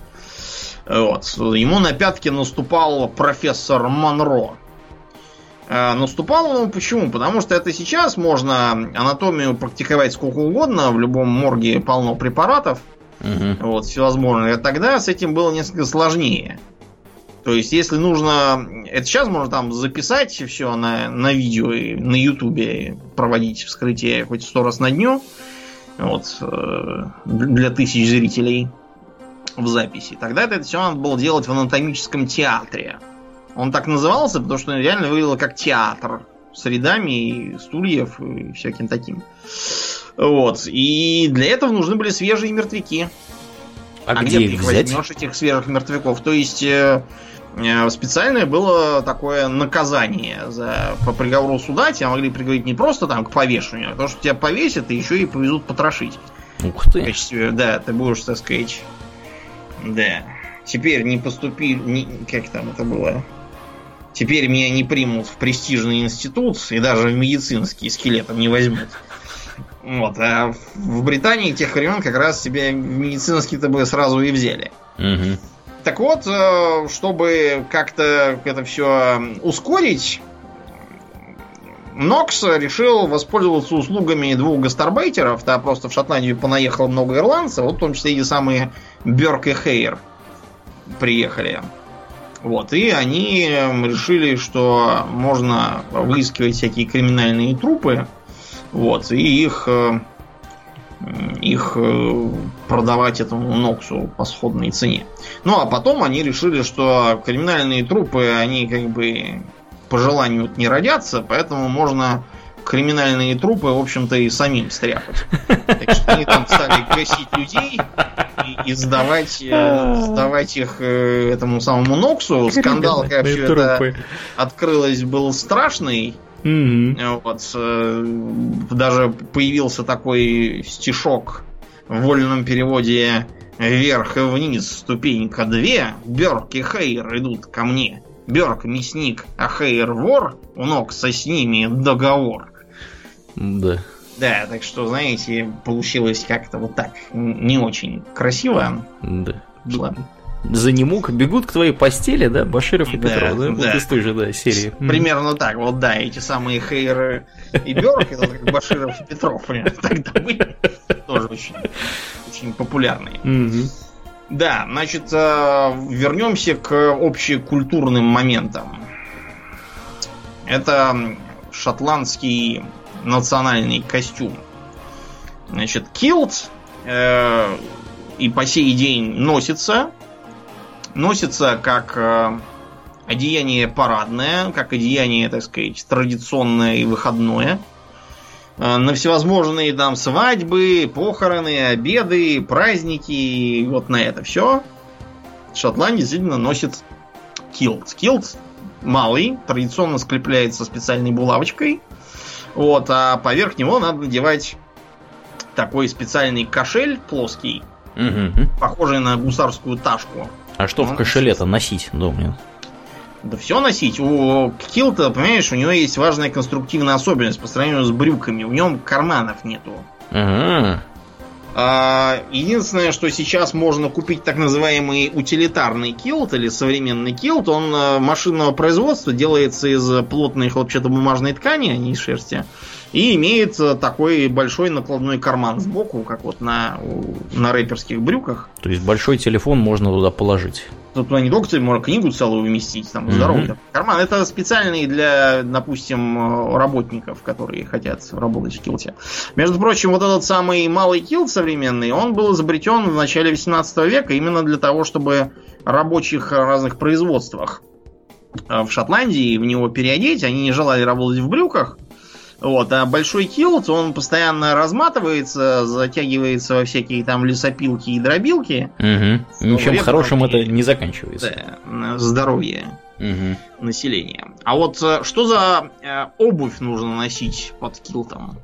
Вот. 0.90 1.24
Ему 1.54 1.78
на 1.78 1.92
пятки 1.92 2.30
наступал 2.30 3.08
профессор 3.08 3.88
Монро. 3.88 4.56
Э, 5.68 5.94
наступал 5.94 6.46
он 6.50 6.70
почему? 6.72 7.10
Потому 7.12 7.40
что 7.40 7.54
это 7.54 7.72
сейчас 7.72 8.16
можно 8.16 8.72
анатомию 8.72 9.56
практиковать 9.56 10.12
сколько 10.12 10.38
угодно, 10.38 10.90
в 10.90 10.98
любом 10.98 11.28
морге 11.28 11.78
полно 11.78 12.16
препаратов, 12.16 12.80
угу. 13.20 13.68
вот, 13.68 13.84
всевозможных. 13.84 14.56
А 14.56 14.58
тогда 14.58 14.98
с 14.98 15.06
этим 15.06 15.32
было 15.32 15.52
несколько 15.52 15.84
сложнее. 15.84 16.58
То 17.44 17.52
есть, 17.52 17.72
если 17.72 17.96
нужно... 17.96 18.66
Это 18.86 19.06
сейчас 19.06 19.28
можно 19.28 19.48
там 19.48 19.72
записать 19.72 20.32
все 20.32 20.74
на, 20.74 21.08
на 21.08 21.32
видео 21.32 21.72
и 21.72 21.94
на 21.94 22.16
ютубе 22.16 22.98
проводить 23.14 23.62
вскрытие 23.62 24.24
хоть 24.24 24.42
сто 24.42 24.64
раз 24.64 24.80
на 24.80 24.90
дню. 24.90 25.22
Вот. 25.98 26.36
Э, 26.40 27.04
для 27.26 27.70
тысяч 27.70 28.08
зрителей 28.08 28.68
в 29.56 29.66
записи. 29.66 30.16
Тогда 30.20 30.44
это 30.44 30.62
все 30.62 30.80
надо 30.80 30.96
было 30.96 31.18
делать 31.18 31.46
в 31.46 31.52
анатомическом 31.52 32.26
театре. 32.26 32.98
Он 33.54 33.72
так 33.72 33.86
назывался, 33.86 34.40
потому 34.40 34.58
что 34.58 34.72
он 34.72 34.78
реально 34.78 35.08
выглядел 35.08 35.36
как 35.36 35.54
театр 35.54 36.22
с 36.52 36.64
рядами 36.66 37.10
и 37.10 37.58
стульев 37.58 38.20
и 38.20 38.52
всяким 38.52 38.88
таким. 38.88 39.22
Вот. 40.16 40.66
И 40.66 41.28
для 41.30 41.46
этого 41.46 41.72
нужны 41.72 41.96
были 41.96 42.10
свежие 42.10 42.52
мертвяки. 42.52 43.08
А, 44.06 44.12
а 44.12 44.24
где, 44.24 44.38
где 44.38 44.46
их 44.46 44.60
взять? 44.60 44.86
возьмешь 44.86 45.10
этих 45.10 45.34
свежих 45.34 45.66
мертвяков? 45.66 46.20
То 46.20 46.32
есть 46.32 46.62
э, 46.62 47.02
э, 47.56 47.90
специальное 47.90 48.46
было 48.46 49.02
такое 49.02 49.48
наказание 49.48 50.50
за 50.50 50.96
по 51.04 51.12
приговору 51.12 51.58
суда. 51.58 51.92
Тебя 51.92 52.10
могли 52.10 52.30
приговорить 52.30 52.66
не 52.66 52.74
просто 52.74 53.06
там 53.06 53.24
к 53.24 53.30
повешению, 53.30 53.92
а 53.92 53.96
то, 53.96 54.08
что 54.08 54.20
тебя 54.20 54.34
повесят 54.34 54.90
и 54.90 54.96
еще 54.96 55.18
и 55.18 55.26
повезут 55.26 55.64
потрошить. 55.64 56.18
Ух 56.62 56.84
ты. 56.92 57.02
В 57.02 57.04
качестве, 57.06 57.50
да, 57.52 57.78
ты 57.78 57.92
будешь, 57.92 58.20
так 58.20 58.36
сказать, 58.36 58.82
да. 59.84 60.24
Теперь 60.64 61.02
не 61.02 61.18
поступи, 61.18 61.74
не, 61.74 62.06
как 62.30 62.48
там 62.48 62.70
это 62.70 62.84
было? 62.84 63.22
Теперь 64.12 64.48
меня 64.48 64.70
не 64.70 64.84
примут 64.84 65.26
в 65.26 65.36
престижный 65.36 66.02
институт 66.02 66.58
и 66.70 66.78
даже 66.78 67.08
в 67.08 67.14
медицинский 67.14 67.90
скелетом 67.90 68.38
не 68.38 68.48
возьмут. 68.48 68.88
Вот, 69.82 70.18
а 70.18 70.52
в 70.74 71.02
Британии 71.02 71.52
тех 71.52 71.74
времен 71.74 72.02
как 72.02 72.16
раз 72.16 72.42
себя 72.42 72.70
в 72.70 72.74
медицинский-то 72.74 73.68
бы 73.68 73.86
сразу 73.86 74.20
и 74.20 74.30
взяли. 74.30 74.72
Угу. 74.98 75.38
Так 75.84 75.98
вот, 76.00 76.26
э, 76.26 76.88
чтобы 76.88 77.64
как-то 77.70 78.38
это 78.44 78.64
все 78.64 79.20
ускорить, 79.42 80.20
Нокс 82.00 82.42
решил 82.44 83.06
воспользоваться 83.06 83.74
услугами 83.74 84.32
двух 84.32 84.58
гастарбайтеров. 84.60 85.44
Да, 85.44 85.58
просто 85.58 85.90
в 85.90 85.92
Шотландию 85.92 86.34
понаехало 86.34 86.86
много 86.86 87.18
ирландцев, 87.18 87.66
вот 87.66 87.74
в 87.74 87.78
том 87.78 87.92
числе 87.92 88.14
и 88.14 88.24
самые 88.24 88.72
Берк 89.04 89.46
и 89.46 89.52
Хейр 89.52 89.98
приехали. 90.98 91.60
Вот, 92.42 92.72
и 92.72 92.88
они 92.88 93.50
решили, 93.50 94.36
что 94.36 95.06
можно 95.10 95.82
выискивать 95.92 96.54
всякие 96.54 96.86
криминальные 96.86 97.54
трупы, 97.54 98.06
вот, 98.72 99.12
и 99.12 99.44
их, 99.44 99.64
э, 99.66 100.00
их 101.42 101.72
э, 101.76 102.28
продавать 102.66 103.20
этому 103.20 103.54
Ноксу 103.56 104.08
по 104.16 104.24
сходной 104.24 104.70
цене. 104.70 105.04
Ну, 105.44 105.60
а 105.60 105.66
потом 105.66 106.02
они 106.02 106.22
решили, 106.22 106.62
что 106.62 107.22
криминальные 107.26 107.84
трупы, 107.84 108.26
они 108.40 108.66
как 108.66 108.88
бы 108.88 109.42
по 109.90 109.98
желанию 109.98 110.50
не 110.56 110.68
родятся, 110.68 111.20
поэтому 111.20 111.68
можно 111.68 112.22
криминальные 112.64 113.36
трупы, 113.36 113.66
в 113.66 113.78
общем-то, 113.78 114.16
и 114.16 114.30
самим 114.30 114.70
стряпать. 114.70 115.26
Так 115.48 115.90
что 115.90 116.12
они 116.12 116.24
там 116.24 116.46
стали 116.46 116.86
гасить 116.94 117.28
людей 117.36 117.80
и, 118.46 118.70
и 118.70 118.74
сдавать, 118.74 119.42
э, 119.42 119.94
сдавать 120.06 120.56
их 120.56 120.76
э, 120.78 121.30
этому 121.32 121.60
самому 121.60 121.96
Ноксу. 121.96 122.50
Скандал, 122.50 123.06
как 123.08 123.26
все 123.26 123.44
это 123.44 123.94
открылось, 124.36 125.02
был 125.02 125.32
страшный. 125.32 126.14
Mm-hmm. 126.44 127.20
Вот, 127.22 128.76
даже 128.76 129.10
появился 129.10 129.82
такой 129.82 130.64
стишок 130.66 131.42
в 131.86 132.00
вольном 132.00 132.44
переводе 132.44 133.26
вверх 133.58 134.16
и 134.16 134.20
вниз, 134.20 134.70
ступенька 134.70 135.44
две, 135.44 135.88
Берк 136.06 136.54
и 136.54 136.62
Хейр 136.62 137.18
идут 137.18 137.46
ко 137.46 137.64
мне. 137.64 138.02
Берк 138.26 138.64
мясник, 138.64 139.26
а 139.36 139.48
Хейр 139.48 139.92
вор, 139.92 140.38
у 140.56 140.64
Нокса 140.64 141.12
с 141.12 141.26
ними 141.26 141.66
договор. 141.66 142.52
Да. 143.36 143.78
Да, 144.18 144.46
так 144.46 144.62
что, 144.62 144.86
знаете, 144.86 145.50
получилось 145.64 146.24
как-то 146.28 146.58
вот 146.58 146.74
так 146.74 146.92
не 147.12 147.58
очень 147.58 148.02
красиво. 148.14 148.84
Да. 149.02 149.42
Ладно. 149.64 150.06
За 150.44 150.72
немук 150.72 151.10
бегут 151.10 151.46
к 151.46 151.52
твоей 151.52 151.72
постели, 151.72 152.26
да, 152.28 152.44
Баширов 152.44 152.94
и 152.94 152.96
да, 152.96 153.08
Петров, 153.08 153.38
да? 153.38 153.48
да? 153.48 153.52
Вот 153.52 153.74
из 153.74 153.86
той 153.86 154.00
же, 154.00 154.14
да, 154.14 154.32
серии. 154.32 154.70
Примерно 154.78 155.34
так, 155.34 155.56
вот 155.56 155.78
да, 155.78 155.96
эти 155.96 156.18
самые 156.18 156.60
Хейры 156.60 157.26
и 157.64 157.74
Берг, 157.74 158.10
это 158.10 158.26
как 158.26 158.42
Баширов 158.50 159.00
и 159.00 159.04
Петров, 159.04 159.42
тогда 159.82 160.20
были 160.20 160.56
тоже 161.06 161.26
очень, 161.26 161.54
очень 162.28 162.52
популярные. 162.54 163.20
Да, 164.30 164.64
значит, 164.68 165.12
э, 165.12 165.16
вернемся 165.88 166.54
к 166.54 166.92
общекультурным 166.92 168.04
моментам. 168.04 168.80
Это 170.46 171.16
шотландский 171.50 172.64
национальный 173.04 173.82
костюм. 173.82 174.36
Значит, 175.48 175.88
килт 175.92 176.48
э, 176.84 177.56
и 178.18 178.28
по 178.28 178.46
сей 178.46 178.72
день 178.74 179.14
носится. 179.14 179.90
Носится 180.94 181.58
как 181.60 181.96
э, 181.96 182.38
одеяние 183.06 183.66
парадное, 183.66 184.52
как 184.52 184.72
одеяние, 184.72 185.28
так 185.28 185.42
сказать, 185.42 185.84
традиционное 185.88 186.76
и 186.76 186.84
выходное. 186.84 187.58
Э, 188.60 188.76
на 188.76 188.94
всевозможные 188.94 189.72
там 189.72 189.96
свадьбы, 189.96 190.88
похороны, 190.94 191.66
обеды, 191.66 192.40
праздники, 192.40 193.66
вот 193.66 193.88
на 193.88 194.00
это 194.00 194.22
все. 194.22 194.62
Шотландия 195.54 196.02
действительно 196.02 196.38
носит 196.38 196.84
килт. 197.52 197.92
Килт 197.94 198.36
малый, 198.82 199.36
традиционно 199.48 199.98
скрепляется 199.98 200.64
специальной 200.64 201.10
булавочкой– 201.10 201.80
вот, 202.54 202.88
а 202.90 203.16
поверх 203.16 203.58
него 203.58 203.78
надо 203.78 203.98
надевать 203.98 204.56
такой 205.54 205.88
специальный 205.88 206.44
кошель 206.44 206.98
плоский, 206.98 207.62
угу. 207.96 208.48
похожий 208.60 208.98
на 208.98 209.16
гусарскую 209.16 209.76
ташку. 209.76 210.28
А 210.56 210.68
что 210.68 210.82
Он 210.82 210.90
в 210.90 210.96
кошеле-то 210.96 211.44
носить, 211.44 211.88
думаю? 211.92 212.36
Да 213.22 213.36
все 213.36 213.60
носить. 213.60 214.00
У 214.00 214.52
килта, 214.72 215.10
понимаешь, 215.10 215.52
у 215.52 215.56
него 215.56 215.70
есть 215.70 215.98
важная 215.98 216.30
конструктивная 216.30 216.94
особенность 216.94 217.40
по 217.40 217.46
сравнению 217.46 217.84
с 217.84 217.90
брюками. 217.90 218.44
В 218.44 218.52
нем 218.52 218.78
карманов 218.78 219.44
нету. 219.44 219.72
Ага. 220.10 220.82
А, 221.52 222.22
единственное, 222.30 222.92
что 222.92 223.10
сейчас 223.10 223.54
можно 223.54 223.88
купить 223.88 224.22
так 224.22 224.36
называемый 224.36 225.10
утилитарный 225.12 225.92
килт 225.92 226.32
или 226.32 226.48
современный 226.48 227.12
килт, 227.12 227.48
он 227.48 227.74
э, 227.74 227.98
машинного 227.98 228.52
производства 228.52 229.12
делается 229.12 229.66
из 229.66 230.04
плотной 230.06 230.48
хлопчатобумажной 230.48 231.32
ткани, 231.32 231.70
а 231.70 231.76
не 231.76 231.92
из 231.92 231.98
шерсти, 231.98 232.44
и 232.92 233.14
имеет 233.14 233.58
э, 233.60 233.74
такой 233.76 234.28
большой 234.28 234.70
накладной 234.70 235.18
карман 235.18 235.60
сбоку, 235.60 236.02
как 236.02 236.24
вот 236.24 236.40
на, 236.40 236.78
на 237.32 237.52
рэперских 237.52 238.00
брюках. 238.00 238.48
То 238.60 238.68
есть 238.68 238.82
большой 238.82 239.18
телефон 239.18 239.58
можно 239.58 239.90
туда 239.90 240.10
положить. 240.10 240.66
Тут 240.92 241.08
туда 241.08 241.20
не 241.20 241.30
только 241.30 241.48
ты 241.48 241.60
можно 241.60 241.84
книгу 241.84 242.10
целую 242.10 242.42
вместить, 242.42 242.90
там, 242.90 243.12
здоровый 243.12 243.44
mm-hmm. 243.44 243.56
карман. 243.70 244.00
Это 244.00 244.24
специальный 244.24 244.86
для, 244.86 245.42
допустим, 245.44 246.56
работников, 246.56 247.22
которые 247.22 247.64
хотят 247.64 248.02
работать 248.12 248.56
в 248.56 248.62
килте. 248.62 248.94
Между 249.36 249.60
прочим, 249.60 249.90
вот 249.92 250.02
этот 250.02 250.24
самый 250.24 250.66
малый 250.66 251.00
килт 251.00 251.30
современный, 251.30 251.92
он 251.92 252.14
был 252.14 252.32
изобретен 252.32 252.90
в 252.90 252.94
начале 252.94 253.30
18 253.30 253.76
века 253.86 254.14
именно 254.14 254.42
для 254.42 254.56
того, 254.56 254.82
чтобы 254.82 255.30
рабочих 255.64 256.32
разных 256.32 256.76
производствах 256.76 257.62
э, 258.48 258.62
в 258.62 258.70
Шотландии 258.72 259.38
в 259.38 259.44
него 259.44 259.68
переодеть. 259.68 260.24
Они 260.24 260.42
не 260.42 260.52
желали 260.52 260.82
работать 260.82 261.20
в 261.20 261.28
брюках, 261.28 261.78
вот, 262.40 262.72
а 262.72 262.86
большой 262.86 263.24
килт, 263.24 263.68
он 263.68 263.92
постоянно 263.92 264.54
разматывается, 264.54 265.66
затягивается 265.66 266.54
во 266.54 266.64
всякие 266.64 267.04
там 267.04 267.24
лесопилки 267.24 267.90
и 267.90 268.00
дробилки. 268.00 268.70
Угу. 268.78 269.46
Ничем 269.46 269.78
хорошим 269.78 270.24
это 270.24 270.44
не 270.44 270.62
заканчивается. 270.62 271.58
Да, 271.66 271.98
здоровье. 271.98 272.78
угу. 273.00 273.64
населения. 273.64 274.28
А 274.44 274.56
вот 274.56 274.82
э, 274.82 275.00
что 275.02 275.26
за 275.26 275.70
э, 275.82 276.06
обувь 276.18 276.60
нужно 276.60 276.96
носить 276.96 277.52
под 277.60 277.78
килтом? 277.78 278.38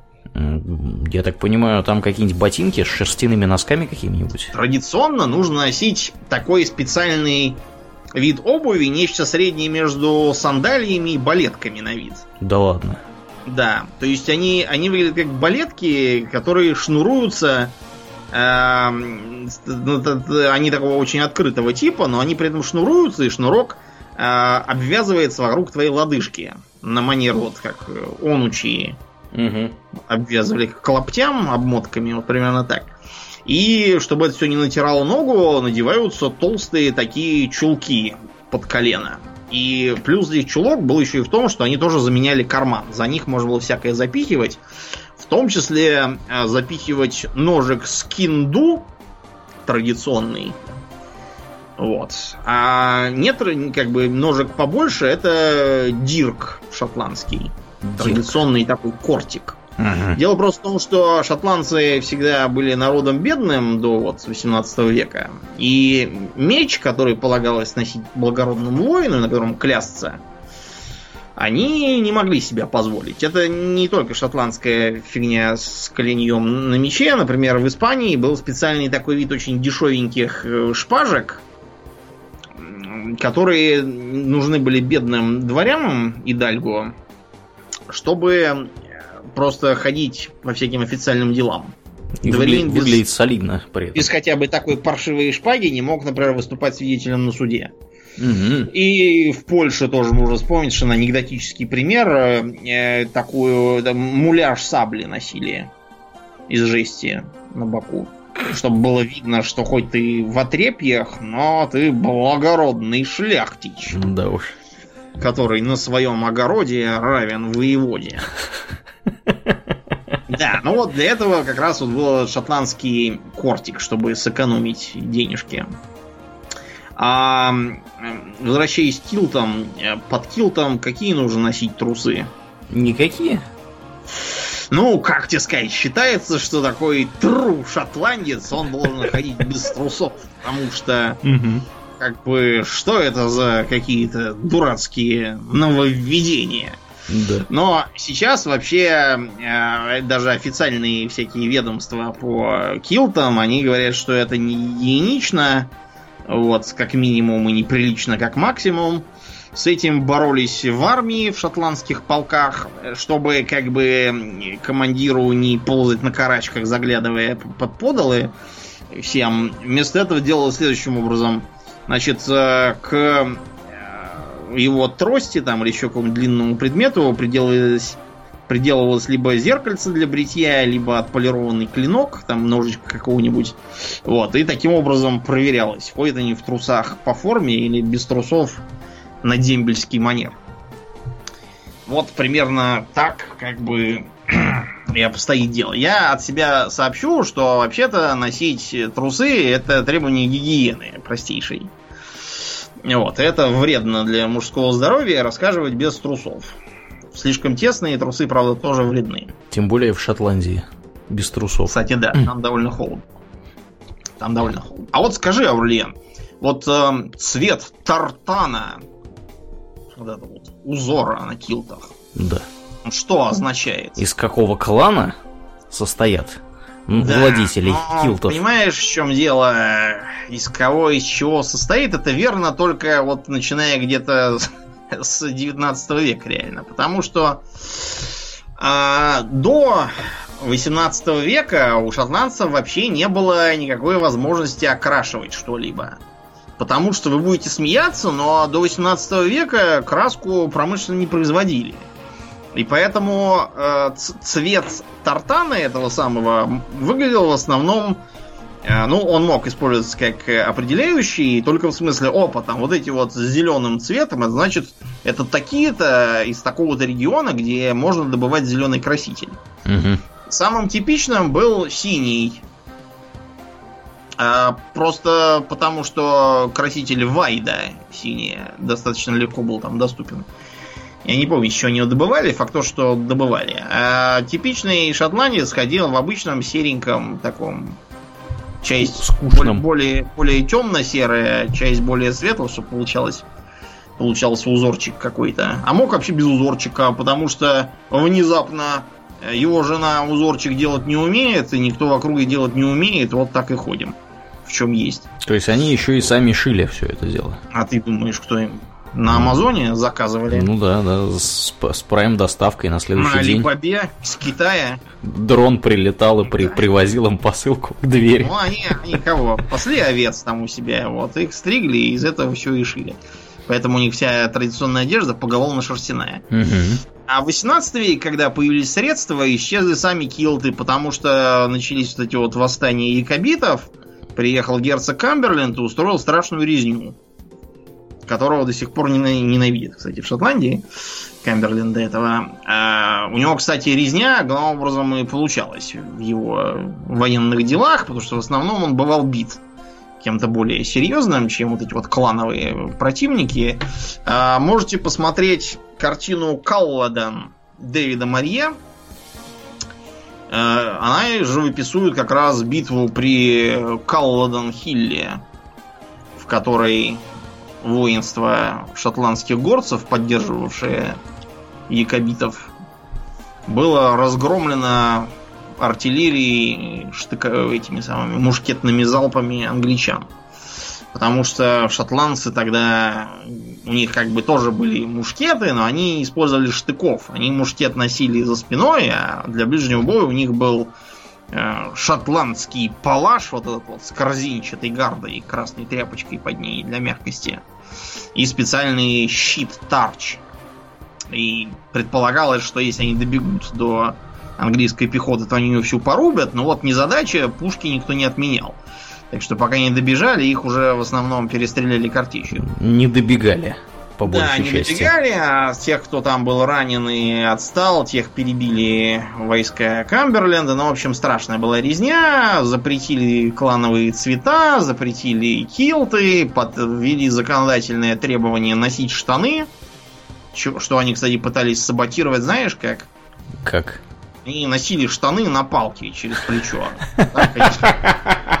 Я 1.11 1.23
так 1.23 1.37
понимаю, 1.37 1.83
там 1.83 2.01
какие-нибудь 2.01 2.37
ботинки 2.37 2.83
с 2.83 2.87
шерстяными 2.87 3.45
носками 3.45 3.87
какими-нибудь? 3.87 4.49
Традиционно 4.53 5.25
нужно 5.25 5.55
носить 5.55 6.13
такой 6.29 6.65
специальный 6.65 7.55
вид 8.13 8.41
обуви, 8.43 8.85
нечто 8.85 9.25
среднее 9.25 9.69
между 9.69 10.31
сандалиями 10.35 11.11
и 11.11 11.17
балетками 11.17 11.79
на 11.79 11.95
вид. 11.95 12.13
Да 12.39 12.59
ладно. 12.59 12.99
Да, 13.47 13.85
то 13.99 14.05
есть 14.05 14.29
они, 14.29 14.65
они 14.67 14.89
выглядят 14.89 15.15
как 15.15 15.27
балетки, 15.27 16.27
которые 16.31 16.75
шнуруются 16.75 17.69
э, 18.31 18.87
они 20.51 20.71
такого 20.71 20.97
очень 20.97 21.21
открытого 21.21 21.73
типа, 21.73 22.07
но 22.07 22.19
они 22.19 22.35
при 22.35 22.47
этом 22.47 22.63
шнуруются, 22.63 23.23
и 23.23 23.29
шнурок 23.29 23.77
э, 24.17 24.21
обвязывается 24.21 25.43
вокруг 25.43 25.71
твоей 25.71 25.89
лодыжки. 25.89 26.55
На 26.81 27.01
манер 27.01 27.35
вот 27.35 27.57
как 27.59 27.89
онучи 28.21 28.95
угу. 29.33 29.71
обвязывали 30.07 30.67
к 30.67 30.87
локтям 30.87 31.49
обмотками, 31.49 32.13
вот 32.13 32.27
примерно 32.27 32.63
так. 32.63 32.83
И 33.45 33.97
чтобы 33.99 34.27
это 34.27 34.35
все 34.35 34.47
не 34.47 34.57
натирало 34.57 35.03
ногу, 35.05 35.61
надеваются 35.61 36.29
толстые 36.29 36.91
такие 36.91 37.49
чулки 37.49 38.15
под 38.51 38.65
колено. 38.65 39.19
И 39.51 39.95
плюс 40.03 40.27
здесь 40.27 40.45
чулок 40.45 40.83
был 40.83 40.99
еще 40.99 41.19
и 41.19 41.21
в 41.21 41.29
том, 41.29 41.47
что 41.49 41.63
они 41.63 41.77
тоже 41.77 41.99
заменяли 41.99 42.43
карман. 42.43 42.85
За 42.91 43.07
них 43.07 43.27
можно 43.27 43.49
было 43.49 43.59
всякое 43.59 43.93
запихивать. 43.93 44.59
В 45.17 45.25
том 45.25 45.47
числе 45.47 46.17
э, 46.29 46.47
запихивать 46.47 47.27
ножик 47.33 47.87
скинду 47.87 48.83
традиционный. 49.65 50.53
Вот. 51.77 52.13
А 52.45 53.09
нет, 53.09 53.37
как 53.73 53.89
бы 53.91 54.09
ножик 54.09 54.51
побольше, 54.51 55.05
это 55.05 55.89
дирк 55.91 56.59
шотландский. 56.73 57.51
Дирк. 57.81 57.97
Традиционный 58.03 58.65
такой 58.65 58.91
кортик. 58.91 59.55
Угу. 59.77 60.15
Дело 60.17 60.35
просто 60.35 60.61
в 60.61 60.63
том, 60.63 60.79
что 60.79 61.21
шотландцы 61.23 61.99
всегда 62.01 62.47
были 62.47 62.73
народом 62.73 63.19
бедным 63.19 63.79
до 63.79 63.99
вот 63.99 64.25
18 64.25 64.77
века. 64.89 65.29
И 65.57 66.29
меч, 66.35 66.79
который 66.79 67.15
полагалось 67.15 67.75
носить 67.75 68.01
благородному 68.15 68.83
воину, 68.83 69.19
на 69.19 69.27
котором 69.27 69.55
клясться, 69.55 70.19
они 71.35 72.01
не 72.01 72.11
могли 72.11 72.41
себя 72.41 72.65
позволить. 72.65 73.21
Это 73.21 73.47
не 73.47 73.87
только 73.87 74.15
шотландская 74.15 75.03
фигня 75.07 75.55
с 75.55 75.91
коленьем 75.93 76.71
на 76.71 76.75
мече. 76.75 77.15
Например, 77.15 77.59
в 77.59 77.67
Испании 77.67 78.15
был 78.15 78.35
специальный 78.35 78.89
такой 78.89 79.15
вид 79.15 79.31
очень 79.31 79.61
дешевеньких 79.61 80.43
э, 80.43 80.73
шпажек, 80.73 81.41
которые 83.19 83.83
нужны 83.83 84.57
были 84.57 84.79
бедным 84.79 85.45
дворянам 85.45 86.23
и 86.25 86.33
дальго, 86.33 86.95
чтобы 87.89 88.69
просто 89.37 89.75
ходить 89.75 90.31
по 90.41 90.51
всяким 90.55 90.81
официальным 90.81 91.31
делам. 91.31 91.75
И 92.23 92.31
Дворянин 92.31 92.71
без, 92.71 92.81
выглядит 92.81 93.07
солидно 93.07 93.63
при 93.71 93.85
этом. 93.85 93.95
Без 93.95 94.09
хотя 94.09 94.35
бы 94.35 94.47
такой 94.47 94.77
паршивой 94.77 95.31
шпаги 95.31 95.67
не 95.67 95.83
мог, 95.83 96.03
например, 96.03 96.33
выступать 96.33 96.75
свидетелем 96.75 97.27
на 97.27 97.31
суде. 97.31 97.71
Угу. 98.17 98.71
И 98.73 99.31
в 99.31 99.45
Польше 99.45 99.89
тоже 99.89 100.11
можно 100.15 100.37
вспомнить, 100.37 100.73
что 100.73 100.87
на 100.87 100.95
анекдотический 100.95 101.67
пример 101.67 102.07
э, 102.09 103.05
такую 103.13 103.83
да, 103.83 103.93
муляж 103.93 104.63
сабли 104.63 105.03
носили 105.03 105.69
из 106.49 106.63
жести 106.63 107.23
на 107.53 107.67
боку. 107.67 108.07
Чтобы 108.55 108.77
было 108.77 109.01
видно, 109.01 109.43
что 109.43 109.63
хоть 109.63 109.91
ты 109.91 110.23
в 110.25 110.39
отрепьях, 110.39 111.21
но 111.21 111.69
ты 111.71 111.91
благородный 111.91 113.03
шляхтич. 113.03 113.93
Да 114.03 114.29
уж. 114.29 114.55
Который 115.21 115.61
на 115.61 115.75
своем 115.75 116.25
огороде 116.25 116.89
равен 116.89 117.51
воеводе. 117.51 118.19
Да, 120.27 120.59
ну 120.63 120.75
вот 120.75 120.93
для 120.93 121.05
этого 121.05 121.43
как 121.43 121.57
раз 121.57 121.79
вот 121.79 121.89
был 121.89 122.27
шотландский 122.27 123.21
кортик, 123.35 123.79
чтобы 123.79 124.13
сэкономить 124.13 124.91
денежки. 124.93 125.65
А 126.95 127.53
возвращаясь 128.39 128.99
к 128.99 129.03
килтам, 129.03 129.67
э, 129.79 129.95
под 130.09 130.27
килтом 130.27 130.79
какие 130.79 131.13
нужно 131.13 131.41
носить 131.41 131.77
трусы? 131.77 132.25
Никакие. 132.69 133.41
Ну, 134.69 134.99
как 134.99 135.27
тебе 135.27 135.39
сказать, 135.39 135.71
считается, 135.71 136.39
что 136.39 136.61
такой 136.61 137.07
тру 137.21 137.63
шотландец, 137.65 138.51
он 138.51 138.71
должен 138.71 139.09
ходить 139.09 139.37
без 139.37 139.71
трусов, 139.71 140.11
потому 140.43 140.71
что, 140.71 141.17
как 141.99 142.21
бы, 142.23 142.63
что 142.65 142.99
это 142.99 143.29
за 143.29 143.65
какие-то 143.69 144.33
дурацкие 144.33 145.37
нововведения? 145.37 146.73
Да. 147.09 147.45
Но 147.49 147.85
сейчас 147.95 148.45
вообще 148.45 149.29
э, 149.39 150.01
даже 150.01 150.31
официальные 150.31 151.07
всякие 151.07 151.47
ведомства 151.47 152.11
по 152.11 152.79
килтам, 152.83 153.39
они 153.39 153.63
говорят, 153.63 153.95
что 153.95 154.13
это 154.13 154.37
не 154.37 154.55
гигиенично, 154.55 155.69
вот, 156.27 156.73
как 156.77 156.93
минимум, 156.93 157.47
и 157.47 157.53
неприлично, 157.53 158.17
как 158.17 158.35
максимум. 158.35 159.03
С 159.53 159.65
этим 159.65 160.05
боролись 160.05 160.65
в 160.65 160.83
армии, 160.83 161.31
в 161.31 161.39
шотландских 161.39 162.03
полках, 162.03 162.67
чтобы 162.95 163.45
как 163.49 163.71
бы 163.71 164.59
командиру 164.61 165.31
не 165.31 165.57
ползать 165.57 166.03
на 166.03 166.11
карачках, 166.11 166.65
заглядывая 166.65 167.35
под 167.35 167.77
подолы 167.77 168.31
всем. 169.01 169.53
Вместо 169.63 169.99
этого 169.99 170.19
делалось 170.19 170.57
следующим 170.57 170.97
образом. 170.97 171.41
Значит, 171.87 172.21
э, 172.27 172.75
к 172.81 173.37
его 174.55 174.87
трости 174.87 175.41
там 175.41 175.63
или 175.63 175.69
еще 175.69 175.87
какому-нибудь 175.87 176.19
длинному 176.19 176.55
предмету 176.55 177.13
приделывалось, 177.13 177.97
приделывалось 178.47 179.09
либо 179.09 179.35
зеркальце 179.37 179.91
для 179.91 180.07
бритья, 180.07 180.63
либо 180.65 180.99
отполированный 180.99 181.67
клинок, 181.67 182.23
там 182.25 182.47
ножичка 182.47 182.89
какого-нибудь. 182.89 183.55
Вот, 184.03 184.35
и 184.35 184.43
таким 184.43 184.73
образом 184.73 185.21
проверялось, 185.21 185.91
ходят 185.93 186.17
они 186.17 186.33
в 186.33 186.41
трусах 186.41 186.97
по 187.03 187.13
форме 187.13 187.55
или 187.55 187.81
без 187.81 188.05
трусов 188.05 188.55
на 189.23 189.37
дембельский 189.37 189.99
манер. 189.99 190.33
Вот 191.87 192.09
примерно 192.09 192.85
так, 192.93 193.37
как 193.39 193.59
бы 193.59 194.05
и 194.93 195.01
обстоит 195.01 195.51
дело. 195.51 195.73
Я 195.73 196.11
от 196.11 196.21
себя 196.21 196.69
сообщу, 196.69 197.23
что 197.23 197.59
вообще-то 197.59 198.13
носить 198.15 198.75
трусы 198.93 199.49
это 199.49 199.83
требование 199.83 200.27
гигиены 200.27 200.99
простейшей. 201.03 201.67
Вот, 202.83 203.19
это 203.19 203.47
вредно 203.49 204.05
для 204.05 204.27
мужского 204.27 204.71
здоровья 204.71 205.23
рассказывать 205.23 205.73
без 205.73 205.97
трусов. 205.97 206.45
Слишком 207.13 207.55
тесные 207.55 207.97
трусы, 207.97 208.27
правда, 208.27 208.55
тоже 208.55 208.83
вредны. 208.83 209.27
Тем 209.49 209.67
более 209.67 209.93
в 209.93 209.99
Шотландии. 209.99 210.63
Без 211.09 211.31
трусов. 211.31 211.67
Кстати, 211.67 211.93
да, 211.93 212.11
там 212.11 212.41
довольно 212.41 212.69
холодно. 212.69 213.01
Там 214.19 214.33
довольно 214.33 214.61
холодно. 214.61 214.87
А 214.91 215.01
вот 215.01 215.15
скажи, 215.15 215.45
Аурлиен, 215.45 215.95
вот 216.39 216.67
э, 216.67 217.09
цвет 217.17 217.73
тартана, 217.83 218.75
вот 219.95 220.09
это 220.09 220.25
вот 220.25 220.51
узора 220.63 221.21
на 221.21 221.35
килтах. 221.35 221.89
Да. 222.13 222.41
Что 222.89 223.27
означает? 223.27 223.97
Из 223.97 224.13
какого 224.13 224.55
клана 224.55 225.15
состоят 225.69 226.39
да, 226.87 227.19
владетелей 227.19 227.71
но, 227.71 228.01
килтов. 228.03 228.31
Понимаешь, 228.31 228.77
в 228.77 228.89
чем 228.89 229.11
дело? 229.11 229.53
Из 230.29 230.47
кого, 230.49 230.89
из 230.89 231.03
чего 231.03 231.43
состоит, 231.43 231.93
это 231.93 232.11
верно 232.11 232.51
только 232.51 233.03
вот 233.03 233.27
начиная 233.27 233.77
где-то 233.77 234.37
с 235.01 235.27
19 235.27 235.89
века 236.01 236.29
реально. 236.29 236.63
Потому 236.63 237.01
что 237.01 237.43
а, 238.55 239.21
до 239.23 239.87
18 240.41 241.07
века 241.23 241.75
у 241.77 241.91
шотландцев 241.91 242.49
вообще 242.49 242.87
не 242.87 243.07
было 243.07 243.55
никакой 243.55 243.97
возможности 243.97 244.65
окрашивать 244.65 245.33
что-либо. 245.33 245.97
Потому 246.57 246.91
что 246.91 247.09
вы 247.09 247.19
будете 247.19 247.49
смеяться, 247.49 248.11
но 248.11 248.47
до 248.47 248.61
18 248.61 249.25
века 249.25 249.83
краску 249.83 250.47
промышленно 250.47 250.97
не 250.97 251.07
производили. 251.07 251.75
И 252.57 252.63
поэтому 252.63 253.51
э, 253.55 253.91
цвет 254.21 254.65
тартана 255.03 255.53
этого 255.53 255.89
самого 255.89 256.61
выглядел 256.79 257.27
в 257.27 257.31
основном 257.31 257.97
э, 258.63 258.85
ну, 258.87 258.97
он 258.99 259.25
мог 259.25 259.45
использоваться 259.45 259.95
как 259.95 260.27
определяющий, 260.27 261.43
только 261.43 261.67
в 261.67 261.71
смысле 261.71 262.09
опыта. 262.09 262.53
Вот 262.53 262.73
эти 262.73 262.89
вот 262.89 263.13
с 263.13 263.17
зеленым 263.17 263.79
цветом, 263.79 264.23
это 264.23 264.31
значит, 264.31 264.69
это 265.03 265.23
такие-то 265.23 266.23
из 266.23 266.41
такого-то 266.41 266.85
региона, 266.85 267.29
где 267.33 267.73
можно 267.75 268.05
добывать 268.05 268.45
зеленый 268.45 268.79
краситель. 268.79 269.29
Угу. 269.65 269.99
Самым 270.29 270.67
типичным 270.67 271.31
был 271.31 271.69
синий. 271.69 272.41
А, 274.17 274.57
просто 274.73 275.45
потому, 275.47 275.83
что 275.83 276.51
краситель 276.55 277.05
Вайда 277.05 277.59
синий 277.91 278.39
достаточно 278.57 279.13
легко 279.13 279.43
был 279.43 279.61
там 279.61 279.77
доступен. 279.77 280.25
Я 281.07 281.15
не 281.15 281.25
помню, 281.25 281.45
еще 281.45 281.71
не 281.71 281.85
добывали, 281.85 282.33
факт 282.33 282.51
то, 282.51 282.61
что 282.61 282.95
добывали. 282.95 283.63
А 283.71 284.21
типичный 284.23 284.91
шотландец 284.91 285.53
ходил 285.53 285.89
в 285.89 285.95
обычном 285.95 286.43
сереньком 286.43 287.17
таком 287.19 287.69
часть 288.61 289.11
более, 289.21 289.53
более, 289.53 290.11
более 290.17 290.41
темно-серая, 290.41 291.47
часть 291.49 291.81
более 291.81 292.11
светлая, 292.11 292.49
чтобы 292.49 292.67
получалось 292.67 293.23
получался 293.97 294.49
узорчик 294.49 294.97
какой-то. 294.97 295.59
А 295.65 295.73
мог 295.73 295.93
вообще 295.93 296.11
без 296.11 296.25
узорчика, 296.25 296.91
потому 296.91 297.29
что 297.29 297.71
внезапно 297.89 298.83
его 299.33 299.63
жена 299.63 300.03
узорчик 300.03 300.55
делать 300.55 300.85
не 300.85 300.97
умеет, 300.97 301.53
и 301.53 301.59
никто 301.59 301.87
в 301.87 301.93
округе 301.93 302.25
делать 302.25 302.55
не 302.55 302.63
умеет, 302.63 303.13
вот 303.13 303.31
так 303.31 303.49
и 303.49 303.55
ходим. 303.55 303.95
В 304.45 304.51
чем 304.51 304.71
есть. 304.71 305.03
То 305.25 305.33
есть 305.33 305.49
они 305.49 305.71
еще 305.71 305.97
и 305.97 306.01
сами 306.01 306.31
шили 306.31 306.65
все 306.65 306.85
это 306.85 307.05
дело. 307.05 307.37
А 307.51 307.65
ты 307.65 307.81
думаешь, 307.81 308.19
кто 308.19 308.39
им 308.39 308.61
на 308.93 309.17
Амазоне 309.17 309.75
заказывали? 309.75 310.39
Ну 310.39 310.57
да, 310.57 310.81
да, 310.81 311.09
с, 311.17 311.53
с 311.73 311.81
прайм 311.83 312.17
доставкой 312.17 312.69
на 312.69 312.79
следующий 312.79 313.15
на 313.15 313.23
день. 313.23 313.35
Алибабе, 313.37 313.89
с 314.03 314.15
Китая. 314.15 314.79
Дрон 315.01 315.59
прилетал 315.59 316.21
и 316.21 316.29
при, 316.29 316.47
да. 316.47 316.55
привозил 316.55 317.07
им 317.07 317.17
посылку 317.17 317.75
к 317.81 317.85
двери. 317.85 318.23
Ну 318.23 318.37
они, 318.37 318.65
они 318.83 318.97
кого? 318.97 319.37
Пасли 319.49 319.79
овец 319.79 320.21
там 320.23 320.43
у 320.43 320.47
себя, 320.47 320.89
вот 320.89 321.15
их 321.17 321.33
стригли 321.33 321.77
и 321.77 321.93
из 321.93 322.03
этого 322.05 322.33
все 322.33 322.53
и 322.53 322.63
шили. 322.63 322.95
Поэтому 323.47 323.77
у 323.77 323.79
них 323.79 323.93
вся 323.93 324.27
традиционная 324.27 324.83
одежда 324.83 325.13
поголовно 325.13 325.61
шерстяная. 325.61 326.21
Угу. 326.29 326.89
А 327.07 327.21
в 327.21 327.25
18 327.25 327.75
веке, 327.75 327.99
когда 327.99 328.29
появились 328.29 328.73
средства, 328.73 329.23
исчезли 329.33 329.73
сами 329.73 330.05
килты, 330.05 330.51
потому 330.51 330.91
что 330.91 331.47
начались 331.49 331.97
вот 331.97 332.07
эти 332.07 332.15
вот 332.17 332.35
восстания 332.35 332.93
якобитов. 332.93 333.69
Приехал 334.15 334.59
герцог 334.59 334.99
Камберленд 334.99 335.57
и 335.57 335.61
устроил 335.61 335.99
страшную 335.99 336.45
резню, 336.45 336.95
которого 338.07 338.45
до 338.45 338.53
сих 338.53 338.71
пор 338.71 338.89
ненавидит, 338.89 339.75
кстати, 339.75 340.01
в 340.01 340.07
Шотландии. 340.07 340.63
Камберленда 341.23 341.81
этого. 341.81 342.37
А 342.45 343.09
у 343.11 343.17
него, 343.17 343.35
кстати, 343.35 343.69
резня 343.69 344.23
главным 344.23 344.59
образом 344.59 344.95
и 344.95 345.03
получалась 345.03 345.75
в 345.75 345.99
его 345.99 346.53
военных 346.87 347.43
делах, 347.43 347.81
потому 347.81 347.99
что 347.99 348.15
в 348.15 348.19
основном 348.19 348.63
он 348.63 348.75
бывал 348.75 349.03
бит 349.03 349.37
кем-то 350.03 350.27
более 350.27 350.63
серьезным, 350.63 351.27
чем 351.27 351.49
вот 351.49 351.61
эти 351.61 351.73
вот 351.73 351.87
клановые 351.87 352.73
противники. 352.79 353.59
А, 354.05 354.39
можете 354.39 354.77
посмотреть 354.77 355.59
картину 355.77 356.37
Калладан 356.37 357.33
Дэвида 357.57 358.05
Марье. 358.05 358.53
А, 360.31 360.77
она 360.79 361.25
живописует 361.25 361.95
как 361.95 362.11
раз 362.11 362.41
битву 362.43 362.87
при 362.87 363.79
Калладан-Хилле, 363.85 365.19
в 366.17 366.25
которой 366.25 366.97
воинство 367.67 368.67
шотландских 368.75 369.39
горцев, 369.39 369.85
поддерживавшее 369.85 370.95
якобитов, 371.69 372.49
было 373.47 373.95
разгромлено 373.95 375.07
артиллерией, 375.59 376.91
штыка, 376.91 377.29
этими 377.51 377.81
самыми 377.81 378.17
мушкетными 378.17 378.83
залпами 378.83 379.45
англичан. 379.45 380.05
Потому 380.93 381.23
что 381.23 381.67
шотландцы 381.69 382.31
тогда, 382.31 383.09
у 383.65 383.73
них 383.73 383.91
как 383.91 384.09
бы 384.09 384.21
тоже 384.21 384.51
были 384.51 384.85
мушкеты, 384.85 385.53
но 385.53 385.65
они 385.65 386.01
использовали 386.01 386.49
штыков. 386.49 387.09
Они 387.09 387.29
мушкет 387.29 387.75
носили 387.75 388.23
за 388.23 388.35
спиной, 388.35 388.89
а 388.89 389.23
для 389.27 389.45
ближнего 389.45 389.81
боя 389.81 390.03
у 390.03 390.11
них 390.11 390.33
был 390.33 390.69
э, 391.29 391.75
шотландский 391.75 392.71
палаш, 392.81 393.31
вот 393.31 393.43
этот 393.45 393.67
вот 393.67 393.83
с 393.83 393.91
корзинчатой 393.91 394.69
гардой 394.69 395.17
и 395.17 395.21
красной 395.21 395.65
тряпочкой 395.65 396.19
под 396.19 396.39
ней 396.39 396.63
для 396.63 396.79
мягкости. 396.79 397.41
И 398.15 398.25
специальный 398.25 399.07
щит 399.07 399.49
Тарч. 399.69 400.17
И 401.11 401.47
предполагалось, 401.71 402.43
что 402.43 402.59
если 402.59 402.83
они 402.83 402.95
добегут 402.95 403.51
до 403.53 403.95
английской 404.37 404.87
пехоты, 404.87 405.25
то 405.25 405.35
они 405.35 405.47
ее 405.47 405.61
всю 405.61 405.79
порубят. 405.79 406.33
Но 406.33 406.43
вот 406.43 406.63
незадача, 406.63 407.29
пушки 407.29 407.67
никто 407.67 407.93
не 407.93 408.05
отменял. 408.05 408.55
Так 409.11 409.21
что 409.21 409.35
пока 409.35 409.57
не 409.57 409.69
добежали, 409.69 410.25
их 410.25 410.43
уже 410.43 410.73
в 410.73 410.81
основном 410.81 411.29
перестреляли 411.29 411.87
картечью. 411.87 412.45
Не 412.59 412.87
добегали, 412.87 413.55
по 413.97 414.05
большей 414.05 414.37
да, 414.37 414.43
не 414.43 414.51
части. 414.51 414.73
добегали, 414.73 415.13
а 415.17 415.53
тех, 415.53 415.83
кто 415.83 416.01
там 416.01 416.23
был 416.23 416.45
ранен 416.45 416.87
и 416.87 417.21
отстал, 417.21 417.83
тех 417.83 418.09
перебили 418.09 419.03
войска 419.17 419.83
Камберленда. 419.83 420.55
Ну, 420.55 420.67
в 420.67 420.71
общем, 420.71 420.93
страшная 420.93 421.37
была 421.37 421.59
резня. 421.61 422.43
Запретили 422.43 423.31
клановые 423.31 423.91
цвета, 423.91 424.59
запретили 424.61 425.43
килты, 425.43 426.27
подвели 426.27 427.09
законодательное 427.09 427.95
требование 427.95 428.55
носить 428.55 428.91
штаны. 428.91 429.47
Что 430.33 430.77
они, 430.77 430.93
кстати, 430.93 431.17
пытались 431.17 431.65
саботировать, 431.65 432.21
знаешь 432.21 432.55
как? 432.55 432.85
Как? 433.43 433.81
Они 434.27 434.45
носили 434.45 434.87
штаны 434.87 435.29
на 435.29 435.45
палке 435.45 435.89
через 435.91 436.17
плечо. 436.19 436.61
Так, 436.97 437.33
конечно. 437.33 437.75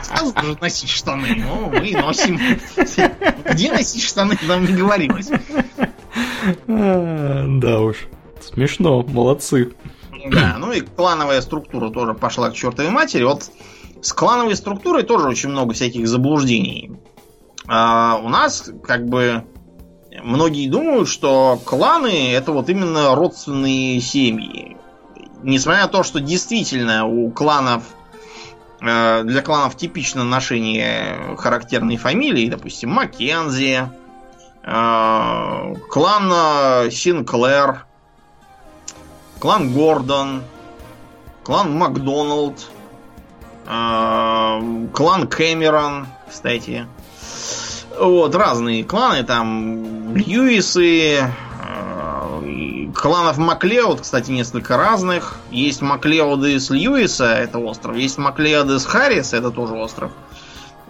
Сразу 0.03 0.33
же 0.43 0.57
носить 0.59 0.89
штаны. 0.89 1.45
Ну, 1.47 1.69
мы 1.69 1.91
носим. 1.93 2.37
Где 3.49 3.71
носить 3.71 4.03
штаны, 4.03 4.37
нам 4.49 4.65
не 4.65 4.73
говорилось. 4.73 5.29
Да 6.67 7.79
уж. 7.79 8.07
Смешно, 8.41 9.01
молодцы. 9.03 9.71
Да, 10.29 10.57
ну 10.59 10.73
и 10.73 10.81
клановая 10.81 11.39
структура 11.39 11.89
тоже 11.89 12.13
пошла 12.13 12.49
к 12.49 12.53
чертовой 12.53 12.91
матери. 12.91 13.23
Вот 13.23 13.49
с 14.01 14.11
клановой 14.11 14.57
структурой 14.57 15.03
тоже 15.03 15.29
очень 15.29 15.49
много 15.49 15.73
всяких 15.73 16.05
заблуждений. 16.09 16.91
А 17.65 18.19
у 18.21 18.27
нас 18.27 18.69
как 18.85 19.07
бы 19.07 19.45
многие 20.21 20.67
думают, 20.67 21.07
что 21.07 21.61
кланы 21.63 22.33
это 22.33 22.51
вот 22.51 22.67
именно 22.69 23.15
родственные 23.15 24.01
семьи 24.01 24.75
несмотря 25.43 25.83
на 25.83 25.87
то, 25.87 26.03
что 26.03 26.19
действительно 26.19 27.05
у 27.05 27.29
кланов 27.31 27.83
э, 28.81 29.23
для 29.23 29.41
кланов 29.41 29.75
типично 29.77 30.23
ношение 30.23 31.35
характерной 31.37 31.97
фамилии, 31.97 32.49
допустим, 32.49 32.91
Маккензи, 32.91 33.89
э, 34.63 35.75
клан 35.89 36.91
Синклер, 36.91 37.85
клан 39.39 39.73
Гордон, 39.73 40.43
клан 41.43 41.75
Макдоналд, 41.75 42.69
э, 43.65 44.87
клан 44.93 45.27
Кэмерон, 45.27 46.07
кстати. 46.29 46.87
Вот, 47.99 48.35
разные 48.35 48.83
кланы, 48.83 49.23
там 49.23 50.15
Льюисы, 50.15 51.33
кланов 52.93 53.37
Маклеод, 53.37 54.01
кстати, 54.01 54.31
несколько 54.31 54.77
разных. 54.77 55.35
Есть 55.51 55.81
Маклеоды 55.81 56.59
с 56.59 56.69
Льюиса, 56.69 57.25
это 57.25 57.59
остров. 57.59 57.95
Есть 57.95 58.17
Маклеоды 58.17 58.79
с 58.79 58.85
Харриса, 58.85 59.37
это 59.37 59.51
тоже 59.51 59.73
остров. 59.73 60.11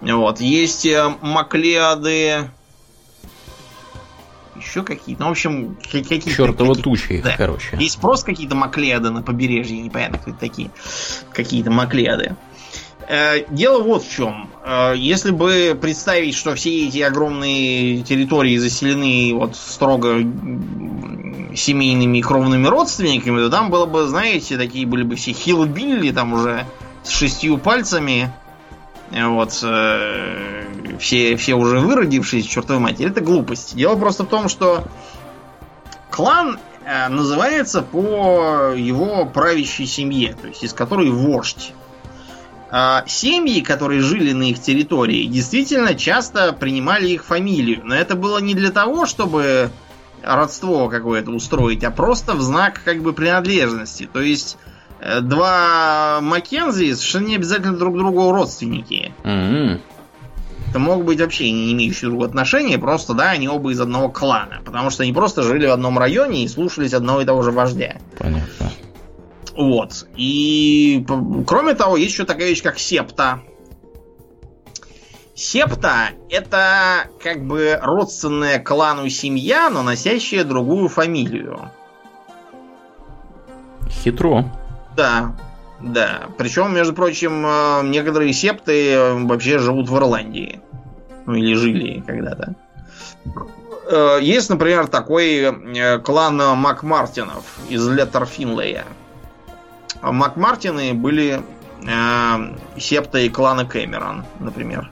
Вот. 0.00 0.40
Есть 0.40 0.86
э, 0.86 1.14
Маклеоды... 1.20 2.50
Еще 4.56 4.82
какие-то. 4.82 5.22
Ну, 5.22 5.28
в 5.28 5.32
общем, 5.32 5.76
какие-то... 5.90 6.30
Чертова 6.30 6.70
какие 6.70 6.82
тучи, 6.82 7.22
да. 7.22 7.36
короче. 7.36 7.76
Есть 7.78 8.00
просто 8.00 8.26
какие-то 8.26 8.56
Маклеоды 8.56 9.10
на 9.10 9.22
побережье, 9.22 9.80
непонятно, 9.80 10.18
кто 10.18 10.30
это 10.30 10.40
такие. 10.40 10.70
Какие-то 11.32 11.70
Маклеоды. 11.70 12.34
Э, 13.08 13.44
дело 13.48 13.82
вот 13.82 14.04
в 14.04 14.10
чем. 14.10 14.50
Э, 14.62 14.92
если 14.94 15.30
бы 15.30 15.76
представить, 15.80 16.34
что 16.34 16.54
все 16.54 16.86
эти 16.86 16.98
огромные 16.98 18.02
территории 18.02 18.58
заселены 18.58 19.32
вот 19.34 19.56
строго 19.56 20.18
семейными 21.56 22.20
кровными 22.20 22.66
родственниками, 22.66 23.38
то 23.38 23.48
там 23.48 23.70
было 23.70 23.86
бы, 23.86 24.06
знаете, 24.06 24.58
такие 24.58 24.86
были 24.86 25.04
бы 25.04 25.16
все 25.16 25.32
хилбилли 25.32 26.12
там 26.12 26.34
уже 26.34 26.66
с 27.02 27.08
шестью 27.08 27.56
пальцами. 27.56 28.30
Э, 29.10 29.26
вот 29.26 29.52
все, 29.52 31.36
все 31.36 31.54
уже 31.54 31.80
выродившись, 31.80 32.44
чертовой 32.44 32.82
матери, 32.82 33.08
это 33.08 33.22
глупость. 33.22 33.74
Дело 33.74 33.96
просто 33.96 34.24
в 34.24 34.28
том, 34.28 34.50
что 34.50 34.84
клан 36.10 36.58
называется 37.08 37.80
по 37.80 38.74
его 38.74 39.24
правящей 39.24 39.86
семье, 39.86 40.34
то 40.40 40.48
есть 40.48 40.62
из 40.62 40.74
которой 40.74 41.10
вождь. 41.10 41.72
А, 42.70 43.04
семьи, 43.06 43.60
которые 43.60 44.02
жили 44.02 44.32
на 44.32 44.50
их 44.50 44.60
территории, 44.60 45.24
действительно 45.24 45.94
часто 45.94 46.52
принимали 46.52 47.08
их 47.08 47.24
фамилию. 47.24 47.80
Но 47.84 47.94
это 47.94 48.14
было 48.14 48.38
не 48.38 48.54
для 48.54 48.70
того, 48.70 49.06
чтобы 49.06 49.70
родство 50.22 50.88
какое-то 50.88 51.30
устроить, 51.30 51.84
а 51.84 51.90
просто 51.90 52.34
в 52.34 52.42
знак 52.42 52.82
как 52.84 53.02
бы 53.02 53.12
принадлежности. 53.12 54.08
То 54.12 54.20
есть 54.20 54.58
э, 55.00 55.20
два 55.20 56.20
Маккензи 56.20 56.92
совершенно 56.92 57.26
не 57.28 57.36
обязательно 57.36 57.76
друг 57.76 57.96
другу 57.96 58.32
родственники. 58.32 59.12
Mm-hmm. 59.22 59.80
Это 60.68 60.78
могут 60.78 61.06
быть 61.06 61.20
вообще 61.20 61.50
не 61.50 61.72
имеющие 61.72 62.10
друг 62.10 62.24
отношения, 62.24 62.78
просто, 62.78 63.14
да, 63.14 63.30
они 63.30 63.48
оба 63.48 63.72
из 63.72 63.80
одного 63.80 64.10
клана. 64.10 64.60
Потому 64.62 64.90
что 64.90 65.02
они 65.02 65.14
просто 65.14 65.42
жили 65.42 65.66
в 65.66 65.72
одном 65.72 65.98
районе 65.98 66.44
и 66.44 66.48
слушались 66.48 66.92
одного 66.92 67.22
и 67.22 67.24
того 67.24 67.42
же 67.42 67.52
вождя. 67.52 67.96
Понятно. 68.18 68.70
Вот. 69.58 70.06
И 70.16 71.04
кроме 71.48 71.74
того, 71.74 71.96
есть 71.96 72.12
еще 72.12 72.24
такая 72.24 72.46
вещь, 72.46 72.62
как 72.62 72.78
септа. 72.78 73.40
Септа 75.34 76.10
это 76.30 77.08
как 77.20 77.44
бы 77.44 77.76
родственная 77.82 78.60
клану 78.60 79.08
семья, 79.08 79.68
но 79.68 79.82
носящая 79.82 80.44
другую 80.44 80.88
фамилию. 80.88 81.72
Хитро. 83.90 84.44
Да, 84.96 85.36
да. 85.80 86.28
Причем, 86.38 86.72
между 86.72 86.92
прочим, 86.92 87.44
э, 87.44 87.82
некоторые 87.88 88.32
септы 88.32 88.96
вообще 89.24 89.58
живут 89.58 89.88
в 89.88 89.96
Ирландии. 89.96 90.60
Ну 91.26 91.34
или 91.34 91.54
жили 91.54 92.00
когда-то. 92.06 92.54
э, 93.90 94.18
есть, 94.22 94.50
например, 94.50 94.86
такой 94.86 95.40
э, 95.40 95.98
клан 95.98 96.36
Макмартинов 96.36 97.58
из 97.68 97.88
Леттер 97.88 98.24
Финлея. 98.24 98.84
Макмартины 100.02 100.94
были 100.94 101.42
э, 101.86 102.56
септой 102.78 103.28
клана 103.28 103.64
Кэмерон, 103.64 104.24
например. 104.38 104.90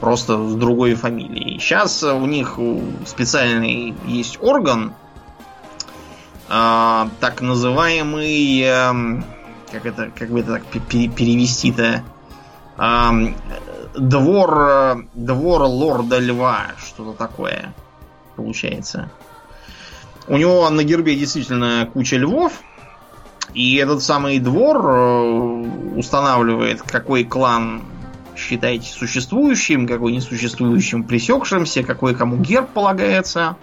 Просто 0.00 0.48
с 0.48 0.54
другой 0.54 0.94
фамилией. 0.94 1.58
Сейчас 1.58 2.02
у 2.02 2.26
них 2.26 2.58
специальный 3.06 3.94
есть 4.06 4.38
орган, 4.40 4.94
э, 6.48 7.08
так 7.20 7.40
называемый, 7.40 8.60
э, 8.60 9.22
как 9.72 9.86
это, 9.86 10.10
как 10.10 10.30
бы 10.30 10.40
это 10.40 10.54
так 10.54 10.64
перевести-то, 10.66 12.02
э, 12.78 13.10
двор, 13.94 15.06
двор 15.14 15.62
лорда 15.62 16.18
льва, 16.18 16.66
что-то 16.78 17.12
такое 17.12 17.74
получается. 18.36 19.10
У 20.28 20.36
него 20.36 20.68
на 20.70 20.84
гербе 20.84 21.16
действительно 21.16 21.88
куча 21.92 22.16
львов, 22.16 22.52
и 23.56 23.76
этот 23.76 24.02
самый 24.02 24.38
двор 24.38 24.76
э, 24.84 25.96
устанавливает, 25.96 26.82
какой 26.82 27.24
клан 27.24 27.84
считаете 28.36 28.92
существующим, 28.92 29.88
какой 29.88 30.12
несуществующим, 30.12 31.04
пресекшимся, 31.04 31.82
какой 31.82 32.14
кому 32.14 32.36
герб 32.36 32.68
полагается. 32.68 33.56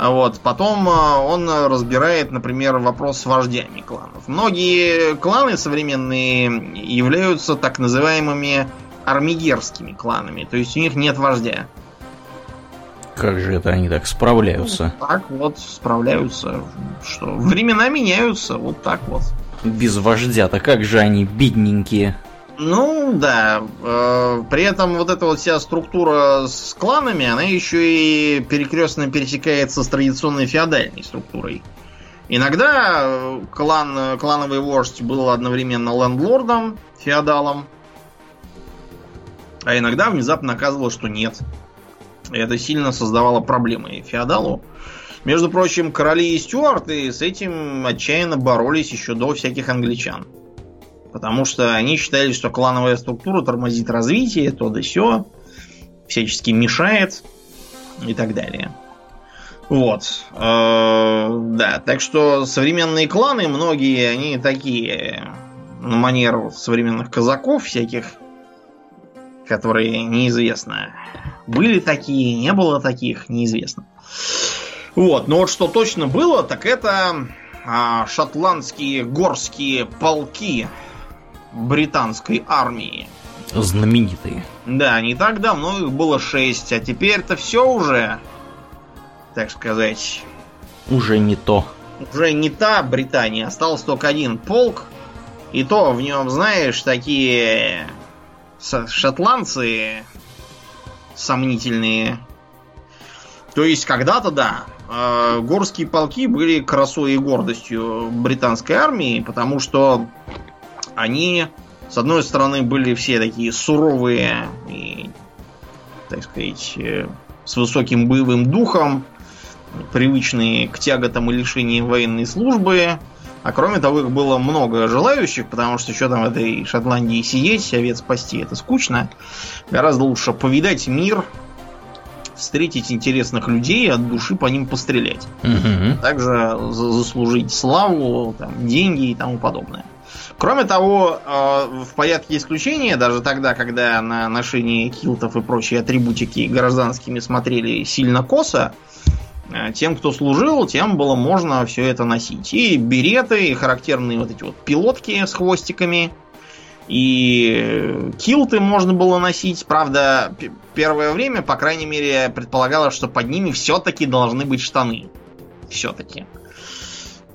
Вот. 0.00 0.40
Потом 0.40 0.88
э, 0.88 0.90
он 0.90 1.48
разбирает, 1.48 2.32
например, 2.32 2.78
вопрос 2.78 3.20
с 3.20 3.26
вождями 3.26 3.82
кланов. 3.82 4.26
Многие 4.26 5.14
кланы 5.14 5.56
современные 5.56 6.46
являются 6.74 7.54
так 7.54 7.78
называемыми 7.78 8.66
армигерскими 9.04 9.92
кланами, 9.92 10.42
то 10.42 10.56
есть 10.56 10.76
у 10.76 10.80
них 10.80 10.96
нет 10.96 11.18
вождя. 11.18 11.68
Как 13.18 13.40
же 13.40 13.54
это 13.54 13.70
они 13.70 13.88
так 13.88 14.06
справляются? 14.06 14.94
Ну, 15.00 15.06
так 15.06 15.30
вот 15.30 15.58
справляются. 15.58 16.62
Что 17.04 17.34
времена 17.34 17.88
меняются, 17.88 18.56
вот 18.56 18.82
так 18.82 19.00
вот. 19.08 19.22
Без 19.64 19.96
вождя-то 19.96 20.60
как 20.60 20.84
же 20.84 20.98
они 21.00 21.24
бедненькие. 21.24 22.16
Ну 22.58 23.12
да, 23.14 23.62
э, 23.84 24.42
при 24.50 24.64
этом 24.64 24.96
вот 24.96 25.10
эта 25.10 25.26
вот 25.26 25.38
вся 25.38 25.60
структура 25.60 26.46
с 26.48 26.74
кланами, 26.78 27.26
она 27.26 27.42
еще 27.42 27.78
и 27.80 28.40
перекрестно 28.40 29.10
пересекается 29.10 29.84
с 29.84 29.88
традиционной 29.88 30.46
феодальной 30.46 31.04
структурой. 31.04 31.62
Иногда 32.28 33.02
э, 33.04 33.40
клан, 33.52 34.18
клановый 34.18 34.58
вождь 34.58 35.02
был 35.02 35.30
одновременно 35.30 35.90
лендлордом, 35.90 36.78
феодалом, 36.98 37.66
а 39.64 39.78
иногда 39.78 40.10
внезапно 40.10 40.54
оказывалось, 40.54 40.94
что 40.94 41.08
нет. 41.08 41.38
Это 42.32 42.58
сильно 42.58 42.92
создавало 42.92 43.40
проблемы 43.40 44.02
феодалу. 44.06 44.62
Между 45.24 45.50
прочим, 45.50 45.92
короли 45.92 46.34
и 46.34 46.38
стюарты 46.38 47.12
с 47.12 47.22
этим 47.22 47.86
отчаянно 47.86 48.36
боролись 48.36 48.92
еще 48.92 49.14
до 49.14 49.34
всяких 49.34 49.68
англичан. 49.68 50.26
Потому 51.12 51.44
что 51.44 51.74
они 51.74 51.96
считали, 51.96 52.32
что 52.32 52.50
клановая 52.50 52.96
структура 52.96 53.42
тормозит 53.42 53.90
развитие, 53.90 54.52
то 54.52 54.68
да 54.68 54.82
сё, 54.82 55.26
всячески 56.06 56.50
мешает 56.50 57.24
и 58.06 58.14
так 58.14 58.34
далее. 58.34 58.70
Вот. 59.68 60.24
Э, 60.32 61.28
да, 61.30 61.82
так 61.84 62.00
что 62.00 62.46
современные 62.46 63.06
кланы, 63.06 63.48
многие, 63.48 64.08
они 64.08 64.38
такие 64.38 65.24
на 65.80 65.96
манер 65.96 66.50
современных 66.52 67.10
казаков 67.10 67.64
всяких, 67.64 68.14
которые 69.48 70.04
неизвестно. 70.04 70.94
Были 71.46 71.80
такие, 71.80 72.38
не 72.38 72.52
было 72.52 72.80
таких, 72.80 73.28
неизвестно. 73.28 73.86
Вот, 74.94 75.28
но 75.28 75.38
вот 75.38 75.50
что 75.50 75.66
точно 75.66 76.06
было, 76.06 76.42
так 76.42 76.66
это 76.66 77.28
а, 77.64 78.06
шотландские 78.06 79.04
горские 79.04 79.86
полки 79.86 80.68
британской 81.52 82.44
армии. 82.46 83.08
Знаменитые. 83.52 84.44
Да, 84.66 85.00
не 85.00 85.14
так 85.14 85.40
давно 85.40 85.78
их 85.78 85.92
было 85.92 86.18
шесть, 86.18 86.72
а 86.72 86.80
теперь-то 86.80 87.36
все 87.36 87.66
уже, 87.66 88.18
так 89.34 89.50
сказать... 89.50 90.22
Уже 90.90 91.18
не 91.18 91.36
то. 91.36 91.64
Уже 92.12 92.32
не 92.32 92.50
та 92.50 92.82
Британия, 92.82 93.46
остался 93.46 93.86
только 93.86 94.08
один 94.08 94.38
полк, 94.38 94.84
и 95.52 95.64
то 95.64 95.92
в 95.92 96.00
нем, 96.00 96.30
знаешь, 96.30 96.80
такие 96.82 97.86
шотландцы 98.60 100.04
сомнительные. 101.14 102.18
То 103.54 103.64
есть 103.64 103.84
когда-то, 103.86 104.30
да, 104.30 104.64
э, 104.88 105.40
горские 105.40 105.86
полки 105.86 106.26
были 106.26 106.60
красой 106.60 107.14
и 107.14 107.18
гордостью 107.18 108.10
британской 108.10 108.76
армии, 108.76 109.20
потому 109.20 109.58
что 109.58 110.06
они, 110.94 111.46
с 111.88 111.98
одной 111.98 112.22
стороны, 112.22 112.62
были 112.62 112.94
все 112.94 113.18
такие 113.18 113.52
суровые 113.52 114.48
и, 114.68 115.10
так 116.08 116.22
сказать, 116.24 116.74
э, 116.76 117.08
с 117.44 117.56
высоким 117.56 118.08
боевым 118.08 118.50
духом, 118.50 119.04
привычные 119.92 120.68
к 120.68 120.78
тяготам 120.78 121.30
и 121.30 121.34
лишениям 121.34 121.86
военной 121.86 122.26
службы, 122.26 122.98
а 123.48 123.52
кроме 123.52 123.78
того, 123.78 124.00
их 124.00 124.10
было 124.10 124.36
много 124.36 124.88
желающих, 124.88 125.46
потому 125.46 125.78
что 125.78 125.94
что 125.94 126.10
там 126.10 126.22
в 126.22 126.26
этой 126.26 126.66
Шотландии 126.66 127.22
сидеть, 127.22 127.72
овец 127.72 128.00
спасти, 128.00 128.40
это 128.40 128.54
скучно. 128.54 129.08
Гораздо 129.70 130.04
лучше 130.04 130.34
повидать 130.34 130.86
мир, 130.86 131.24
встретить 132.36 132.92
интересных 132.92 133.48
людей, 133.48 133.90
от 133.90 134.06
души 134.06 134.36
по 134.36 134.44
ним 134.48 134.66
пострелять. 134.66 135.26
Угу. 135.42 136.02
Также 136.02 136.58
заслужить 136.70 137.50
славу, 137.50 138.34
там, 138.36 138.68
деньги 138.68 139.12
и 139.12 139.14
тому 139.14 139.38
подобное. 139.38 139.86
Кроме 140.36 140.64
того, 140.64 141.18
э, 141.24 141.84
в 141.86 141.94
порядке 141.94 142.36
исключения, 142.36 142.98
даже 142.98 143.22
тогда, 143.22 143.54
когда 143.54 144.02
на 144.02 144.28
ношение 144.28 144.90
килтов 144.90 145.36
и 145.36 145.40
прочие 145.40 145.80
атрибутики 145.80 146.40
гражданскими 146.40 147.18
смотрели 147.18 147.82
сильно 147.84 148.22
косо, 148.22 148.74
тем, 149.74 149.96
кто 149.96 150.12
служил, 150.12 150.66
тем 150.66 150.96
было 150.96 151.14
можно 151.14 151.64
все 151.66 151.84
это 151.84 152.04
носить. 152.04 152.52
И 152.52 152.76
береты, 152.76 153.46
и 153.46 153.54
характерные 153.54 154.18
вот 154.18 154.30
эти 154.30 154.42
вот 154.42 154.56
пилотки 154.56 155.24
с 155.24 155.32
хвостиками, 155.32 156.12
и 156.88 158.12
килты 158.18 158.60
можно 158.60 158.94
было 158.94 159.18
носить. 159.18 159.66
Правда, 159.66 160.34
первое 160.74 161.12
время, 161.12 161.42
по 161.42 161.56
крайней 161.56 161.86
мере, 161.86 162.30
предполагалось, 162.34 162.94
что 162.94 163.08
под 163.08 163.28
ними 163.28 163.52
все-таки 163.52 164.06
должны 164.06 164.44
быть 164.44 164.60
штаны. 164.60 165.08
Все-таки. 165.68 166.26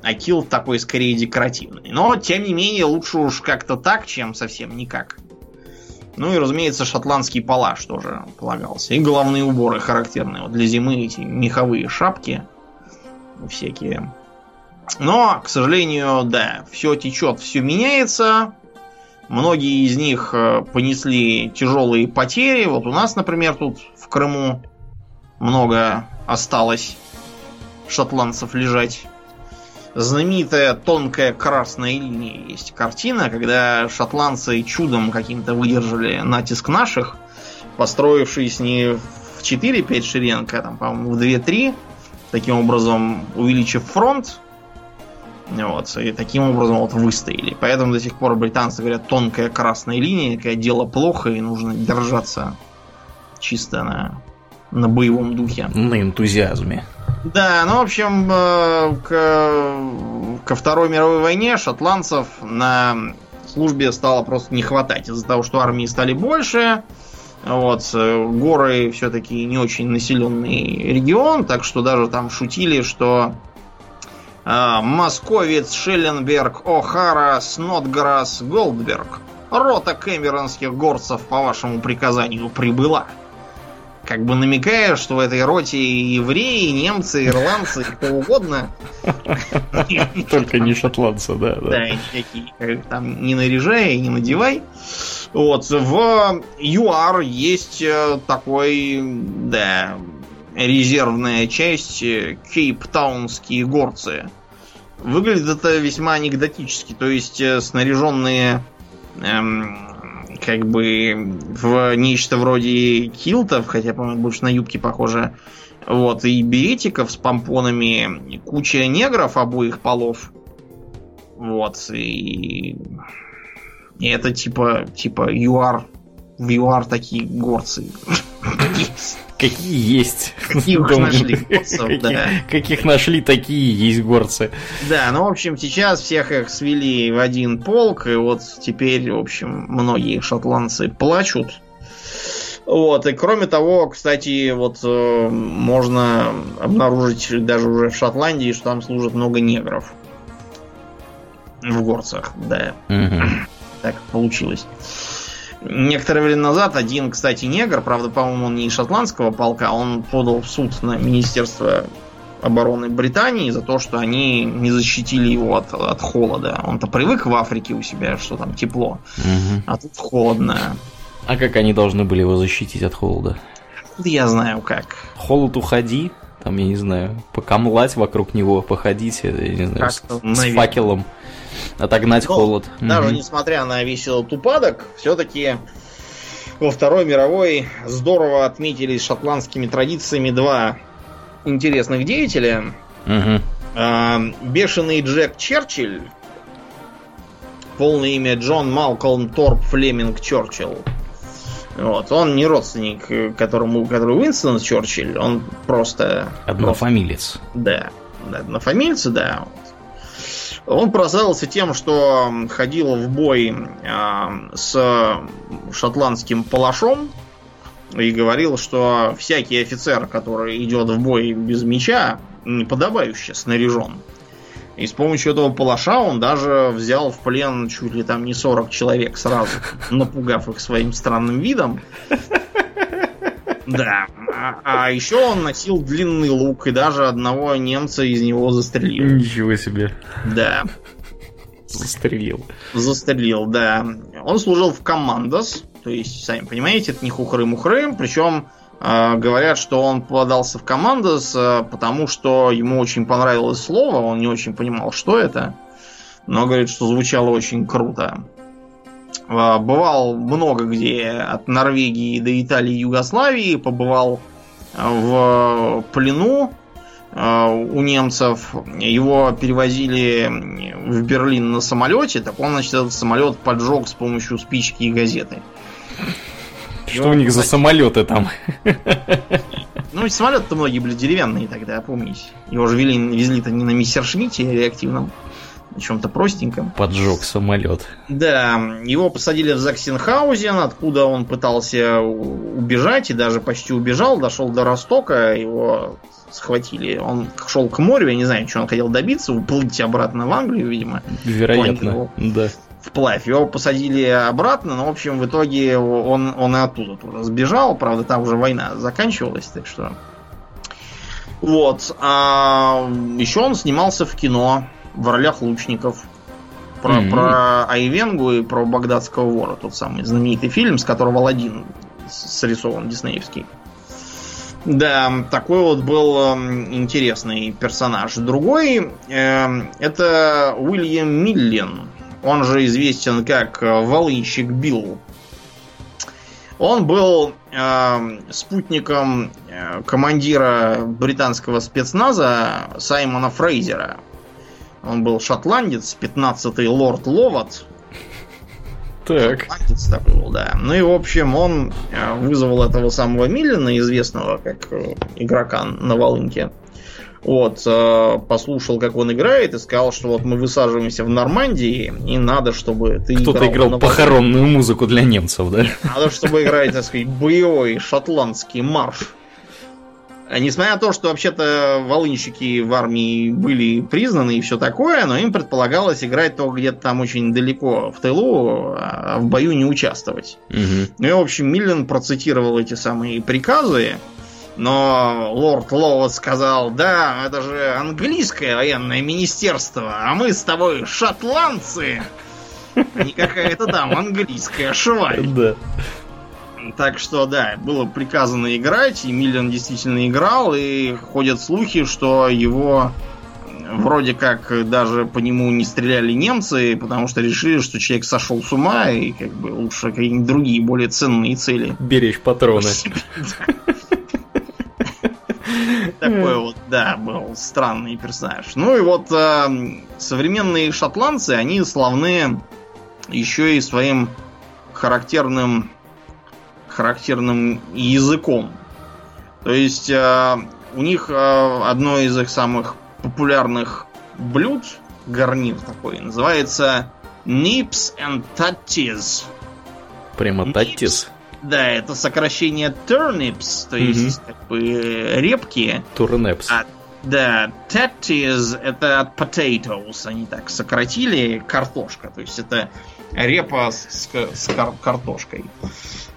А 0.02 0.14
килт 0.16 0.50
такой 0.50 0.80
скорее 0.80 1.14
декоративный. 1.14 1.92
Но, 1.92 2.16
тем 2.16 2.44
не 2.44 2.54
менее, 2.54 2.86
лучше 2.86 3.20
уж 3.20 3.42
как-то 3.42 3.78
так, 3.78 4.06
чем 4.06 4.34
совсем 4.34 4.76
никак. 4.76 5.18
Ну 6.16 6.32
и, 6.32 6.38
разумеется, 6.38 6.86
шотландский 6.86 7.42
палаш 7.42 7.86
тоже 7.86 8.26
полагался. 8.40 8.94
И 8.94 9.00
головные 9.00 9.44
уборы 9.44 9.80
характерные. 9.80 10.44
Вот 10.44 10.52
для 10.52 10.66
зимы 10.66 11.04
эти 11.04 11.22
меховые 11.22 11.90
шапки 11.90 12.44
всякие. 13.50 14.14
Но, 15.00 15.42
к 15.44 15.50
сожалению, 15.50 16.24
да, 16.24 16.66
все 16.72 16.96
течет, 16.96 17.40
все 17.40 17.62
меняется. 17.62 18.54
Многие 19.30 19.86
из 19.86 19.98
них 19.98 20.32
э, 20.34 20.64
понесли 20.72 21.50
тяжелые 21.50 22.08
потери. 22.08 22.66
Вот 22.66 22.86
у 22.86 22.92
нас, 22.92 23.16
например, 23.16 23.56
тут 23.56 23.80
в 23.98 24.08
Крыму 24.08 24.62
много 25.40 26.06
осталось 26.28 26.98
шотландцев 27.88 28.54
лежать 28.54 29.06
знаменитая 29.96 30.74
тонкая 30.74 31.34
красная 31.34 31.92
линия 31.92 32.48
есть 32.48 32.74
картина, 32.74 33.30
когда 33.30 33.88
шотландцы 33.90 34.64
чудом 34.64 35.12
каким-то 35.12 35.54
выдержали 35.54 36.20
натиск 36.22 36.70
наших, 36.70 37.18
построившись 37.78 38.60
не 38.60 38.94
в 38.94 39.42
4-5 39.42 40.02
шеренг, 40.02 40.54
а 40.54 40.62
там, 40.62 40.78
по-моему, 40.78 41.12
в 41.12 41.22
2-3, 41.22 41.76
таким 42.32 42.60
образом 42.60 43.26
увеличив 43.36 43.84
фронт, 43.84 44.40
вот, 45.50 45.98
и 45.98 46.12
таким 46.12 46.44
образом 46.44 46.78
вот 46.78 46.94
выстояли. 46.94 47.56
Поэтому 47.60 47.94
до 47.94 48.00
сих 48.00 48.16
пор 48.16 48.36
британцы 48.36 48.82
говорят 48.82 49.08
тонкая 49.08 49.50
красная 49.50 49.98
линия, 49.98 50.38
когда 50.38 50.56
дело 50.56 50.86
плохо 50.86 51.30
и 51.30 51.42
нужно 51.42 51.74
держаться 51.76 52.56
чисто 53.40 53.84
на, 53.84 54.22
на 54.72 54.88
боевом 54.88 55.36
духе. 55.36 55.68
На 55.68 56.02
энтузиазме. 56.02 56.86
Да, 57.24 57.64
ну, 57.66 57.78
в 57.78 57.82
общем, 57.82 58.30
э, 58.30 58.96
к, 59.02 60.46
ко 60.46 60.56
Второй 60.56 60.90
мировой 60.90 61.20
войне 61.20 61.56
шотландцев 61.56 62.28
на 62.42 62.98
службе 63.48 63.94
стало 63.94 64.24
просто 64.24 64.54
не 64.54 64.62
хватать 64.62 65.08
из-за 65.08 65.26
того, 65.26 65.42
что 65.42 65.62
армии 65.62 65.86
стали 65.86 66.12
больше. 66.12 66.84
Вот, 67.46 67.90
э, 67.94 68.28
горы 68.28 68.92
все-таки 68.92 69.46
не 69.46 69.58
очень 69.58 69.88
населенный 69.88 70.76
регион, 70.94 71.46
так 71.46 71.64
что 71.64 71.82
даже 71.82 72.10
там 72.10 72.30
шутили, 72.30 72.82
что 72.82 73.34
э, 74.44 74.80
Московец, 74.82 75.72
Шелленберг, 75.72 76.64
О'Хара, 76.66 77.40
Снотграсс, 77.40 78.42
Голдберг. 78.42 79.22
Рота 79.50 79.94
кэмеронских 79.94 80.74
горцев 80.74 81.22
по 81.22 81.42
вашему 81.42 81.80
приказанию 81.80 82.50
прибыла. 82.50 83.06
Как 84.06 84.26
бы 84.26 84.36
намекая, 84.36 84.96
что 84.96 85.16
в 85.16 85.20
этой 85.20 85.44
роте 85.46 85.80
евреи, 85.80 86.70
немцы, 86.72 87.26
ирландцы, 87.26 87.84
кто 87.84 88.14
угодно. 88.14 88.70
Только 90.30 90.60
не 90.60 90.74
шотландцы, 90.74 91.36
да. 91.36 91.56
Да, 91.56 91.90
никакие. 91.90 92.84
Там 92.90 93.24
не 93.26 93.36
наряжай, 93.36 93.98
не 93.98 94.10
надевай. 94.10 94.62
Вот, 95.32 95.70
в 95.70 96.42
ЮАР 96.60 97.22
есть 97.22 97.82
э, 97.82 98.20
такой, 98.28 99.00
да, 99.02 99.98
резервная 100.54 101.48
часть 101.48 102.04
э, 102.04 102.38
Кейптаунские 102.54 103.66
горцы. 103.66 104.30
Выглядит 105.00 105.48
это 105.48 105.78
весьма 105.78 106.14
анекдотически, 106.14 106.94
то 106.94 107.08
есть 107.08 107.42
э, 107.42 107.62
снаряженные 107.62 108.64
эм, 109.22 109.83
как 110.46 110.68
бы 110.70 111.14
в 111.16 111.96
нечто 111.96 112.38
вроде 112.38 113.08
килтов, 113.08 113.68
хотя, 113.68 113.94
по-моему, 113.94 114.22
больше 114.22 114.44
на 114.44 114.50
юбки 114.50 114.78
похоже. 114.78 115.36
Вот, 115.86 116.24
и 116.26 116.42
беретиков 116.42 117.12
с 117.12 117.18
помпонами, 117.18 118.40
куча 118.46 118.88
негров 118.88 119.38
обоих 119.38 119.80
полов. 119.80 120.32
Вот, 121.38 121.78
и... 121.92 122.78
И 124.00 124.08
это 124.08 124.32
типа, 124.32 124.86
типа 124.96 125.30
ЮАР. 125.32 125.86
В 126.38 126.50
ЮАР 126.50 126.86
такие 126.86 127.24
горцы. 127.26 127.86
Какие 129.38 129.98
есть. 129.98 130.34
Каких 130.48 130.80
нашли 130.80 131.36
горцев, 131.36 132.02
да. 132.02 132.28
Каких 132.50 132.86
нашли, 132.86 133.22
такие 133.22 133.88
есть 133.88 134.02
горцы. 134.02 134.52
Да, 134.90 135.12
ну, 135.12 135.26
в 135.26 135.28
общем, 135.28 135.58
сейчас 135.58 136.02
всех 136.02 136.32
их 136.32 136.50
свели 136.50 137.12
в 137.12 137.20
один 137.20 137.62
полк, 137.62 138.08
и 138.08 138.16
вот 138.16 138.42
теперь, 138.62 139.12
в 139.12 139.20
общем, 139.20 139.66
многие 139.68 140.22
шотландцы 140.22 140.88
плачут. 140.88 141.60
Вот, 142.66 143.06
и 143.06 143.12
кроме 143.12 143.46
того, 143.48 143.90
кстати, 143.90 144.52
вот 144.52 144.80
э, 144.84 145.30
можно 145.30 146.28
обнаружить 146.62 147.46
даже 147.46 147.68
уже 147.68 147.90
в 147.90 147.96
Шотландии, 147.96 148.54
что 148.54 148.64
там 148.64 148.82
служат 148.82 149.14
много 149.14 149.42
негров. 149.42 149.94
В 151.62 151.82
горцах, 151.82 152.32
да. 152.38 152.74
Угу. 152.88 153.22
Так 153.82 153.96
получилось. 154.14 154.66
Некоторое 155.66 156.22
время 156.22 156.42
назад 156.42 156.76
один, 156.76 157.12
кстати, 157.12 157.46
негр, 157.46 157.82
правда, 157.82 158.10
по-моему, 158.10 158.48
он 158.48 158.56
не 158.56 158.68
из 158.68 158.74
шотландского 158.74 159.32
полка, 159.32 159.72
он 159.72 160.04
подал 160.04 160.42
в 160.42 160.48
суд 160.48 160.84
на 160.84 160.98
Министерство 160.98 161.86
обороны 162.42 162.90
Британии 162.90 163.50
за 163.50 163.62
то, 163.62 163.80
что 163.80 163.98
они 163.98 164.44
не 164.44 164.72
защитили 164.72 165.30
его 165.30 165.56
от, 165.56 165.74
от 165.74 166.02
холода. 166.02 166.62
Он-то 166.66 166.88
привык 166.88 167.26
в 167.26 167.34
Африке 167.34 167.74
у 167.74 167.82
себя, 167.82 168.18
что 168.18 168.36
там 168.36 168.54
тепло, 168.54 169.00
угу. 169.18 169.64
а 169.66 169.78
тут 169.78 169.92
холодно. 169.96 170.76
А 171.26 171.38
как 171.38 171.56
они 171.56 171.74
должны 171.74 172.04
были 172.04 172.20
его 172.20 172.36
защитить 172.36 172.84
от 172.84 172.94
холода? 172.94 173.38
Я 174.04 174.28
знаю 174.28 174.62
как. 174.62 174.96
Холод 175.16 175.56
уходи, 175.56 176.12
там, 176.44 176.58
я 176.58 176.66
не 176.66 176.76
знаю, 176.76 177.22
покамлать 177.32 177.96
вокруг 177.96 178.34
него, 178.34 178.62
походить, 178.62 179.22
я 179.24 179.32
не 179.32 179.66
знаю, 179.68 179.90
с, 179.90 180.04
с 180.22 180.54
факелом 180.54 181.06
отогнать 181.78 182.28
Но, 182.28 182.36
холод. 182.36 182.66
Даже 182.82 183.10
угу. 183.10 183.18
несмотря 183.18 183.66
на 183.66 183.84
весь 183.84 184.04
этот 184.04 184.32
упадок, 184.34 184.86
все-таки 184.98 185.58
во 186.60 186.72
Второй 186.72 187.06
мировой 187.06 187.68
здорово 187.86 188.46
отметились 188.46 189.04
шотландскими 189.04 189.68
традициями 189.68 190.30
два 190.32 190.78
интересных 191.46 192.06
деятеля. 192.06 192.74
Угу. 193.06 193.42
Бешеный 194.44 195.02
Джек 195.02 195.36
Черчилль, 195.36 196.04
полное 197.78 198.10
имя 198.10 198.36
Джон 198.36 198.72
Малкольм 198.72 199.30
Торп 199.30 199.62
Флеминг 199.64 200.22
Черчилл. 200.22 200.78
Вот. 201.76 202.12
Он 202.12 202.36
не 202.36 202.46
родственник, 202.46 203.36
которому, 203.36 203.86
который 203.88 204.16
Уинстон 204.16 204.60
Черчилль, 204.60 205.18
он 205.18 205.44
просто... 205.66 206.30
Однофамилец. 206.46 207.40
Просто, 207.42 207.50
да. 207.56 208.38
Однофамильцы, 208.38 209.10
да. 209.10 209.48
Он 210.66 210.92
прославился 210.92 211.46
тем, 211.46 211.74
что 211.74 212.32
ходил 212.50 212.96
в 212.96 213.10
бой 213.10 213.54
э, 213.84 214.28
с 214.54 215.22
шотландским 215.72 216.44
палашом 216.44 217.10
и 217.94 218.12
говорил, 218.12 218.58
что 218.58 219.14
всякий 219.18 219.62
офицер, 219.62 220.08
который 220.08 220.64
идет 220.64 220.90
в 220.90 221.00
бой 221.00 221.34
без 221.34 221.64
меча, 221.64 222.20
неподобающе 222.46 223.34
снаряжен. 223.34 223.96
И 224.76 224.88
с 224.88 224.92
помощью 224.94 225.34
этого 225.34 225.50
палаша 225.52 226.00
он 226.00 226.20
даже 226.20 226.72
взял 226.74 227.12
в 227.12 227.20
плен 227.20 227.68
чуть 227.68 227.94
ли 227.94 228.04
там 228.04 228.26
не 228.26 228.34
40 228.34 228.70
человек 228.72 229.18
сразу, 229.18 229.52
напугав 229.92 230.48
их 230.48 230.60
своим 230.60 230.94
странным 230.94 231.42
видом. 231.42 231.82
Да. 233.66 234.08
А, 234.34 234.60
а 234.64 234.92
еще 234.92 235.16
он 235.16 235.44
носил 235.44 235.82
длинный 235.82 236.30
лук, 236.30 236.68
и 236.68 236.72
даже 236.72 237.08
одного 237.08 237.56
немца 237.56 238.04
из 238.04 238.22
него 238.22 238.52
застрелил. 238.52 239.16
Ничего 239.16 239.56
себе. 239.56 239.94
Да. 240.36 240.64
Застрелил. 241.68 242.46
Застрелил, 242.74 243.46
да. 243.46 243.86
Он 244.24 244.40
служил 244.40 244.72
в 244.72 244.84
командос, 244.84 245.64
то 245.84 245.90
есть, 245.90 246.24
сами 246.24 246.46
понимаете, 246.46 246.92
это 246.92 247.04
не 247.04 247.12
хухры-мухры, 247.12 247.94
причем 247.98 248.48
э, 248.80 249.18
говорят, 249.18 249.58
что 249.58 249.82
он 249.82 250.02
подался 250.02 250.60
в 250.60 250.64
командос, 250.64 251.34
э, 251.36 251.64
потому 251.70 252.08
что 252.08 252.52
ему 252.52 252.80
очень 252.80 253.06
понравилось 253.06 253.60
слово, 253.60 253.98
он 253.98 254.20
не 254.20 254.28
очень 254.28 254.54
понимал, 254.54 254.92
что 254.92 255.18
это, 255.18 255.56
но 256.28 256.46
говорит, 256.46 256.70
что 256.70 256.88
звучало 256.88 257.30
очень 257.30 257.66
круто. 257.68 258.24
Э, 259.28 259.58
бывал 259.60 260.16
много 260.16 260.66
где, 260.66 261.10
от 261.10 261.48
Норвегии 261.48 262.20
до 262.20 262.42
Италии 262.42 262.74
и 262.74 262.80
Югославии, 262.80 263.56
побывал 263.56 264.20
в 264.76 265.84
плену 265.92 266.54
э, 267.12 267.46
у 267.48 267.82
немцев. 267.82 268.56
Его 268.80 269.32
перевозили 269.40 270.30
в 270.86 271.02
Берлин 271.04 271.52
на 271.52 271.62
самолете, 271.62 272.22
так 272.22 272.40
он, 272.40 272.54
значит, 272.54 272.74
этот 272.74 272.94
самолет 272.94 273.38
поджег 273.38 273.88
с 273.88 273.94
помощью 273.94 274.38
спички 274.38 274.84
и 274.84 274.92
газеты. 274.92 275.42
Что 276.88 277.10
у 277.10 277.14
них 277.14 277.32
за 277.32 277.44
самолеты 277.44 278.04
там? 278.04 278.30
Ну, 279.94 280.10
самолеты-то 280.10 280.56
многие 280.56 280.80
были 280.80 280.96
деревянные 280.96 281.48
тогда, 281.48 281.80
помните. 281.82 282.22
Его 282.50 282.66
же 282.66 282.76
вели, 282.76 282.98
везли-то 282.98 283.52
не 283.52 283.64
на 283.64 283.70
Мессершмитте 283.72 284.52
реактивном, 284.52 285.12
на 285.76 285.82
чем-то 285.82 286.10
простеньком. 286.10 286.72
Поджег 286.72 287.24
самолет. 287.24 287.88
Да, 288.10 288.56
его 288.84 289.10
посадили 289.10 289.54
в 289.54 289.58
Заксенхаузен, 289.58 290.58
откуда 290.58 291.06
он 291.06 291.26
пытался 291.26 292.00
убежать 292.00 293.10
и 293.10 293.14
даже 293.14 293.40
почти 293.42 293.74
убежал, 293.74 294.18
дошел 294.18 294.50
до 294.50 294.64
Ростока, 294.64 295.36
его 295.36 295.98
схватили. 296.32 296.98
Он 296.98 297.28
шел 297.48 297.70
к 297.70 297.80
морю, 297.80 298.10
я 298.10 298.16
не 298.16 298.26
знаю, 298.26 298.48
что 298.48 298.62
он 298.62 298.68
хотел 298.68 298.90
добиться, 298.90 299.34
уплыть 299.34 299.80
обратно 299.80 300.28
в 300.28 300.34
Англию, 300.34 300.68
видимо. 300.68 301.02
Вероятно, 301.24 302.10
да. 302.18 302.50
Вплавь. 302.82 303.28
Его 303.28 303.46
посадили 303.46 304.04
обратно, 304.04 304.76
но, 304.76 304.88
в 304.88 304.90
общем, 304.90 305.18
в 305.18 305.26
итоге 305.26 305.78
он, 305.78 306.34
он 306.38 306.56
и 306.56 306.60
оттуда 306.60 306.98
туда 306.98 307.24
сбежал. 307.24 307.76
Правда, 307.76 308.04
там 308.04 308.24
уже 308.24 308.36
война 308.36 308.76
заканчивалась, 308.76 309.46
так 309.46 309.68
что... 309.68 309.94
Вот. 311.40 311.96
А 312.00 312.90
еще 313.18 313.42
он 313.42 313.56
снимался 313.56 314.06
в 314.06 314.16
кино 314.16 314.66
в 314.96 315.10
ролях 315.10 315.42
лучников. 315.42 316.04
Про, 316.82 316.96
mm-hmm. 316.96 317.10
про 317.10 317.66
Айвенгу 317.70 318.32
и 318.34 318.42
про 318.42 318.66
Багдадского 318.66 319.30
вора. 319.30 319.56
Тот 319.56 319.74
самый 319.74 320.04
знаменитый 320.04 320.50
фильм, 320.50 320.78
с 320.78 320.84
которого 320.84 321.20
Алладин 321.20 321.66
срисован 322.10 322.90
диснеевский. 322.90 323.46
Да, 324.66 325.26
такой 325.30 325.60
вот 325.60 325.80
был 325.80 326.18
э, 326.18 326.38
интересный 326.72 327.52
персонаж. 327.52 328.16
Другой 328.16 328.92
э, 329.10 329.62
это 329.80 330.56
Уильям 330.58 331.10
Миллен. 331.10 331.90
Он 332.22 332.44
же 332.44 332.66
известен 332.66 333.26
как 333.26 333.62
Волынщик 333.62 334.48
Билл. 334.48 335.00
Он 336.60 336.86
был 336.88 337.34
э, 337.52 338.20
спутником 338.30 339.32
э, 339.50 339.82
командира 339.86 340.78
британского 340.80 341.60
спецназа 341.60 342.70
Саймона 342.78 343.30
Фрейзера. 343.30 343.98
Он 344.84 345.04
был 345.04 345.20
шотландец, 345.20 345.98
15-й 346.00 346.68
лорд 346.68 347.08
Ловат. 347.08 347.66
Так. 349.06 349.42
Шотландец 349.42 349.86
такой 349.88 350.14
был, 350.14 350.30
да. 350.30 350.58
Ну 350.62 350.74
и, 350.74 350.82
в 350.82 350.92
общем, 350.92 351.36
он 351.36 351.74
э, 351.92 352.20
вызвал 352.20 352.64
этого 352.64 352.90
самого 352.90 353.26
Миллина, 353.26 353.78
известного 353.78 354.38
как 354.38 354.72
э, 354.72 354.96
игрока 355.16 355.64
на 355.64 355.96
волынке. 355.96 356.52
Вот, 357.24 357.62
э, 357.66 358.20
послушал, 358.28 358.80
как 358.80 358.98
он 358.98 359.14
играет, 359.14 359.54
и 359.54 359.60
сказал, 359.60 359.94
что 359.94 360.10
вот 360.10 360.26
мы 360.26 360.36
высаживаемся 360.36 361.06
в 361.06 361.10
Нормандии, 361.10 361.94
и 362.06 362.18
надо, 362.18 362.52
чтобы 362.52 363.02
ты 363.06 363.16
Кто-то 363.16 363.48
играл, 363.48 363.68
играл 363.68 363.80
похоронную 363.80 364.46
музыку 364.46 364.88
для 364.88 365.04
немцев, 365.04 365.50
да? 365.50 365.66
Надо, 365.84 366.10
чтобы 366.10 366.44
играть, 366.44 366.74
так 366.74 366.84
сказать, 366.84 367.08
боевой 367.08 367.80
шотландский 367.80 368.62
марш. 368.62 369.14
А 370.34 370.40
несмотря 370.40 370.74
на 370.74 370.80
то, 370.80 370.92
что 370.94 371.10
вообще-то 371.10 371.84
волынщики 371.86 372.62
в 372.62 372.74
армии 372.74 373.30
были 373.30 373.82
признаны 373.82 374.38
и 374.38 374.42
все 374.42 374.58
такое, 374.58 375.06
но 375.06 375.16
им 375.16 375.32
предполагалось 375.32 376.04
играть 376.04 376.36
только 376.36 376.58
где-то 376.58 376.82
там 376.82 377.02
очень 377.02 377.32
далеко 377.36 377.92
в 377.92 378.00
тылу, 378.00 378.74
а 378.76 379.20
в 379.20 379.26
бою 379.26 379.52
не 379.52 379.64
участвовать. 379.64 380.40
Мгм. 380.50 380.88
Ну 380.98 381.08
и, 381.08 381.12
в 381.12 381.20
общем, 381.20 381.52
Миллен 381.52 381.86
процитировал 381.86 382.58
эти 382.58 382.74
самые 382.74 383.22
приказы, 383.22 383.98
но 384.58 385.30
лорд 385.34 385.72
Лоуд 385.72 386.12
сказал, 386.12 386.72
да, 386.72 387.26
это 387.28 387.44
же 387.44 387.76
английское 387.76 388.56
военное 388.56 389.04
министерство, 389.04 390.10
а 390.10 390.16
мы 390.16 390.34
с 390.34 390.42
тобой 390.42 390.88
шотландцы, 390.88 392.02
не 392.76 393.12
какая-то 393.12 393.68
там 393.68 393.96
английская 393.96 394.74
шваль. 394.74 395.28
Да. 395.28 395.56
Так 396.78 397.00
что, 397.00 397.26
да, 397.26 397.56
было 397.58 397.86
приказано 397.86 398.56
играть, 398.56 399.06
и 399.06 399.12
Миллен 399.12 399.50
действительно 399.50 400.08
играл, 400.08 400.54
и 400.56 400.96
ходят 400.96 401.42
слухи, 401.42 401.86
что 401.86 402.30
его 402.30 402.92
вроде 403.72 404.14
как 404.14 404.70
даже 404.70 405.06
по 405.06 405.20
нему 405.20 405.50
не 405.52 405.66
стреляли 405.66 406.12
немцы, 406.14 406.78
потому 406.78 407.08
что 407.08 407.22
решили, 407.22 407.60
что 407.60 407.80
человек 407.80 408.06
сошел 408.06 408.42
с 408.44 408.52
ума, 408.52 408.90
и 408.90 409.12
как 409.12 409.32
бы 409.32 409.48
лучше 409.48 409.92
какие-нибудь 409.92 410.28
другие, 410.28 410.62
более 410.62 410.90
ценные 410.90 411.36
цели. 411.36 411.76
Беречь 411.80 412.20
патроны. 412.20 412.70
Такой 416.00 416.36
вот, 416.36 416.56
да, 416.70 416.98
был 416.98 417.34
странный 417.36 417.98
персонаж. 417.98 418.56
Ну 418.56 418.78
и 418.78 418.82
вот 418.82 419.12
э, 419.12 419.48
современные 419.98 420.72
шотландцы, 420.72 421.32
они 421.32 421.64
славны 421.64 422.42
еще 423.08 423.56
и 423.56 423.62
своим 423.62 424.10
характерным 424.74 425.70
характерным 426.74 427.62
языком. 427.74 428.52
То 429.44 429.52
есть 429.52 429.90
э, 429.90 430.38
у 430.76 430.82
них 430.82 431.10
э, 431.10 431.62
одно 431.64 432.00
из 432.00 432.18
их 432.18 432.30
самых 432.30 432.76
популярных 433.02 433.86
блюд, 434.18 434.64
гарнир 435.06 435.56
такой, 435.56 436.00
называется 436.00 436.92
Nips 437.26 437.94
and 437.98 438.24
Tatties. 438.38 439.24
Прямо 440.18 440.52
таттис. 440.54 441.10
Да, 441.42 441.68
это 441.70 441.96
сокращение 441.96 442.74
turnips, 442.88 443.68
то 443.70 443.76
есть 443.76 444.22
как 444.26 444.48
бы 444.48 444.60
репки. 444.60 445.84
Турнепс. 445.96 446.50
А, 446.50 446.66
да, 447.04 447.52
tatties 447.68 448.58
это 448.58 449.02
от 449.02 449.20
potatoes, 449.20 450.06
они 450.08 450.26
так 450.26 450.50
сократили, 450.50 451.44
картошка. 451.46 452.10
То 452.10 452.22
есть 452.22 452.40
это 452.40 452.70
репа 453.12 453.72
с, 453.72 454.10
с 454.10 454.48
кар- 454.48 454.74
картошкой. 454.82 455.46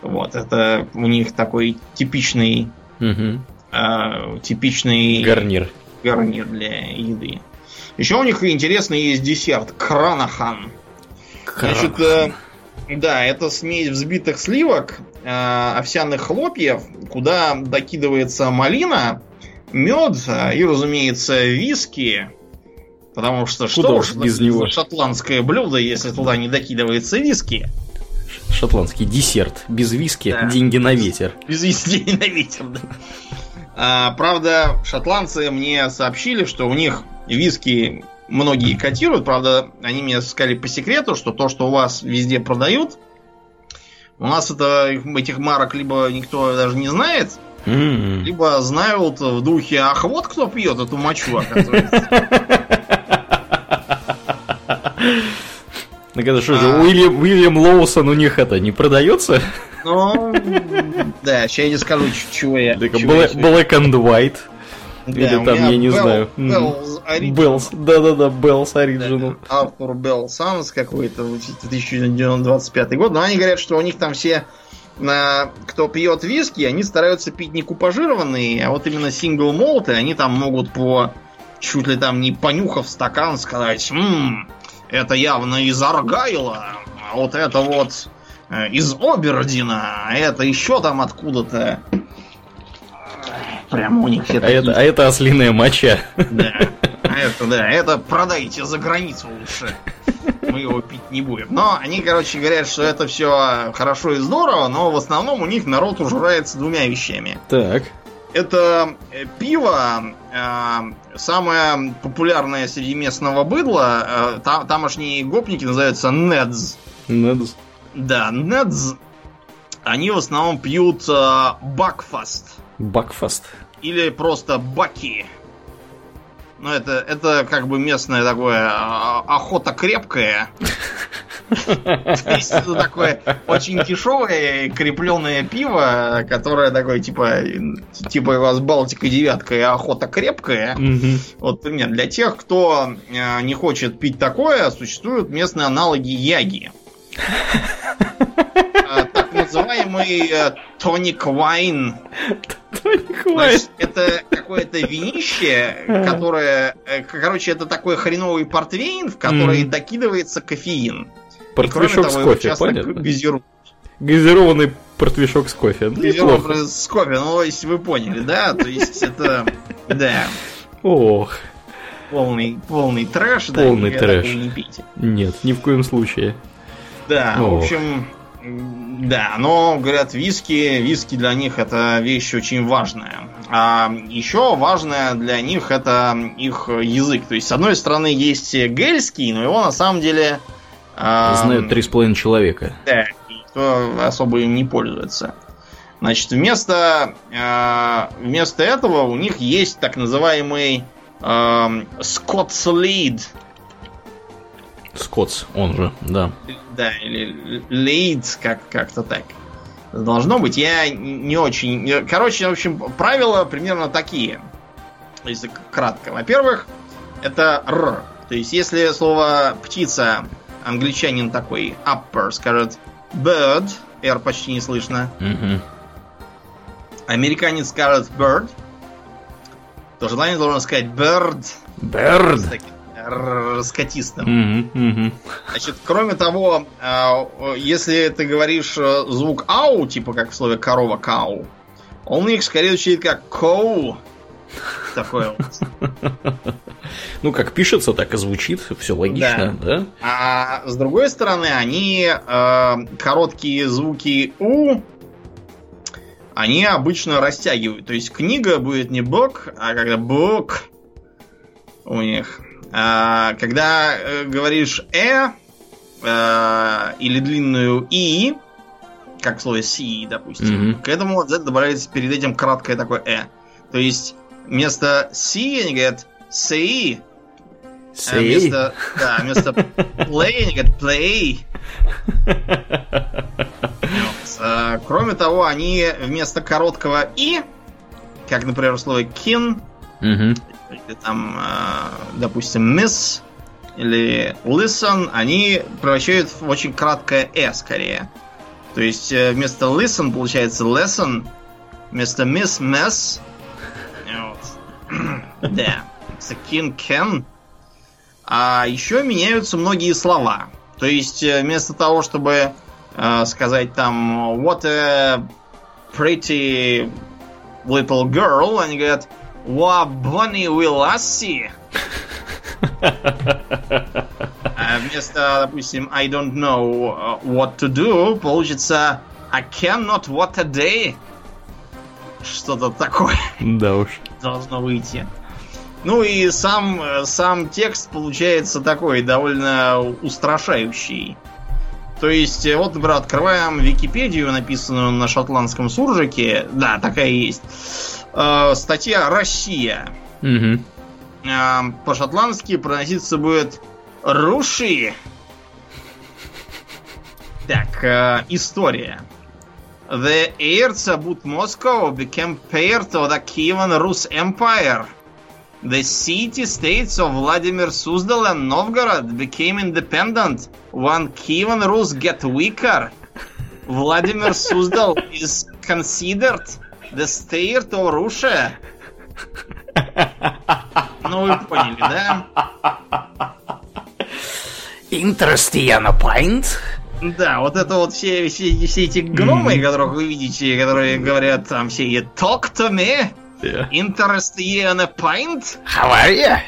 Вот, 0.06 0.34
это 0.34 0.86
у 0.94 1.06
них 1.06 1.32
такой 1.32 1.76
типичный, 1.94 2.68
Мгм. 2.98 3.44
э, 3.72 4.38
типичный 4.42 5.22
Гарнир. 5.22 5.68
гарнир 6.02 6.44
для 6.46 6.90
еды. 6.92 7.40
Еще 7.96 8.16
у 8.16 8.22
них 8.22 8.42
интересный 8.44 9.00
есть 9.00 9.22
десерт 9.22 9.72
кранахан. 9.72 10.70
Значит, 11.58 11.98
э, 12.00 12.32
да, 12.90 13.24
это 13.24 13.48
смесь 13.50 13.88
взбитых 13.88 14.38
сливок, 14.38 15.00
э, 15.24 15.72
овсяных 15.78 16.20
хлопьев, 16.22 16.82
куда 17.10 17.54
докидывается 17.54 18.50
малина, 18.50 19.22
мед 19.72 20.16
и, 20.54 20.64
разумеется, 20.64 21.44
виски. 21.46 22.30
Потому 23.14 23.46
что 23.46 23.66
что 23.66 23.80
Куда 23.82 23.94
уж 23.94 24.10
уж 24.10 24.16
без 24.16 24.34
это 24.36 24.44
него? 24.44 24.66
шотландское 24.68 25.40
блюдо, 25.40 25.78
если 25.78 26.10
туда 26.10 26.36
не 26.36 26.48
докидывается 26.48 27.16
виски. 27.18 27.66
Шотландский 28.50 29.04
десерт. 29.06 29.64
Без 29.68 29.92
виски, 29.92 30.30
Да. 30.32 30.46
деньги 30.50 30.78
на 30.78 30.94
ветер. 30.94 31.32
Без 31.46 31.62
виски 31.62 32.04
на 32.10 32.24
ветер, 32.24 32.64
да. 32.66 32.80
А, 33.76 34.10
правда, 34.12 34.76
шотландцы 34.84 35.50
мне 35.50 35.90
сообщили, 35.90 36.44
что 36.44 36.66
у 36.68 36.74
них 36.74 37.02
виски 37.26 38.04
многие 38.28 38.74
котируют. 38.76 39.24
Правда, 39.24 39.68
они 39.82 40.02
мне 40.02 40.20
сказали 40.22 40.54
по 40.54 40.66
секрету, 40.68 41.14
что 41.14 41.32
то, 41.32 41.48
что 41.48 41.68
у 41.68 41.70
вас 41.70 42.02
везде 42.02 42.40
продают, 42.40 42.98
у 44.18 44.26
нас 44.26 44.50
это, 44.50 44.88
этих 45.16 45.36
марок 45.38 45.74
либо 45.74 46.08
никто 46.10 46.56
даже 46.56 46.76
не 46.76 46.88
знает, 46.88 47.32
М. 47.66 48.22
либо 48.24 48.62
знают 48.62 49.20
в 49.20 49.42
духе, 49.42 49.80
ах, 49.80 50.04
вот 50.04 50.26
кто 50.28 50.46
пьет 50.46 50.78
эту 50.78 50.96
мочу, 50.96 51.36
оказывается. 51.36 52.08
Так 56.16 56.26
это 56.26 56.40
что 56.40 56.55
же, 56.55 56.66
А. 56.66 56.80
William, 56.80 57.20
William 57.20 57.58
Lawson 57.58 58.08
у 58.09 58.14
них 58.14 58.38
это 58.38 58.59
не 58.59 58.72
продается? 58.72 59.43
Ну, 59.84 60.32
да, 61.22 61.47
сейчас 61.47 61.59
я 61.59 61.66
тебе 61.68 61.78
скажу, 61.78 62.05
чего 62.32 62.59
я... 62.59 62.78
Так, 62.78 62.97
чего 62.97 63.12
Black 63.12 63.68
and 63.68 63.93
White. 63.93 64.36
Да, 65.06 65.20
или 65.20 65.44
там, 65.44 65.55
я 65.55 65.76
не 65.76 65.88
Bell- 65.88 66.01
знаю. 66.01 66.28
Bell's. 67.32 67.68
Да-да-да, 67.70 68.28
Bell's 68.30 68.74
Original. 68.74 69.36
Arthur 69.48 69.90
Bell & 69.90 70.26
Sons 70.26 70.72
какой-то, 70.74 71.22
1925 71.22 72.97
год. 72.97 73.12
Но 73.12 73.20
они 73.20 73.36
говорят, 73.36 73.60
что 73.60 73.76
у 73.76 73.80
них 73.82 73.97
там 73.97 74.14
все, 74.14 74.44
на, 74.98 75.51
кто 75.66 75.86
пьет 75.86 76.24
виски, 76.24 76.62
они 76.64 76.82
стараются 76.82 77.30
пить 77.30 77.52
не 77.52 77.62
купажированные, 77.62 78.66
а 78.66 78.70
вот 78.70 78.86
именно 78.86 79.12
сингл 79.12 79.52
молты. 79.52 79.93
Они 79.93 80.14
там 80.14 80.32
могут 80.32 80.72
по 80.72 81.12
чуть 81.60 81.86
ли 81.86 81.97
там 81.97 82.20
не 82.20 82.32
понюхав 82.32 82.88
стакан 82.88 83.38
сказать, 83.38 83.90
«Ммм, 83.90 84.48
это 84.90 85.14
явно 85.14 85.64
из 85.64 85.80
Аргайла, 85.82 86.66
а 87.12 87.16
вот 87.16 87.34
это 87.34 87.60
вот 87.60 88.08
э, 88.50 88.68
из 88.70 88.94
Обердина, 88.94 90.06
а 90.06 90.14
это 90.14 90.42
еще 90.42 90.80
там 90.80 91.00
откуда-то. 91.00 91.80
Прямо 93.70 94.02
у 94.04 94.08
них 94.08 94.24
все 94.24 94.38
А 94.38 94.40
такие 94.42 94.58
это, 94.60 94.72
а 94.72 94.82
это 94.82 95.08
ослиная 95.08 95.52
моча. 95.52 95.98
да. 96.16 96.52
А 97.02 97.18
Это 97.18 97.46
да, 97.46 97.68
это 97.68 97.98
продайте 97.98 98.64
за 98.64 98.78
границу 98.78 99.28
лучше. 99.28 99.74
Мы 100.42 100.60
его 100.60 100.80
пить 100.80 101.10
не 101.10 101.22
будем. 101.22 101.48
Но 101.50 101.78
они, 101.80 102.00
короче, 102.00 102.38
говорят, 102.38 102.68
что 102.68 102.82
это 102.82 103.06
все 103.06 103.72
хорошо 103.74 104.12
и 104.12 104.18
здорово, 104.18 104.68
но 104.68 104.90
в 104.90 104.96
основном 104.96 105.40
у 105.42 105.46
них 105.46 105.66
народ 105.66 106.00
ужирается 106.00 106.58
двумя 106.58 106.86
вещами. 106.86 107.38
Так. 107.48 107.84
Это 108.32 108.96
э, 109.12 109.24
пиво, 109.38 110.14
э, 110.32 111.16
самое 111.16 111.94
популярное 112.02 112.68
среди 112.68 112.94
местного 112.94 113.44
быдла. 113.44 114.06
э, 114.36 114.40
там, 114.44 114.66
тамошние 114.66 115.24
гопники 115.24 115.64
называются 115.64 116.10
недз. 116.10 116.76
Надо... 117.08 117.44
Да, 117.94 118.30
недз. 118.30 118.94
Они 119.84 120.10
в 120.10 120.18
основном 120.18 120.58
пьют 120.58 121.08
э, 121.08 121.48
бакфаст. 121.62 122.56
Бакфаст. 122.78 123.44
или 123.82 124.10
просто 124.10 124.58
баки. 124.58 125.26
Ну, 126.58 126.70
это, 126.70 127.04
это 127.06 127.46
как 127.48 127.68
бы 127.68 127.78
местное 127.78 128.24
такое 128.24 128.68
а, 128.70 129.22
охота 129.26 129.72
крепкая. 129.72 130.48
То 131.48 132.34
есть 132.34 132.50
это 132.50 132.74
такое 132.74 133.20
очень 133.46 133.82
дешевое 133.84 134.70
крепленное 134.70 135.44
пиво, 135.44 136.24
которое 136.28 136.70
такое 136.70 137.00
типа 137.00 137.42
типа 138.08 138.30
у 138.30 138.40
вас 138.40 138.60
Балтика 138.60 139.08
девятка 139.08 139.54
и 139.54 139.60
охота 139.60 140.06
крепкая. 140.06 140.76
Вот 141.38 141.62
пример. 141.62 141.88
Для 141.88 142.06
тех, 142.06 142.36
кто 142.36 142.94
э, 143.10 143.42
не 143.42 143.54
хочет 143.54 144.00
пить 144.00 144.18
такое, 144.18 144.70
существуют 144.70 145.28
местные 145.28 145.66
аналоги 145.66 146.08
яги. 146.08 146.72
Называемый 149.47 150.28
э, 150.31 150.55
тоник 150.78 151.24
вайн 151.27 151.97
Значит, 153.24 153.70
это 153.78 154.23
какое-то 154.31 154.78
винище, 154.78 155.77
которое... 156.06 156.77
э, 156.86 157.02
Короче, 157.02 157.52
это 157.52 157.66
такой 157.66 157.97
хреновый 157.97 158.44
портвейн, 158.44 159.10
в 159.10 159.18
который 159.18 159.62
Мгм. 159.62 159.70
докидывается 159.70 160.40
кофеин. 160.40 161.09
Портвейшок 161.55 162.10
с 162.10 162.14
кофе, 162.16 162.55
понятно? 162.59 162.94
газируют. 162.94 163.44
Газированный 163.98 164.73
портвейшок 164.98 165.48
с 165.48 165.55
кофе. 165.55 165.89
Газированный 165.90 166.66
с 166.68 166.86
кофе, 166.86 167.10
ну, 167.18 167.43
если 167.43 167.66
вы 167.66 167.78
поняли, 167.78 168.20
да? 168.20 168.52
То 168.55 168.68
есть 168.68 169.02
это... 169.02 169.47
Да, 169.89 170.27
Ох, 170.82 171.39
полный, 172.10 172.59
полный 172.68 173.06
трэш. 173.06 173.47
да, 173.48 173.62
Полный 173.62 173.90
трэш. 173.93 174.27
Не 174.27 174.51
пейте. 174.51 174.85
нет, 174.97 175.35
ни 175.44 175.52
в 175.52 175.60
коем 175.60 175.82
случае. 175.82 176.35
Да, 177.09 177.36
в 177.39 177.55
Ох. 177.55 177.62
общем, 177.62 177.78
м, 177.81 178.06
да, 178.47 179.35
но 179.39 179.78
говорят, 179.78 180.14
виски, 180.14 180.81
виски 180.81 181.16
для 181.16 181.35
них 181.35 181.59
это 181.59 181.98
вещь 182.01 182.35
очень 182.35 182.66
важная. 182.66 183.28
А 183.48 183.93
еще 184.09 184.56
важная 184.56 185.14
для 185.14 185.40
них 185.40 185.70
это 185.70 186.16
их 186.36 186.68
язык. 186.68 187.24
То 187.28 187.35
есть, 187.35 187.48
с 187.48 187.52
одной 187.52 187.77
стороны, 187.77 188.06
есть 188.06 188.55
гельский, 188.55 189.32
но 189.32 189.43
его 189.43 189.64
на 189.64 189.73
самом 189.73 190.01
деле 190.01 190.40
а, 190.97 191.35
Знают 191.35 191.68
три 191.68 191.82
с 191.82 191.89
половиной 191.89 192.14
человека. 192.14 192.74
да, 192.86 193.05
никто 193.28 193.90
особо 194.02 194.40
им 194.40 194.55
не 194.55 194.64
пользуется. 194.64 195.35
Значит, 196.01 196.31
вместо, 196.31 197.14
э, 197.32 198.09
вместо 198.20 198.62
этого 198.62 199.02
у 199.02 199.16
них 199.16 199.39
есть 199.39 199.81
так 199.81 199.97
называемый 199.97 200.85
эм, 201.23 201.89
Scots 201.98 202.66
Lead. 202.66 203.23
Скотс, 205.01 205.44
он 205.55 205.74
же, 205.74 205.93
да. 206.01 206.31
Да, 206.77 206.93
или 206.98 207.62
Lead, 207.70 208.39
как, 208.40 208.60
как-то 208.70 209.02
так. 209.02 209.23
должно 209.93 210.39
быть. 210.39 210.56
Я 210.56 210.89
не 210.89 211.36
очень... 211.36 212.06
Короче, 212.06 212.48
в 212.48 212.52
общем, 212.52 212.78
правила 212.78 213.44
примерно 213.44 213.89
такие. 213.89 214.40
Если 215.24 215.51
кратко. 215.70 216.12
Во-первых, 216.12 216.66
это 217.23 217.62
«р». 217.66 218.02
То 218.28 218.35
есть, 218.35 218.52
если 218.52 218.93
слово 218.93 219.56
«птица» 219.62 220.27
англичанин 220.64 221.31
такой 221.31 221.77
upper 221.85 222.31
скажет 222.31 222.78
bird, 223.12 223.70
R 224.02 224.18
почти 224.18 224.52
не 224.52 224.60
слышно. 224.60 225.10
Мгм. 225.20 225.60
Американец 227.06 227.68
скажет 227.68 228.10
bird, 228.18 228.51
то 229.98 230.09
желание 230.09 230.36
должен 230.36 230.60
сказать 230.60 230.86
bird 230.86 231.44
Bird. 231.81 232.60
Таким 232.97 233.12
р- 233.12 233.62
скатистым. 233.62 234.24
Мгм, 234.27 234.70
мгм. 234.74 235.12
Значит, 235.51 235.77
кроме 235.85 236.14
того, 236.14 236.66
э, 236.81 237.55
если 237.56 238.09
ты 238.09 238.24
говоришь 238.24 238.77
э, 238.78 239.05
звук 239.09 239.44
ау, 239.48 239.86
типа 239.86 240.12
как 240.12 240.31
в 240.31 240.35
слове 240.35 240.56
корова 240.56 240.97
кау, 240.97 241.47
он 242.05 242.28
их 242.28 242.43
скорее 242.43 242.70
звучит 242.70 243.02
как 243.02 243.28
коу. 243.28 243.98
Такое 244.94 245.35
вот. 245.36 245.93
Ну, 247.23 247.32
как 247.32 247.52
пишется, 247.52 247.93
так 247.93 248.14
и 248.14 248.16
звучит. 248.16 248.60
Все 248.78 248.94
логично, 248.94 249.56
да? 249.60 249.86
А 250.01 250.62
с 250.66 250.77
другой 250.77 251.10
стороны, 251.10 251.47
они 251.47 252.06
э, 252.09 252.77
короткие 252.98 253.68
звуки 253.68 254.32
у 254.39 254.81
они 256.35 256.64
обычно 256.64 257.20
растягивают. 257.20 257.86
То 257.86 257.94
есть 257.94 258.12
книга 258.12 258.59
будет 258.59 258.90
не 258.90 259.01
бок, 259.01 259.48
а 259.59 259.74
когда 259.74 259.97
бок 259.97 260.64
у 261.85 262.01
них. 262.02 262.40
А, 262.72 263.34
когда 263.34 263.97
э, 263.97 264.24
говоришь 264.24 264.84
э, 264.93 265.28
э, 266.02 266.93
или 266.98 267.20
длинную 267.20 267.86
и, 267.90 268.34
как 269.20 269.38
в 269.38 269.43
слове 269.43 269.62
си, 269.62 270.06
допустим, 270.10 270.70
Мгм. 270.70 270.82
к 270.82 270.88
этому 270.88 271.20
обязательно 271.20 271.47
добавляется 271.47 271.88
перед 271.90 272.12
этим 272.12 272.34
краткое 272.34 272.76
такое 272.76 273.02
э. 273.06 273.24
То 273.72 273.78
есть 273.78 274.14
вместо 274.47 275.09
си 275.12 275.60
они 275.62 275.74
говорят 275.74 276.06
си, 276.30 277.01
а 278.12 278.18
вместо, 278.18 278.74
да, 278.98 279.18
вместо 279.22 279.51
play 279.51 280.43
они 280.43 280.55
говорят 280.55 280.82
play. 280.82 281.38
Вот. 283.80 284.38
А, 284.40 284.78
Кроме 284.86 285.14
того, 285.14 285.44
они 285.44 285.86
вместо 286.01 286.40
короткого 286.40 287.09
и, 287.16 287.40
как, 288.28 288.44
например, 288.44 288.72
в 288.74 288.78
слове 288.78 289.05
kin, 289.05 289.60
Мгм. 290.01 290.34
Или 290.70 290.94
там, 290.94 291.36
а, 291.38 291.90
допустим, 292.14 292.78
miss, 292.78 293.20
или 293.76 294.36
listen, 294.44 295.10
они 295.12 295.62
превращают 295.80 296.30
в 296.40 296.48
очень 296.48 296.72
краткое 296.72 297.30
э 297.34 297.52
скорее. 297.52 298.10
То 298.74 298.80
есть 298.80 299.12
э, 299.12 299.32
вместо 299.32 299.66
listen 299.66 300.12
получается 300.12 300.64
lesson, 300.64 301.26
вместо 301.90 302.24
miss 302.24 302.60
mess. 302.60 303.20
Да. 305.40 305.84
Вместо 306.09 306.34
kin 306.48 306.76
can. 306.76 307.24
А 308.24 308.66
еще 308.66 309.02
меняются 309.02 309.56
многие 309.56 309.93
слова. 309.93 310.48
То 310.78 310.86
есть 310.86 311.22
э, 311.22 311.43
вместо 311.43 311.72
того, 311.74 312.02
чтобы 312.02 312.52
э, 312.94 313.24
сказать 313.26 313.74
там 313.74 314.40
what 314.40 314.64
a 314.64 315.26
pretty 315.97 316.90
little 317.64 318.05
girl, 318.05 318.60
они 318.60 318.78
говорят 318.78 319.09
Will 319.47 320.82
I 320.82 320.97
see? 320.97 321.51
А 324.59 324.78
вместо, 324.78 325.47
допустим, 325.47 325.89
I 325.93 326.09
don't 326.09 326.32
know 326.35 326.97
uh, 326.97 327.20
what 327.23 327.56
to 327.59 327.68
do, 327.68 328.18
получится 328.18 329.01
I 329.31 329.43
cannot 329.43 330.09
what 330.09 330.39
a 330.39 330.44
day. 330.44 330.97
Что-то 332.23 332.70
такое 332.70 333.16
Да 333.40 333.77
уж. 333.77 334.01
должно 334.20 334.60
выйти. 334.60 335.06
Ну 335.85 336.02
и 336.02 336.31
сам, 336.31 336.81
сам 337.05 337.48
текст 337.48 337.90
получается 337.90 338.60
такой 338.60 339.02
довольно 339.02 339.81
устрашающий. 340.02 341.16
То 342.01 342.09
есть, 342.10 342.44
э, 342.44 342.56
вот, 342.56 342.74
например, 342.74 342.97
открываем 342.97 343.59
Википедию, 343.60 344.31
написанную 344.32 344.90
на 344.90 345.06
шотландском 345.09 345.70
суржике. 345.70 346.47
Да, 346.52 346.78
такая 346.81 347.06
есть. 347.06 347.43
Э, 348.16 348.55
статья 348.55 349.10
«Россия». 349.10 349.93
Мгм. 350.22 350.64
Э, 351.24 351.60
по-шотландски 351.84 352.56
проноситься 352.56 353.18
будет 353.18 353.60
«Руши». 354.02 354.94
Так, 357.47 357.84
э, 357.84 358.24
история. 358.30 359.02
The 359.90 360.32
heirs 360.38 360.88
about 360.88 361.24
Moscow 361.24 361.94
became 361.94 362.38
part 362.51 362.94
of 362.94 363.10
the 363.10 363.20
Kievan 363.20 363.78
Rus 363.78 364.06
Empire. 364.10 364.86
The 365.62 365.82
city-states 365.82 366.98
of 366.98 367.12
Vladimir 367.12 367.68
Suzdal 367.68 368.26
and 368.30 368.48
Novgorod 368.48 369.16
became 369.16 369.59
independent 369.59 370.48
when 370.72 371.09
Kievan 371.10 371.62
Rus 371.68 371.93
get 371.93 372.24
weaker. 372.24 372.90
Vladimir 373.68 374.30
Suzdal 374.30 374.97
is 375.12 375.47
considered 375.60 376.48
the 376.97 377.06
state 377.06 377.70
of 377.70 377.93
Russia. 377.93 378.52
Ну, 381.09 381.27
вы 381.27 381.39
поняли, 381.47 381.77
да? 381.78 382.27
Interesting 384.90 385.98
point. 386.01 386.47
Да, 387.18 387.40
вот 387.40 387.56
это 387.56 387.74
вот 387.74 387.93
все, 387.93 388.28
все, 388.28 388.66
все 388.66 388.85
эти 388.85 389.01
гномы, 389.01 389.60
которых 389.60 389.93
вы 389.93 390.09
видите, 390.09 390.59
которые 390.59 390.98
говорят 390.98 391.47
там 391.47 391.68
все 391.68 391.85
talk 392.16 392.51
to 392.55 392.70
me, 392.70 393.12
interest 393.70 394.39
you 394.39 394.64
in 394.64 394.81
a 394.81 394.86
pint, 394.86 395.59
How 395.66 395.90
are 395.90 396.10
you? 396.10 396.39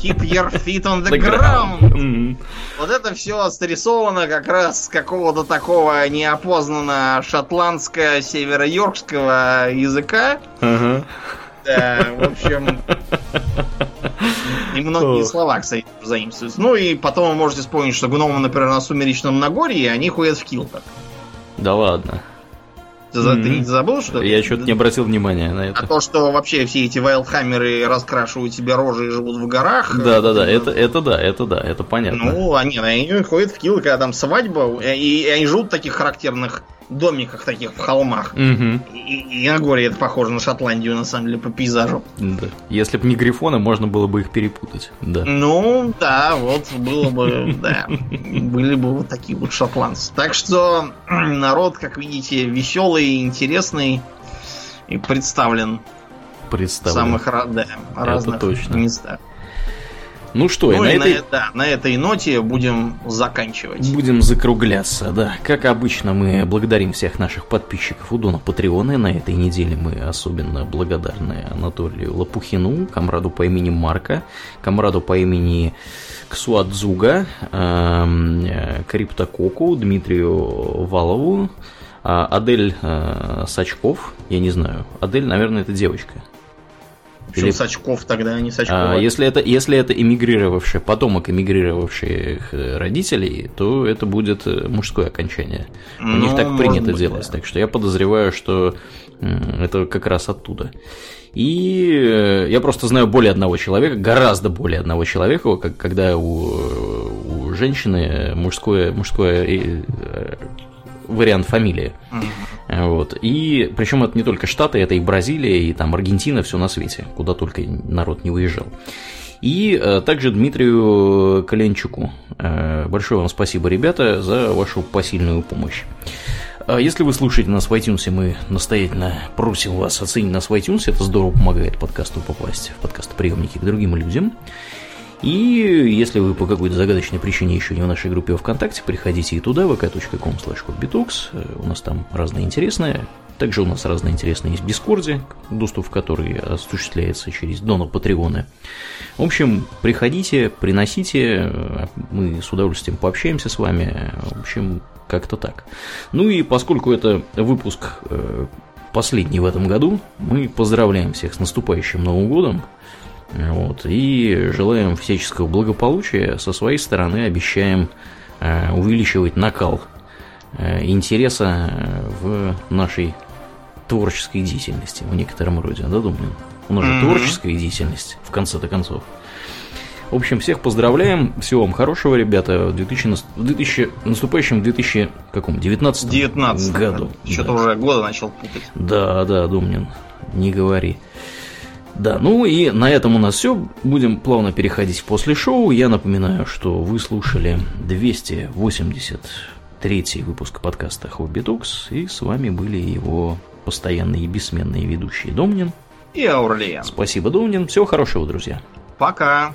Keep 0.00 0.22
your 0.22 0.50
feet 0.50 0.84
on 0.84 1.02
the, 1.02 1.10
The 1.10 1.18
ground. 1.18 1.80
ground. 1.80 1.94
Мгм. 1.94 2.38
Вот 2.78 2.90
это 2.90 3.14
все 3.14 3.50
срисовано 3.50 4.26
как 4.26 4.46
раз 4.48 4.84
с 4.84 4.88
какого-то 4.88 5.44
такого 5.44 6.08
неопознанно 6.08 7.20
шотландско-северо-йоркского 7.22 9.72
языка. 9.72 10.38
Ага. 10.60 11.04
Да, 11.64 12.06
в 12.16 12.22
общем... 12.24 12.80
И 14.74 14.80
многие 14.80 15.24
слова, 15.24 15.60
кстати, 15.60 15.84
заимствуются. 16.02 16.60
Ну 16.60 16.74
и 16.74 16.94
потом 16.94 17.28
вы 17.28 17.34
можете 17.34 17.62
вспомнить, 17.62 17.94
что 17.94 18.08
гномы, 18.08 18.38
например, 18.38 18.70
на 18.70 18.80
Сумеречном 18.80 19.38
Нагорье, 19.38 19.92
они 19.92 20.08
ходят 20.08 20.38
в 20.38 20.44
килтах. 20.44 20.82
Да 21.58 21.74
ладно. 21.74 22.22
Ты, 23.12 23.20
за- 23.20 23.34
ты 23.34 23.48
не 23.50 23.64
забыл, 23.64 24.00
что? 24.02 24.22
Я 24.22 24.42
что-то 24.42 24.62
не 24.64 24.72
обратил 24.72 25.04
внимания 25.04 25.52
на 25.52 25.62
А 25.62 25.66
это. 25.66 25.86
то, 25.86 26.00
что 26.00 26.32
вообще 26.32 26.64
все 26.66 26.84
эти 26.86 26.98
вайлдхаммеры 26.98 27.86
раскрашивают 27.86 28.54
себе 28.54 28.74
рожи 28.74 29.08
и 29.08 29.10
живут 29.10 29.36
в 29.36 29.46
горах. 29.46 29.96
Да, 30.02 30.20
да, 30.20 30.32
да, 30.32 30.48
э, 30.48 30.56
это, 30.56 30.70
это 30.70 31.00
да, 31.02 31.20
это 31.20 31.46
да, 31.46 31.60
это 31.60 31.84
понятно. 31.84 32.32
Ну, 32.32 32.54
они, 32.54 32.78
они 32.78 33.22
ходят 33.22 33.50
в 33.52 33.58
килы, 33.58 33.76
когда 33.82 33.98
там 33.98 34.12
свадьба, 34.12 34.80
и, 34.82 35.22
и 35.24 35.28
они 35.28 35.46
живут 35.46 35.66
в 35.66 35.70
таких 35.70 35.92
характерных 35.94 36.62
домиках 36.98 37.44
таких 37.44 37.72
в 37.74 37.78
холмах. 37.78 38.34
Мгм. 38.34 38.82
И, 38.94 39.44
и 39.44 39.50
на 39.50 39.58
горе 39.58 39.86
это 39.86 39.96
похоже 39.96 40.32
на 40.32 40.40
Шотландию, 40.40 40.94
на 40.96 41.04
самом 41.04 41.26
деле, 41.26 41.38
по 41.38 41.50
пейзажу. 41.50 42.02
Да. 42.18 42.48
Если 42.68 42.96
бы 42.96 43.06
не 43.08 43.14
грифоны, 43.14 43.58
можно 43.58 43.86
было 43.86 44.06
бы 44.06 44.20
их 44.20 44.30
перепутать. 44.30 44.90
Да. 45.00 45.24
Ну, 45.24 45.92
да, 45.98 46.36
вот 46.36 46.72
было 46.72 47.10
бы, 47.10 47.54
да, 47.60 47.86
были 47.88 48.74
бы 48.74 48.94
вот 48.94 49.08
такие 49.08 49.36
вот 49.36 49.52
шотландцы. 49.52 50.12
Так 50.14 50.34
что 50.34 50.90
народ, 51.08 51.78
как 51.78 51.98
видите, 51.98 52.44
веселый, 52.44 53.22
интересный 53.22 54.00
и 54.88 54.98
представлен 54.98 55.80
в 56.46 56.50
Представлю. 56.50 56.94
самых 56.94 57.24
да, 57.54 57.66
разных 57.96 58.40
точно. 58.40 58.74
местах. 58.74 59.18
Ну 60.34 60.48
что, 60.48 60.72
и 60.72 60.76
Ну 60.76 60.84
на 60.84 60.92
и 60.92 60.96
этой... 60.96 61.14
на, 61.14 61.18
э- 61.18 61.22
да, 61.30 61.50
на 61.54 61.66
этой 61.66 61.96
ноте 61.96 62.40
будем 62.40 62.98
заканчивать. 63.06 63.92
Будем 63.92 64.22
закругляться, 64.22 65.12
да. 65.12 65.34
Как 65.42 65.64
обычно, 65.64 66.14
мы 66.14 66.44
благодарим 66.46 66.92
всех 66.92 67.18
наших 67.18 67.46
подписчиков 67.46 68.12
у 68.12 68.18
Дона 68.18 68.38
Патреона. 68.38 68.92
И 68.92 68.96
на 68.96 69.12
этой 69.12 69.34
неделе 69.34 69.76
мы 69.76 69.92
особенно 69.92 70.64
благодарны 70.64 71.46
Анатолию 71.50 72.16
Лопухину, 72.16 72.86
комраду 72.86 73.30
по 73.30 73.44
имени 73.44 73.70
Марка, 73.70 74.22
комраду 74.62 75.00
по 75.00 75.16
имени 75.18 75.74
Ксуадзуга, 76.28 77.26
эм, 77.52 78.44
э, 78.46 78.82
Криптококу, 78.88 79.76
Дмитрию 79.76 80.86
Валову, 80.86 81.50
а, 82.04 82.26
Адель 82.26 82.74
э, 82.80 83.44
Сачков, 83.46 84.14
я 84.28 84.40
не 84.40 84.50
знаю. 84.50 84.86
Адель, 85.00 85.26
наверное, 85.26 85.62
это 85.62 85.72
девочка. 85.72 86.14
Почему 87.32 87.46
Или- 87.46 87.52
Сачков 87.54 88.04
тогда, 88.04 88.34
а 88.34 88.40
не 88.40 88.50
Сачкова? 88.50 88.92
А, 88.92 88.96
если 88.98 89.26
это, 89.26 89.40
если 89.40 89.76
это 89.78 89.92
эмигрировавший, 89.92 90.80
потомок 90.80 91.30
эмигрировавших 91.30 92.52
э, 92.54 92.76
родителей, 92.76 93.50
то 93.56 93.86
это 93.86 94.06
будет 94.06 94.46
э, 94.46 94.68
мужское 94.68 95.06
окончание. 95.06 95.66
У 96.00 96.04
Ну, 96.04 96.18
них 96.18 96.36
так 96.36 96.56
принято 96.58 96.90
быть, 96.92 96.96
делать. 96.96 97.26
да. 97.26 97.32
Так 97.32 97.46
что 97.46 97.58
я 97.58 97.66
подозреваю, 97.68 98.32
что 98.32 98.74
это 99.20 99.86
как 99.86 100.06
раз 100.06 100.28
оттуда. 100.28 100.70
И 101.34 101.90
э, 101.90 102.48
я 102.50 102.60
просто 102.60 102.86
знаю 102.86 103.06
более 103.06 103.30
одного 103.32 103.56
человека, 103.56 103.96
гораздо 103.96 104.50
более 104.50 104.80
одного 104.80 105.04
человека, 105.06 105.56
когда 105.70 106.16
у, 106.18 106.50
у 107.48 107.54
женщины 107.54 108.34
мужское, 108.34 108.92
мужское 108.92 109.82
вариант 111.08 111.46
фамилии. 111.46 111.92
Вот. 112.68 113.16
И 113.20 113.72
причем 113.76 114.02
это 114.04 114.16
не 114.16 114.24
только 114.24 114.46
Штаты, 114.46 114.78
это 114.78 114.94
и 114.94 115.00
Бразилия, 115.00 115.62
и 115.62 115.72
там 115.72 115.94
Аргентина, 115.94 116.42
все 116.42 116.58
на 116.58 116.68
свете, 116.68 117.06
куда 117.16 117.34
только 117.34 117.62
народ 117.62 118.24
не 118.24 118.30
выезжал. 118.30 118.66
И 119.42 119.78
э, 119.80 120.00
также 120.02 120.30
Дмитрию 120.30 121.44
Коленчуку. 121.44 122.12
Э, 122.38 122.86
большое 122.88 123.18
вам 123.18 123.28
спасибо, 123.28 123.68
ребята, 123.68 124.22
за 124.22 124.52
вашу 124.52 124.82
посильную 124.82 125.42
помощь. 125.42 125.82
А 126.66 126.78
если 126.78 127.02
вы 127.02 127.12
слушаете 127.12 127.50
нас 127.50 127.68
в 127.68 127.72
iTunes, 127.72 128.08
мы 128.10 128.36
настоятельно 128.48 129.14
просим 129.36 129.74
вас 129.74 130.00
оценить 130.00 130.30
нас 130.30 130.48
в 130.48 130.54
iTunes. 130.54 130.84
Это 130.86 131.02
здорово 131.02 131.32
помогает 131.32 131.76
подкасту 131.76 132.20
попасть 132.20 132.70
в 132.70 132.76
подкастоприемники 132.76 133.58
к 133.58 133.64
другим 133.64 133.96
людям. 133.96 134.32
И 135.22 135.28
если 135.28 136.18
вы 136.18 136.34
по 136.34 136.46
какой-то 136.46 136.74
загадочной 136.74 137.20
причине 137.20 137.54
еще 137.54 137.74
не 137.74 137.82
в 137.82 137.86
нашей 137.86 138.10
группе 138.10 138.36
ВКонтакте, 138.36 138.82
приходите 138.84 139.36
и 139.36 139.40
туда, 139.40 139.62
vk.com 139.62 140.34
slash 140.34 141.56
У 141.62 141.66
нас 141.66 141.80
там 141.80 142.06
разное 142.12 142.42
интересное. 142.42 143.06
Также 143.38 143.62
у 143.62 143.66
нас 143.66 143.84
разное 143.84 144.12
интересное 144.12 144.52
есть 144.52 144.62
в 144.62 144.66
Дискорде, 144.66 145.20
доступ 145.50 145.86
в 145.86 145.90
который 145.90 146.34
осуществляется 146.38 147.30
через 147.30 147.60
донор 147.60 147.88
Патреоны. 147.88 148.46
В 149.16 149.22
общем, 149.22 149.66
приходите, 149.80 150.48
приносите, 150.48 151.88
мы 152.10 152.40
с 152.40 152.52
удовольствием 152.52 152.96
пообщаемся 152.96 153.48
с 153.48 153.58
вами. 153.58 154.12
В 154.22 154.40
общем, 154.40 154.80
как-то 155.08 155.36
так. 155.36 155.64
Ну 156.12 156.28
и 156.28 156.42
поскольку 156.42 156.92
это 156.92 157.22
выпуск 157.34 157.94
э, 158.10 158.46
последний 158.92 159.40
в 159.40 159.44
этом 159.44 159.66
году, 159.66 159.98
мы 160.18 160.48
поздравляем 160.48 161.12
всех 161.12 161.34
с 161.34 161.40
наступающим 161.40 162.04
Новым 162.04 162.28
годом. 162.28 162.62
Вот, 163.34 163.86
и 163.86 164.50
желаем 164.52 164.96
всяческого 164.96 165.46
благополучия. 165.46 166.38
Со 166.38 166.52
своей 166.52 166.78
стороны 166.78 167.24
обещаем 167.24 167.88
э, 168.40 168.72
увеличивать 168.72 169.36
накал 169.36 169.80
э, 170.58 170.84
интереса 170.84 171.70
э, 171.70 172.10
в 172.20 172.54
нашей 172.70 173.14
творческой 173.88 174.42
деятельности 174.42 175.04
в 175.04 175.14
некотором 175.14 175.60
роде, 175.60 175.84
да, 175.84 176.00
думаю? 176.00 176.34
У 176.68 176.74
нас 176.74 176.84
же 176.84 176.92
mm-hmm. 176.92 177.00
творческая 177.00 177.56
деятельность, 177.56 178.18
в 178.22 178.30
конце-то 178.30 178.68
концов. 178.68 179.02
В 180.10 180.16
общем, 180.16 180.40
всех 180.40 180.60
поздравляем. 180.60 181.32
Всего 181.40 181.62
вам 181.62 181.72
хорошего, 181.72 182.16
ребята. 182.16 182.66
В 182.66 182.76
2000, 182.76 183.16
в 183.36 183.44
2000, 183.44 183.90
наступающем 184.04 184.62
2000, 184.62 185.08
каком, 185.32 185.58
19 185.58 186.10
19 186.10 186.72
году. 186.72 187.10
Что-то 187.24 187.48
да. 187.48 187.52
уже 187.54 187.74
года 187.76 188.02
начал 188.02 188.28
путать. 188.28 188.62
Да, 188.74 189.24
да, 189.24 189.46
Думнин, 189.46 189.88
не 190.34 190.50
говори. 190.52 190.98
Да, 191.94 192.18
ну 192.18 192.44
и 192.44 192.70
на 192.70 192.90
этом 192.90 193.16
у 193.16 193.18
нас 193.18 193.36
все. 193.36 193.66
Будем 193.82 194.18
плавно 194.18 194.52
переходить 194.52 195.02
после 195.04 195.34
шоу. 195.34 195.70
Я 195.70 195.88
напоминаю, 195.88 196.44
что 196.46 196.78
вы 196.78 196.98
слушали 196.98 197.58
283 197.86 200.22
выпуск 200.22 200.60
подкаста 200.60 201.08
Хобби 201.08 201.40
Токс, 201.40 201.88
и 201.90 202.06
с 202.06 202.22
вами 202.22 202.50
были 202.50 202.78
его 202.78 203.38
постоянные 203.64 204.24
и 204.24 204.26
бессменные 204.26 204.84
ведущие 204.86 205.32
Домнин 205.32 205.72
и 206.14 206.26
Аурлиен. 206.26 206.84
Спасибо, 206.84 207.30
Домнин. 207.30 207.66
Всего 207.66 207.84
хорошего, 207.84 208.26
друзья. 208.26 208.60
Пока. 208.98 209.54